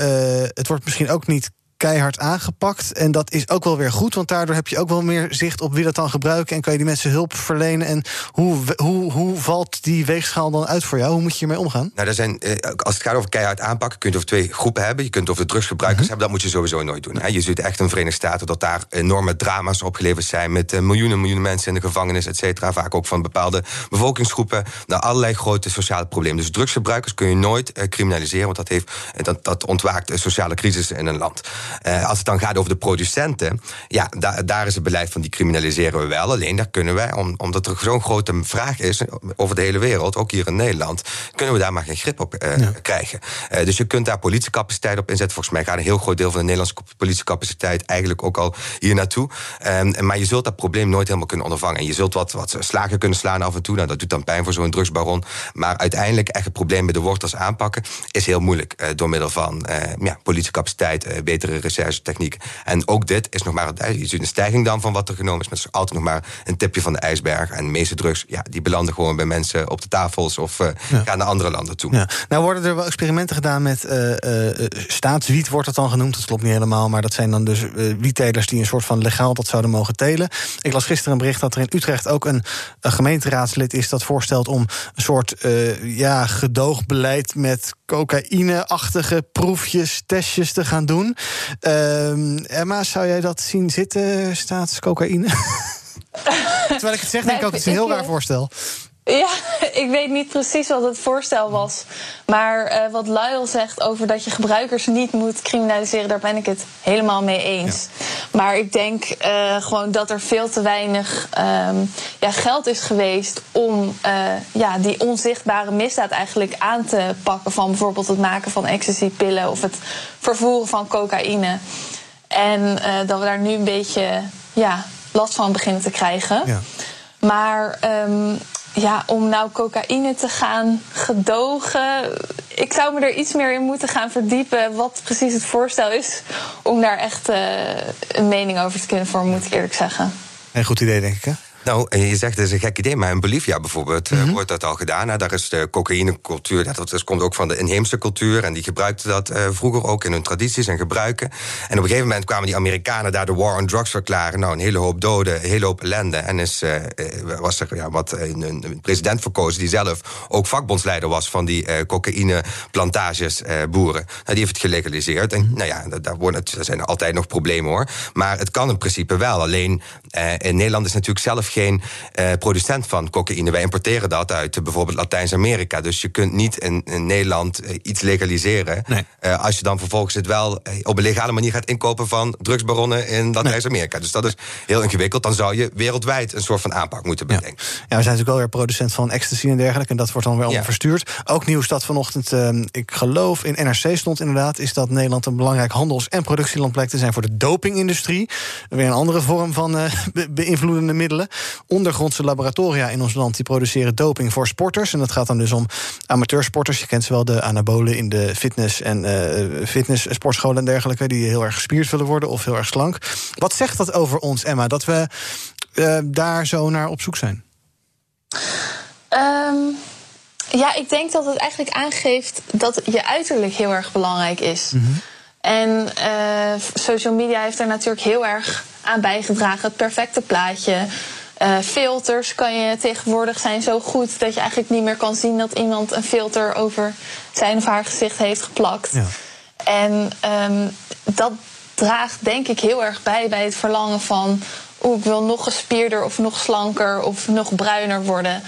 het 0.54 0.66
wordt 0.66 0.84
misschien 0.84 1.10
ook 1.10 1.26
niet 1.26 1.50
keihard 1.80 2.18
aangepakt. 2.18 2.92
En 2.92 3.12
dat 3.12 3.32
is 3.32 3.48
ook 3.48 3.64
wel 3.64 3.76
weer 3.76 3.92
goed, 3.92 4.14
want 4.14 4.28
daardoor 4.28 4.54
heb 4.54 4.68
je 4.68 4.78
ook 4.78 4.88
wel 4.88 5.02
meer 5.02 5.26
zicht 5.30 5.60
op 5.60 5.74
wie 5.74 5.84
dat 5.84 5.94
dan 5.94 6.10
gebruiken. 6.10 6.56
En 6.56 6.62
kan 6.62 6.72
je 6.72 6.78
die 6.78 6.86
mensen 6.86 7.10
hulp 7.10 7.34
verlenen. 7.36 7.86
En 7.86 8.02
hoe, 8.30 8.58
hoe, 8.76 9.12
hoe 9.12 9.38
valt 9.38 9.82
die 9.82 10.06
weegschaal 10.06 10.50
dan 10.50 10.66
uit 10.66 10.84
voor 10.84 10.98
jou? 10.98 11.12
Hoe 11.12 11.20
moet 11.20 11.32
je 11.32 11.38
hiermee 11.38 11.58
omgaan? 11.58 11.90
Nou, 11.94 12.08
er 12.08 12.14
zijn, 12.14 12.38
eh, 12.40 12.70
als 12.76 12.94
het 12.94 13.02
gaat 13.02 13.14
over 13.14 13.28
keihard 13.28 13.60
aanpakken, 13.60 13.98
kun 13.98 14.10
je 14.10 14.16
over 14.16 14.28
twee 14.28 14.52
groepen 14.52 14.84
hebben. 14.84 15.04
Je 15.04 15.10
kunt 15.10 15.30
over 15.30 15.42
de 15.42 15.48
drugsgebruikers 15.48 16.08
hebben, 16.08 16.26
dat 16.26 16.34
moet 16.34 16.42
je 16.42 16.48
sowieso 16.48 16.82
nooit 16.82 17.02
doen. 17.02 17.18
hè. 17.20 17.26
Je 17.26 17.40
ziet 17.40 17.60
echt 17.60 17.78
in 17.78 17.84
de 17.84 17.90
Verenigde 17.90 18.16
Staten 18.16 18.46
dat 18.46 18.60
daar 18.60 18.84
enorme 18.90 19.36
drama's 19.36 19.82
opgeleverd 19.82 20.26
zijn. 20.26 20.52
Met 20.52 20.72
eh, 20.72 20.80
miljoenen, 20.80 21.18
miljoenen 21.18 21.48
mensen 21.48 21.68
in 21.68 21.80
de 21.80 21.86
gevangenis, 21.86 22.26
et 22.26 22.36
cetera. 22.36 22.72
Vaak 22.72 22.94
ook 22.94 23.06
van 23.06 23.22
bepaalde 23.22 23.62
bevolkingsgroepen. 23.90 24.64
Nou, 24.86 25.02
allerlei 25.02 25.34
grote 25.34 25.70
sociale 25.70 26.06
problemen. 26.06 26.36
Dus 26.36 26.50
drugsgebruikers 26.50 27.14
kun 27.14 27.28
je 27.28 27.36
nooit 27.36 27.72
eh, 27.72 27.88
criminaliseren, 27.88 28.44
want 28.44 28.56
dat, 28.56 28.68
heeft, 28.68 28.90
dat, 29.16 29.44
dat 29.44 29.66
ontwaakt 29.66 30.10
een 30.10 30.18
sociale 30.18 30.54
crisis 30.54 30.90
in 30.90 31.06
een 31.06 31.18
land. 31.18 31.40
Eh, 31.82 32.08
als 32.08 32.16
het 32.18 32.26
dan 32.26 32.38
gaat 32.38 32.58
over 32.58 32.70
de 32.70 32.76
producenten, 32.76 33.60
ja, 33.88 34.08
da- 34.18 34.42
daar 34.42 34.66
is 34.66 34.74
het 34.74 34.82
beleid 34.82 35.10
van 35.10 35.20
die 35.20 35.30
criminaliseren 35.30 36.00
we 36.00 36.06
wel. 36.06 36.30
Alleen 36.32 36.56
daar 36.56 36.68
kunnen 36.70 36.94
wij, 36.94 37.12
om, 37.12 37.34
omdat 37.36 37.66
er 37.66 37.76
zo'n 37.80 38.02
grote 38.02 38.40
vraag 38.42 38.80
is 38.80 39.00
over 39.36 39.54
de 39.54 39.62
hele 39.62 39.78
wereld, 39.78 40.16
ook 40.16 40.30
hier 40.30 40.46
in 40.46 40.56
Nederland, 40.56 41.02
kunnen 41.34 41.54
we 41.54 41.60
daar 41.60 41.72
maar 41.72 41.84
geen 41.84 41.96
grip 41.96 42.20
op 42.20 42.34
eh, 42.34 42.68
krijgen. 42.82 43.18
Eh, 43.48 43.64
dus 43.64 43.76
je 43.76 43.84
kunt 43.84 44.06
daar 44.06 44.18
politiecapaciteit 44.18 44.98
op 44.98 45.10
inzetten. 45.10 45.34
Volgens 45.34 45.54
mij 45.54 45.64
gaat 45.64 45.76
een 45.76 45.82
heel 45.84 45.98
groot 45.98 46.16
deel 46.16 46.30
van 46.30 46.38
de 46.40 46.44
Nederlandse 46.46 46.74
politiecapaciteit 46.96 47.84
eigenlijk 47.84 48.22
ook 48.22 48.38
al 48.38 48.54
hier 48.78 48.94
naartoe. 48.94 49.28
Ehm, 49.58 50.06
maar 50.06 50.18
je 50.18 50.24
zult 50.24 50.44
dat 50.44 50.56
probleem 50.56 50.88
nooit 50.88 51.06
helemaal 51.06 51.26
kunnen 51.26 51.46
ondervangen. 51.46 51.80
En 51.80 51.86
je 51.86 51.92
zult 51.92 52.14
wat, 52.14 52.32
wat 52.32 52.56
slagen 52.58 52.98
kunnen 52.98 53.18
slaan 53.18 53.42
af 53.42 53.54
en 53.54 53.62
toe. 53.62 53.74
Nou, 53.74 53.88
dat 53.88 53.98
doet 53.98 54.10
dan 54.10 54.24
pijn 54.24 54.44
voor 54.44 54.52
zo'n 54.52 54.70
drugsbaron. 54.70 55.24
Maar 55.52 55.76
uiteindelijk 55.76 56.28
echt 56.28 56.44
het 56.44 56.52
probleem 56.52 56.84
bij 56.84 56.92
de 56.92 57.00
wortels 57.00 57.36
aanpakken 57.36 57.82
is 58.10 58.26
heel 58.26 58.40
moeilijk. 58.40 58.96
door 58.96 59.08
middel 59.08 59.30
van 59.30 59.66
ja, 60.00 60.18
politiecapaciteit, 60.22 61.24
betere 61.24 61.59
recherchetechnieken. 61.60 62.40
En 62.64 62.88
ook 62.88 63.06
dit 63.06 63.26
is 63.30 63.42
nog 63.42 63.54
maar 63.54 63.68
een, 63.74 63.98
je 63.98 64.06
ziet 64.06 64.20
een 64.20 64.26
stijging 64.26 64.64
dan 64.64 64.80
van 64.80 64.92
wat 64.92 65.08
er 65.08 65.14
genomen 65.14 65.40
is. 65.40 65.48
Maar 65.48 65.58
het 65.58 65.66
is 65.66 65.72
altijd 65.72 66.00
nog 66.00 66.08
maar 66.08 66.24
een 66.44 66.56
tipje 66.56 66.80
van 66.80 66.92
de 66.92 66.98
ijsberg. 66.98 67.50
En 67.50 67.64
de 67.64 67.70
meeste 67.70 67.94
drugs, 67.94 68.24
ja, 68.28 68.44
die 68.50 68.62
belanden 68.62 68.94
gewoon 68.94 69.16
bij 69.16 69.24
mensen 69.24 69.70
op 69.70 69.80
de 69.80 69.88
tafels 69.88 70.38
of 70.38 70.60
eh, 70.60 70.68
gaan 71.04 71.18
naar 71.18 71.26
andere 71.26 71.50
landen 71.50 71.76
toe. 71.76 71.92
Ja. 71.92 72.08
Nou 72.28 72.42
worden 72.42 72.64
er 72.64 72.74
wel 72.74 72.86
experimenten 72.86 73.36
gedaan 73.36 73.62
met 73.62 73.84
eh, 73.84 74.50
eh, 74.50 74.70
staatswiet, 74.86 75.48
wordt 75.48 75.66
het 75.66 75.76
dan 75.76 75.90
genoemd. 75.90 76.14
Dat 76.14 76.24
klopt 76.24 76.42
niet 76.42 76.52
helemaal, 76.52 76.88
maar 76.88 77.02
dat 77.02 77.12
zijn 77.12 77.30
dan 77.30 77.44
dus 77.44 77.64
wiettelers 77.98 78.46
die 78.46 78.58
een 78.58 78.66
soort 78.66 78.84
van 78.84 79.02
legaal 79.02 79.34
dat 79.34 79.46
zouden 79.46 79.70
mogen 79.70 79.96
telen. 79.96 80.28
Ik 80.60 80.72
las 80.72 80.84
gisteren 80.84 81.12
een 81.12 81.18
bericht 81.18 81.40
dat 81.40 81.54
er 81.54 81.60
in 81.60 81.68
Utrecht 81.70 82.08
ook 82.08 82.24
een, 82.24 82.42
een 82.80 82.92
gemeenteraadslid 82.92 83.74
is 83.74 83.88
dat 83.88 84.02
voorstelt 84.02 84.48
om 84.48 84.60
een 84.94 85.02
soort 85.02 85.34
ja, 85.82 86.26
gedoogbeleid 86.26 87.34
met 87.34 87.72
cocaïne-achtige 87.86 89.24
proefjes, 89.32 90.02
testjes 90.06 90.52
te 90.52 90.64
gaan 90.64 90.86
doen. 90.86 91.16
Ehm, 91.60 92.36
Emma, 92.36 92.84
zou 92.84 93.06
jij 93.06 93.20
dat 93.20 93.40
zien 93.40 93.70
zitten, 93.70 94.36
staatscocaïne? 94.36 95.28
Terwijl 96.68 96.94
ik 96.94 97.00
het 97.00 97.10
zeg, 97.10 97.24
denk 97.24 97.38
ik 97.38 97.46
ook, 97.46 97.52
het 97.52 97.60
is 97.60 97.66
een 97.66 97.72
heel 97.72 97.90
raar 97.90 98.04
voorstel. 98.04 98.50
Ja, 99.10 99.28
ik 99.82 99.90
weet 99.90 100.10
niet 100.10 100.28
precies 100.28 100.68
wat 100.68 100.82
het 100.82 100.98
voorstel 100.98 101.50
was. 101.50 101.84
Maar 102.24 102.64
eh, 102.64 102.90
wat 102.90 103.06
Lyle 103.06 103.46
zegt 103.46 103.80
over 103.80 104.06
dat 104.06 104.24
je 104.24 104.30
gebruikers 104.30 104.86
niet 104.86 105.12
moet 105.12 105.42
criminaliseren, 105.42 106.08
daar 106.08 106.18
ben 106.18 106.36
ik 106.36 106.46
het 106.46 106.64
helemaal 106.82 107.22
mee 107.22 107.42
eens. 107.42 107.86
Maar 108.30 108.56
ik 108.56 108.72
denk 108.72 109.04
eh, 109.04 109.56
gewoon 109.62 109.90
dat 109.90 110.10
er 110.10 110.20
veel 110.20 110.50
te 110.50 110.62
weinig 110.62 111.28
ehm, 111.30 111.76
ja, 112.20 112.30
geld 112.30 112.66
is 112.66 112.80
geweest 112.80 113.42
om 113.52 113.96
eh, 114.00 114.12
ja, 114.52 114.78
die 114.78 115.00
onzichtbare 115.00 115.70
misdaad 115.70 116.10
eigenlijk 116.10 116.54
aan 116.58 116.84
te 116.84 117.14
pakken. 117.22 117.52
Van 117.52 117.68
bijvoorbeeld 117.68 118.06
het 118.06 118.18
maken 118.18 118.50
van 118.50 118.66
ecstasy-pillen 118.66 119.50
of 119.50 119.62
het 119.62 119.74
vervoeren 120.18 120.68
van 120.68 120.86
cocaïne. 120.86 121.58
En 122.28 122.78
dat 123.06 123.18
we 123.18 123.24
daar 123.24 123.38
nu 123.38 123.52
een 123.52 123.64
beetje 123.64 124.22
ja, 124.52 124.84
last 125.12 125.34
van 125.34 125.52
beginnen 125.52 125.82
te 125.82 125.90
krijgen. 125.90 126.42
Ja. 126.46 126.60
Maar 127.18 127.76
ehm, 127.80 128.34
ja, 128.72 129.02
om 129.06 129.28
nou 129.28 129.50
cocaïne 129.50 130.14
te 130.14 130.28
gaan 130.28 130.82
gedogen. 130.92 132.12
Ik 132.48 132.72
zou 132.72 132.94
me 132.94 133.00
er 133.00 133.14
iets 133.14 133.32
meer 133.32 133.54
in 133.54 133.62
moeten 133.62 133.88
gaan 133.88 134.10
verdiepen. 134.10 134.74
wat 134.74 135.00
precies 135.04 135.32
het 135.32 135.44
voorstel 135.44 135.90
is. 135.92 136.22
om 136.62 136.80
daar 136.80 136.98
echt 136.98 137.28
eh, 137.28 137.38
een 138.08 138.28
mening 138.28 138.60
over 138.60 138.80
te 138.80 138.86
kunnen 138.86 139.06
vormen, 139.06 139.30
moet 139.30 139.44
ik 139.44 139.52
eerlijk 139.52 139.74
zeggen. 139.74 140.12
Een 140.52 140.64
goed 140.64 140.80
idee, 140.80 141.00
denk 141.00 141.16
ik, 141.16 141.24
hè? 141.24 141.32
Nou, 141.64 141.86
en 141.88 142.00
je 142.00 142.16
zegt 142.16 142.36
het 142.36 142.46
is 142.46 142.52
een 142.52 142.58
gek 142.58 142.78
idee, 142.78 142.96
maar 142.96 143.10
in 143.10 143.20
Bolivia 143.20 143.60
bijvoorbeeld 143.60 144.10
Mhm. 144.10 144.26
eh, 144.26 144.32
wordt 144.32 144.48
dat 144.48 144.64
al 144.64 144.74
gedaan. 144.74 145.06
Nou, 145.06 145.18
daar 145.18 145.32
is 145.32 145.48
de 145.48 145.68
cocaïnecultuur, 145.70 146.64
dat, 146.64 146.76
dat 146.90 147.04
komt 147.04 147.22
ook 147.22 147.34
van 147.34 147.48
de 147.48 147.56
inheemse 147.58 147.98
cultuur. 147.98 148.44
En 148.44 148.52
die 148.52 148.62
gebruikten 148.62 149.08
dat 149.08 149.28
eh, 149.28 149.46
vroeger 149.50 149.84
ook 149.84 150.04
in 150.04 150.12
hun 150.12 150.22
tradities 150.22 150.66
en 150.66 150.76
gebruiken. 150.78 151.30
En 151.68 151.76
op 151.76 151.82
een 151.82 151.82
gegeven 151.82 152.06
moment 152.06 152.24
kwamen 152.24 152.46
die 152.46 152.56
Amerikanen 152.56 153.12
daar 153.12 153.26
de 153.26 153.34
war 153.34 153.56
on 153.56 153.66
drugs 153.66 153.90
verklaren. 153.90 154.40
Nou, 154.40 154.52
een 154.52 154.58
hele 154.58 154.78
hoop 154.78 155.00
doden, 155.00 155.34
een 155.34 155.48
hele 155.50 155.66
hoop 155.66 155.82
ellende. 155.82 156.16
En 156.16 156.38
is, 156.38 156.62
eh, 156.62 156.74
was 157.40 157.60
er 157.60 157.76
ja, 157.76 157.90
wat, 157.90 158.12
een, 158.12 158.42
een 158.42 158.80
president 158.80 159.20
verkozen 159.20 159.60
die 159.60 159.68
zelf 159.68 160.00
ook 160.28 160.46
vakbondsleider 160.46 161.08
was 161.08 161.30
van 161.30 161.44
die 161.44 161.66
eh 161.66 161.86
cocaïneplantages 161.86 163.42
eh, 163.42 163.56
boeren. 163.70 164.04
Nou, 164.06 164.24
die 164.24 164.38
heeft 164.38 164.48
het 164.48 164.58
gelegaliseerd. 164.60 165.32
En 165.32 165.50
nou 165.54 165.66
ja, 165.68 165.84
daar, 166.00 166.16
worden, 166.16 166.42
er 166.58 166.64
zijn 166.64 166.82
altijd 166.82 167.14
nog 167.14 167.26
problemen 167.26 167.70
hoor. 167.70 167.88
Maar 168.12 168.38
het 168.38 168.50
kan 168.50 168.68
in 168.68 168.78
principe 168.78 169.16
wel. 169.16 169.40
Alleen 169.40 169.82
in 170.38 170.56
Nederland 170.56 170.86
is 170.86 170.92
natuurlijk 170.92 171.24
zelf 171.24 171.48
geen 171.50 171.82
eh, 172.12 172.32
producent 172.38 172.86
van 172.86 173.10
cocaïne. 173.10 173.50
Wij 173.50 173.62
importeren 173.62 174.08
dat 174.08 174.32
uit 174.32 174.56
eh, 174.56 174.62
bijvoorbeeld 174.62 174.96
Latijns-Amerika. 174.96 175.80
Dus 175.80 176.00
je 176.00 176.08
kunt 176.08 176.32
niet 176.32 176.58
in, 176.58 176.82
in 176.84 177.06
Nederland 177.06 177.58
eh, 177.58 177.76
iets 177.82 178.00
legaliseren. 178.00 178.84
als 179.20 179.56
je 179.56 179.62
dan 179.62 179.78
vervolgens 179.78 180.14
het 180.14 180.26
wel 180.26 180.62
op 180.82 180.96
een 180.96 181.02
legale 181.02 181.32
manier 181.32 181.52
gaat 181.52 181.64
inkopen 181.64 182.08
van 182.08 182.34
drugsbaronnen 182.40 183.08
in 183.08 183.32
Latijns-Amerika. 183.32 183.98
Dus 183.98 184.10
dat 184.10 184.24
is 184.24 184.34
heel 184.66 184.82
ingewikkeld. 184.82 185.22
Dan 185.22 185.34
zou 185.34 185.56
je 185.56 185.70
wereldwijd 185.74 186.32
een 186.32 186.42
soort 186.42 186.60
van 186.60 186.74
aanpak 186.74 187.04
moeten 187.04 187.26
bedenken. 187.26 187.56
Ja, 187.58 187.64
we 187.78 187.86
zijn 187.88 187.96
natuurlijk 187.96 188.28
wel 188.28 188.36
weer 188.36 188.48
producent 188.48 188.92
van 188.92 189.10
ecstasy 189.10 189.48
en 189.48 189.56
dergelijke. 189.56 189.90
En 189.90 189.96
dat 189.96 190.12
wordt 190.12 190.26
dan 190.26 190.36
weer 190.36 190.46
allemaal 190.46 190.64
verstuurd. 190.64 191.10
Ook 191.24 191.46
nieuws 191.46 191.68
dat 191.68 191.84
vanochtend, 191.84 192.32
ik 192.70 192.90
geloof 192.90 193.44
in 193.44 193.64
NRC 193.64 193.96
stond 193.96 194.20
inderdaad... 194.20 194.58
is 194.58 194.72
dat 194.72 194.90
Nederland 194.90 195.26
een 195.26 195.36
belangrijk 195.36 195.72
handels- 195.72 196.08
en 196.08 196.22
productieland 196.22 196.72
blijkt 196.72 196.90
te 196.90 196.98
zijn... 196.98 197.12
voor 197.12 197.22
de 197.22 197.36
dopingindustrie. 197.36 198.28
Weer 198.68 198.86
een 198.86 198.92
andere 198.92 199.20
vorm 199.20 199.52
van 199.52 199.72
be- 200.12 200.30
beïnvloedende 200.30 200.92
middelen. 200.92 201.28
Ondergrondse 201.66 202.22
laboratoria 202.22 202.88
in 202.88 203.02
ons 203.02 203.14
land 203.14 203.34
die 203.34 203.44
produceren 203.44 203.94
doping 203.94 204.32
voor 204.32 204.46
sporters. 204.46 204.92
En 204.92 204.98
dat 204.98 205.12
gaat 205.12 205.26
dan 205.26 205.38
dus 205.38 205.52
om 205.52 205.66
amateursporters. 206.06 206.80
Je 206.80 206.86
kent 206.86 207.04
ze 207.04 207.12
wel, 207.12 207.24
de 207.24 207.42
anabolen 207.42 207.96
in 207.96 208.08
de 208.08 208.34
fitness- 208.34 208.80
en 208.82 209.04
eh 209.04 209.66
fitness, 209.66 210.06
sportscholen 210.10 210.58
en 210.58 210.64
dergelijke... 210.64 211.08
die 211.08 211.26
heel 211.26 211.44
erg 211.44 211.54
gespierd 211.54 211.90
willen 211.90 212.06
worden 212.06 212.28
of 212.28 212.44
heel 212.44 212.56
erg 212.56 212.66
slank. 212.66 212.98
Wat 213.34 213.54
zegt 213.54 213.76
dat 213.76 213.92
over 213.92 214.18
ons, 214.18 214.44
Emma, 214.44 214.66
dat 214.66 214.84
we 214.84 215.06
eh, 215.74 215.98
daar 216.04 216.46
zo 216.46 216.70
naar 216.70 216.88
op 216.88 217.00
zoek 217.00 217.16
zijn? 217.16 217.44
Ehm, 219.08 219.56
ja, 220.50 220.74
ik 220.74 220.88
denk 220.88 221.12
dat 221.12 221.26
het 221.26 221.36
eigenlijk 221.36 221.70
aangeeft 221.70 222.42
dat 222.52 222.80
je 222.84 223.06
uiterlijk 223.06 223.52
heel 223.52 223.72
erg 223.72 223.92
belangrijk 223.92 224.40
is. 224.40 224.72
En 225.40 225.96
eh, 225.96 226.52
social 226.74 227.14
media 227.14 227.42
heeft 227.42 227.58
er 227.58 227.66
natuurlijk 227.66 228.00
heel 228.00 228.26
erg 228.26 228.64
aan 228.82 229.00
bijgedragen. 229.00 229.68
Het 229.68 229.76
perfecte 229.76 230.20
plaatje. 230.20 230.86
Eh, 231.40 231.58
filters 231.58 232.34
kan 232.34 232.54
je 232.54 232.76
tegenwoordig 232.76 233.38
zijn 233.38 233.62
zo 233.62 233.80
goed 233.80 234.18
dat 234.18 234.34
je 234.34 234.40
eigenlijk 234.40 234.70
niet 234.70 234.82
meer 234.82 234.96
kan 234.96 235.14
zien 235.14 235.38
dat 235.38 235.52
iemand 235.52 235.92
een 235.92 236.02
filter 236.02 236.54
over 236.54 236.94
zijn 237.32 237.56
of 237.56 237.64
haar 237.64 237.84
gezicht 237.84 238.18
heeft 238.18 238.42
geplakt. 238.42 238.92
En 239.64 240.10
ehm, 240.20 240.68
dat 241.04 241.32
draagt 241.74 242.24
denk 242.24 242.48
ik 242.48 242.60
heel 242.60 242.84
erg 242.84 243.02
bij 243.02 243.28
bij 243.28 243.44
het 243.44 243.54
verlangen 243.54 244.00
van... 244.00 244.42
oeh, 244.82 244.98
ik 244.98 245.04
wil 245.04 245.22
nog 245.22 245.44
gespierder 245.44 246.04
of 246.04 246.18
nog 246.18 246.38
slanker 246.38 247.02
of 247.02 247.28
nog 247.28 247.54
bruiner 247.54 248.04
worden. 248.04 248.42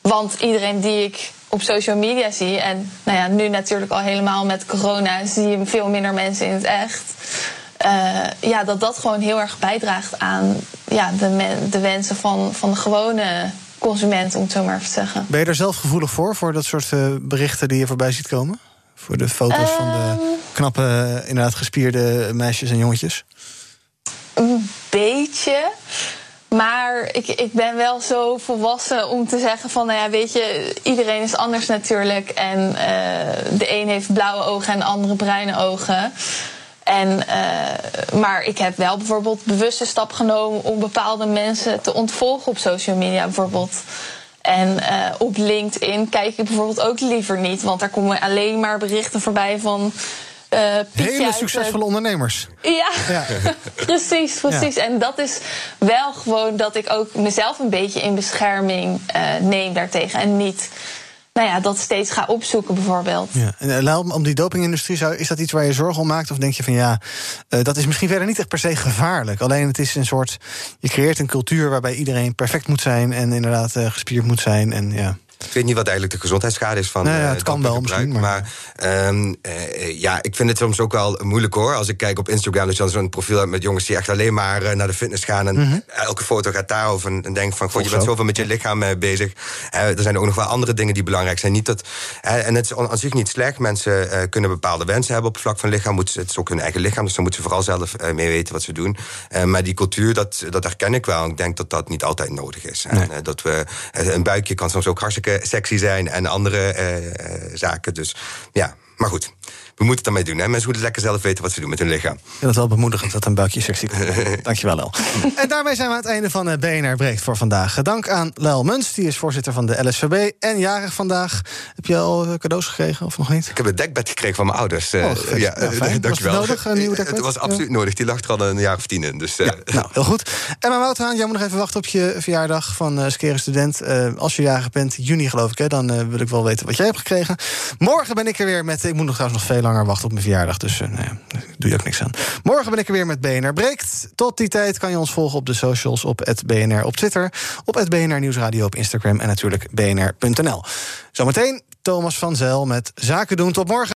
Want 0.00 0.34
iedereen 0.40 0.80
die 0.80 1.04
ik 1.04 1.30
op 1.48 1.62
social 1.62 1.96
media 1.96 2.30
zie... 2.30 2.60
en 2.60 2.92
nou 3.02 3.18
ja, 3.18 3.26
nu 3.26 3.48
natuurlijk 3.48 3.92
al 3.92 3.98
helemaal 3.98 4.44
met 4.44 4.66
corona... 4.66 5.26
zie 5.26 5.48
je 5.48 5.66
veel 5.66 5.88
minder 5.88 6.14
mensen 6.14 6.46
in 6.46 6.52
het 6.52 6.64
echt... 6.64 7.14
eh, 7.80 8.20
ja, 8.40 8.64
dat 8.64 8.80
dat 8.80 8.98
gewoon 8.98 9.20
heel 9.20 9.40
erg 9.40 9.58
bijdraagt 9.58 10.18
aan 10.18 10.56
ja, 10.88 11.10
de, 11.18 11.28
men- 11.28 11.70
de 11.70 11.78
wensen 11.80 12.16
van, 12.16 12.54
van 12.54 12.70
de 12.70 12.76
gewone 12.76 13.50
consument, 13.78 14.34
om 14.34 14.42
het 14.42 14.52
zo 14.52 14.64
maar 14.64 14.74
even 14.74 14.86
te 14.86 14.92
zeggen. 14.92 15.26
Ben 15.28 15.40
je 15.40 15.46
er 15.46 15.54
zelf 15.54 15.76
gevoelig 15.76 16.10
voor, 16.10 16.36
voor 16.36 16.52
dat 16.52 16.64
soort 16.64 16.92
eh, 16.92 17.06
berichten 17.20 17.68
die 17.68 17.78
je 17.78 17.86
voorbij 17.86 18.12
ziet 18.12 18.28
komen? 18.28 18.58
Voor 18.94 19.16
de 19.16 19.28
foto's 19.28 19.70
van 19.70 19.86
de 19.90 20.34
knappe, 20.52 20.82
eh, 21.22 21.28
inderdaad 21.28 21.54
gespierde 21.54 22.30
meisjes 22.32 22.70
en 22.70 22.78
jongetjes? 22.78 23.24
een 24.34 24.70
beetje. 24.90 25.70
Maar 26.48 27.08
ik, 27.12 27.26
ik 27.26 27.52
ben 27.52 27.76
wel 27.76 28.00
zo 28.00 28.36
volwassen 28.36 29.08
om 29.08 29.28
te 29.28 29.38
zeggen 29.38 29.70
van, 29.70 29.86
nou 29.86 29.98
ja, 29.98 30.10
weet 30.10 30.32
je, 30.32 30.74
iedereen 30.82 31.22
is 31.22 31.36
anders 31.36 31.66
natuurlijk. 31.66 32.28
En 32.30 32.74
eh, 32.76 33.58
de 33.58 33.72
een 33.72 33.88
heeft 33.88 34.12
blauwe 34.12 34.44
ogen 34.44 34.72
en 34.72 34.78
de 34.78 34.84
andere 34.84 35.14
bruine 35.14 35.56
ogen. 35.58 36.12
En, 36.82 37.08
uh, 37.08 38.20
maar 38.20 38.42
ik 38.42 38.58
heb 38.58 38.76
wel 38.76 38.96
bijvoorbeeld 38.96 39.44
bewuste 39.44 39.84
stap 39.86 40.12
genomen 40.12 40.64
om 40.64 40.78
bepaalde 40.78 41.26
mensen 41.26 41.80
te 41.80 41.94
ontvolgen 41.94 42.46
op 42.46 42.58
social 42.58 42.96
media 42.96 43.24
bijvoorbeeld. 43.24 43.72
En 44.40 44.68
uh, 44.68 45.06
op 45.18 45.36
LinkedIn 45.36 46.08
kijk 46.08 46.38
ik 46.38 46.44
bijvoorbeeld 46.44 46.80
ook 46.80 47.00
liever 47.00 47.38
niet, 47.38 47.62
want 47.62 47.80
daar 47.80 47.88
komen 47.88 48.20
alleen 48.20 48.60
maar 48.60 48.78
berichten 48.78 49.20
voorbij 49.20 49.58
van. 49.58 49.92
Uh, 50.54 50.60
Hele 50.92 51.32
succesvolle 51.32 51.84
ondernemers. 51.84 52.46
Ja, 52.62 52.90
ja. 53.08 53.24
precies, 53.74 54.40
precies. 54.48 54.74
Ja. 54.74 54.82
En 54.82 54.98
dat 54.98 55.18
is 55.18 55.38
wel 55.78 56.12
gewoon 56.12 56.56
dat 56.56 56.76
ik 56.76 56.92
ook 56.92 57.14
mezelf 57.14 57.58
een 57.58 57.70
beetje 57.70 58.00
in 58.00 58.14
bescherming 58.14 59.00
neem 59.40 59.72
daartegen. 59.72 60.20
En 60.20 60.36
niet 60.36 60.68
nou 61.40 61.52
ja, 61.52 61.60
dat 61.60 61.78
steeds 61.78 62.10
ga 62.10 62.24
opzoeken, 62.26 62.74
bijvoorbeeld. 62.74 63.28
Ja. 63.32 63.54
En 63.58 63.84
uh, 63.84 63.98
om 63.98 64.22
die 64.22 64.34
dopingindustrie, 64.34 64.96
zou, 64.96 65.16
is 65.16 65.28
dat 65.28 65.38
iets 65.38 65.52
waar 65.52 65.64
je 65.64 65.72
zorgen 65.72 66.02
om 66.02 66.08
maakt? 66.08 66.30
Of 66.30 66.38
denk 66.38 66.52
je 66.52 66.62
van 66.62 66.72
ja, 66.72 67.00
uh, 67.48 67.62
dat 67.62 67.76
is 67.76 67.86
misschien 67.86 68.08
verder 68.08 68.26
niet 68.26 68.38
echt 68.38 68.48
per 68.48 68.58
se 68.58 68.76
gevaarlijk. 68.76 69.40
Alleen 69.40 69.66
het 69.66 69.78
is 69.78 69.94
een 69.94 70.06
soort. 70.06 70.36
Je 70.78 70.88
creëert 70.88 71.18
een 71.18 71.26
cultuur 71.26 71.70
waarbij 71.70 71.94
iedereen 71.94 72.34
perfect 72.34 72.68
moet 72.68 72.80
zijn 72.80 73.12
en 73.12 73.32
inderdaad 73.32 73.76
uh, 73.76 73.90
gespierd 73.90 74.26
moet 74.26 74.40
zijn. 74.40 74.72
En 74.72 74.92
ja. 74.92 75.16
Ik 75.44 75.52
weet 75.52 75.64
niet 75.64 75.74
wat 75.74 75.86
eigenlijk 75.86 76.14
de 76.16 76.20
gezondheidsschade 76.20 76.80
is 76.80 76.90
van. 76.90 77.04
Nou 77.04 77.20
ja, 77.20 77.28
het 77.28 77.42
kan 77.42 77.62
wel 77.62 77.80
misschien. 77.80 78.12
Maar, 78.12 78.50
maar 78.78 79.08
um, 79.08 79.36
uh, 79.42 80.00
ja, 80.00 80.22
ik 80.22 80.36
vind 80.36 80.48
het 80.48 80.58
soms 80.58 80.80
ook 80.80 80.92
wel 80.92 81.18
moeilijk 81.22 81.54
hoor. 81.54 81.74
Als 81.74 81.88
ik 81.88 81.96
kijk 81.96 82.18
op 82.18 82.28
Instagram, 82.28 82.66
dus 82.66 82.76
dan 82.76 82.88
zo'n 82.88 83.08
profiel 83.08 83.38
hebt 83.38 83.50
met 83.50 83.62
jongens 83.62 83.86
die 83.86 83.96
echt 83.96 84.08
alleen 84.08 84.34
maar 84.34 84.62
uh, 84.62 84.72
naar 84.72 84.86
de 84.86 84.94
fitness 84.94 85.24
gaan. 85.24 85.48
En 85.48 85.54
mm 85.54 85.70
-hmm. 85.70 85.82
elke 85.86 86.24
foto 86.24 86.50
gaat 86.50 86.68
daarover. 86.68 87.12
En 87.24 87.32
denk 87.32 87.56
van, 87.56 87.70
god, 87.70 87.84
je 87.84 87.90
bent 87.90 88.02
zoveel 88.02 88.24
met 88.24 88.36
je 88.36 88.46
lichaam 88.46 88.82
uh, 88.82 88.88
bezig. 88.98 89.32
er 89.70 90.02
zijn 90.02 90.18
ook 90.18 90.24
nog 90.24 90.34
wel 90.34 90.44
andere 90.44 90.74
dingen 90.74 90.94
die 90.94 91.02
belangrijk 91.02 91.38
zijn. 91.38 91.52
Niet 91.52 91.66
dat, 91.66 91.88
en 92.20 92.54
het 92.54 92.64
is 92.64 92.76
aan 92.76 92.98
zich 92.98 93.12
niet 93.12 93.28
slecht. 93.28 93.58
Mensen 93.58 94.28
kunnen 94.30 94.50
bepaalde 94.50 94.84
wensen 94.84 95.12
hebben 95.12 95.28
op 95.28 95.34
het 95.34 95.44
vlak 95.44 95.58
van 95.58 95.68
lichaam. 95.68 95.98
Het 95.98 96.16
is 96.16 96.38
ook 96.38 96.48
hun 96.48 96.60
eigen 96.60 96.80
lichaam, 96.80 97.04
dus 97.04 97.14
dan 97.14 97.22
moeten 97.22 97.42
ze 97.42 97.48
vooral 97.48 97.64
zelf 97.64 98.12
mee 98.14 98.28
weten 98.28 98.52
wat 98.52 98.62
ze 98.62 98.72
doen. 98.72 98.96
maar 99.44 99.62
die 99.62 99.74
cultuur, 99.74 100.14
dat, 100.14 100.44
dat 100.50 100.64
herken 100.64 100.94
ik 100.94 101.06
wel. 101.06 101.26
Ik 101.26 101.36
denk 101.36 101.56
dat 101.56 101.70
dat 101.70 101.88
niet 101.88 102.04
altijd 102.04 102.30
nodig 102.30 102.64
is. 102.64 102.86
Nee. 102.90 103.08
En 103.08 103.22
dat 103.22 103.42
we, 103.42 103.64
een 103.92 104.22
buikje 104.22 104.54
kan 104.54 104.70
soms 104.70 104.86
ook 104.86 104.98
hartstikke 104.98 105.29
sexy 105.42 105.76
zijn 105.76 106.08
en 106.08 106.26
andere 106.26 106.74
uh, 106.78 107.56
zaken. 107.56 107.94
Dus 107.94 108.16
ja, 108.52 108.76
maar 108.96 109.08
goed. 109.08 109.32
We 109.80 109.86
moeten 109.86 110.04
het 110.04 110.16
ermee 110.16 110.34
doen. 110.34 110.42
Hè? 110.42 110.48
Mensen 110.48 110.64
moeten 110.64 110.82
lekker 110.82 111.02
zelf 111.02 111.22
weten 111.22 111.42
wat 111.42 111.52
ze 111.52 111.60
doen 111.60 111.70
met 111.70 111.78
hun 111.78 111.88
lichaam. 111.88 112.14
Ik 112.14 112.20
vind 112.28 112.40
het 112.40 112.54
wel 112.54 112.68
bemoedigend 112.68 113.12
dat 113.12 113.26
een 113.26 113.34
buikje 113.34 113.60
sexy 113.60 113.86
kan 113.86 113.98
Dankjewel, 114.42 114.76
Lel. 114.76 114.92
en 115.36 115.48
daarmee 115.48 115.74
zijn 115.74 115.88
we 115.88 115.94
aan 115.94 116.00
het 116.00 116.10
einde 116.10 116.30
van 116.30 116.58
BNR 116.58 116.96
Breekt 116.96 117.20
voor 117.20 117.36
vandaag. 117.36 117.82
Dank 117.82 118.08
aan 118.08 118.30
Lel 118.34 118.62
Muns, 118.62 118.94
die 118.94 119.06
is 119.06 119.16
voorzitter 119.16 119.52
van 119.52 119.66
de 119.66 119.88
LSVB. 119.88 120.30
En 120.38 120.58
jarig 120.58 120.92
vandaag. 120.92 121.40
Heb 121.74 121.86
je 121.86 121.96
al 121.96 122.38
cadeaus 122.38 122.66
gekregen 122.66 123.06
of 123.06 123.18
nog 123.18 123.30
niet? 123.30 123.48
Ik 123.48 123.56
heb 123.56 123.66
een 123.66 123.74
dekbed 123.74 124.08
gekregen 124.08 124.36
van 124.36 124.46
mijn 124.46 124.58
ouders. 124.58 124.94
Oh, 124.94 125.12
ja, 125.36 125.36
ja, 125.36 125.72
fijn. 125.72 126.00
dankjewel. 126.06 126.32
Was 126.32 126.40
het 126.40 126.48
nodig, 126.48 126.64
een 126.64 126.78
nieuwe 126.78 126.96
dekbed? 126.96 127.14
Het 127.14 127.24
was 127.24 127.38
absoluut 127.38 127.68
ja. 127.68 127.74
nodig. 127.74 127.94
Die 127.94 128.06
lag 128.06 128.20
er 128.20 128.30
al 128.30 128.40
een 128.40 128.58
jaar 128.58 128.76
of 128.76 128.86
tien 128.86 129.04
in. 129.04 129.18
Dus, 129.18 129.36
ja, 129.36 129.44
nou, 129.74 129.86
heel 129.92 130.04
goed. 130.04 130.30
Emma 130.58 130.78
Wouthaan, 130.78 131.16
jij 131.16 131.26
moet 131.26 131.36
nog 131.36 131.46
even 131.46 131.58
wachten 131.58 131.76
op 131.76 131.86
je 131.86 132.14
verjaardag 132.18 132.76
van 132.76 132.98
uh, 132.98 133.08
Skere 133.08 133.38
Student. 133.38 133.82
Uh, 133.82 134.08
als 134.16 134.36
je 134.36 134.42
jarig 134.42 134.70
bent, 134.70 134.94
juni 134.98 135.28
geloof 135.28 135.50
ik, 135.50 135.58
hè, 135.58 135.66
dan 135.66 135.92
uh, 135.92 136.00
wil 136.08 136.20
ik 136.20 136.28
wel 136.28 136.44
weten 136.44 136.66
wat 136.66 136.76
jij 136.76 136.86
hebt 136.86 136.98
gekregen. 136.98 137.36
Morgen 137.78 138.14
ben 138.14 138.26
ik 138.26 138.38
er 138.38 138.46
weer 138.46 138.64
met... 138.64 138.84
Ik 138.84 138.94
moet 138.94 139.06
nog 139.06 139.14
trouwens 139.14 139.42
nog 139.42 139.56
veel 139.56 139.68
wachten 139.74 140.04
op 140.04 140.12
mijn 140.12 140.22
verjaardag. 140.22 140.56
Dus 140.56 140.80
uh, 140.80 140.88
nou 140.88 141.02
ja, 141.02 141.40
doe 141.58 141.70
je 141.70 141.76
ook 141.76 141.84
niks 141.84 142.02
aan. 142.02 142.10
Morgen 142.42 142.70
ben 142.70 142.80
ik 142.80 142.86
er 142.86 142.92
weer 142.92 143.06
met 143.06 143.20
BNR 143.20 143.52
Breekt. 143.52 144.08
Tot 144.14 144.36
die 144.36 144.48
tijd 144.48 144.78
kan 144.78 144.90
je 144.90 144.98
ons 144.98 145.12
volgen 145.12 145.38
op 145.38 145.46
de 145.46 145.54
socials, 145.54 146.04
op 146.04 146.22
BNR 146.46 146.84
op 146.84 146.96
Twitter... 146.96 147.32
op 147.64 147.74
het 147.74 147.88
BNR 147.88 148.20
Nieuwsradio 148.20 148.64
op 148.64 148.74
Instagram 148.74 149.20
en 149.20 149.26
natuurlijk 149.26 149.68
bnr.nl. 149.70 150.64
Zometeen 151.12 151.62
Thomas 151.82 152.18
van 152.18 152.36
Zel 152.36 152.66
met 152.66 152.92
Zaken 152.94 153.36
doen. 153.36 153.52
Tot 153.52 153.68
morgen. 153.68 153.99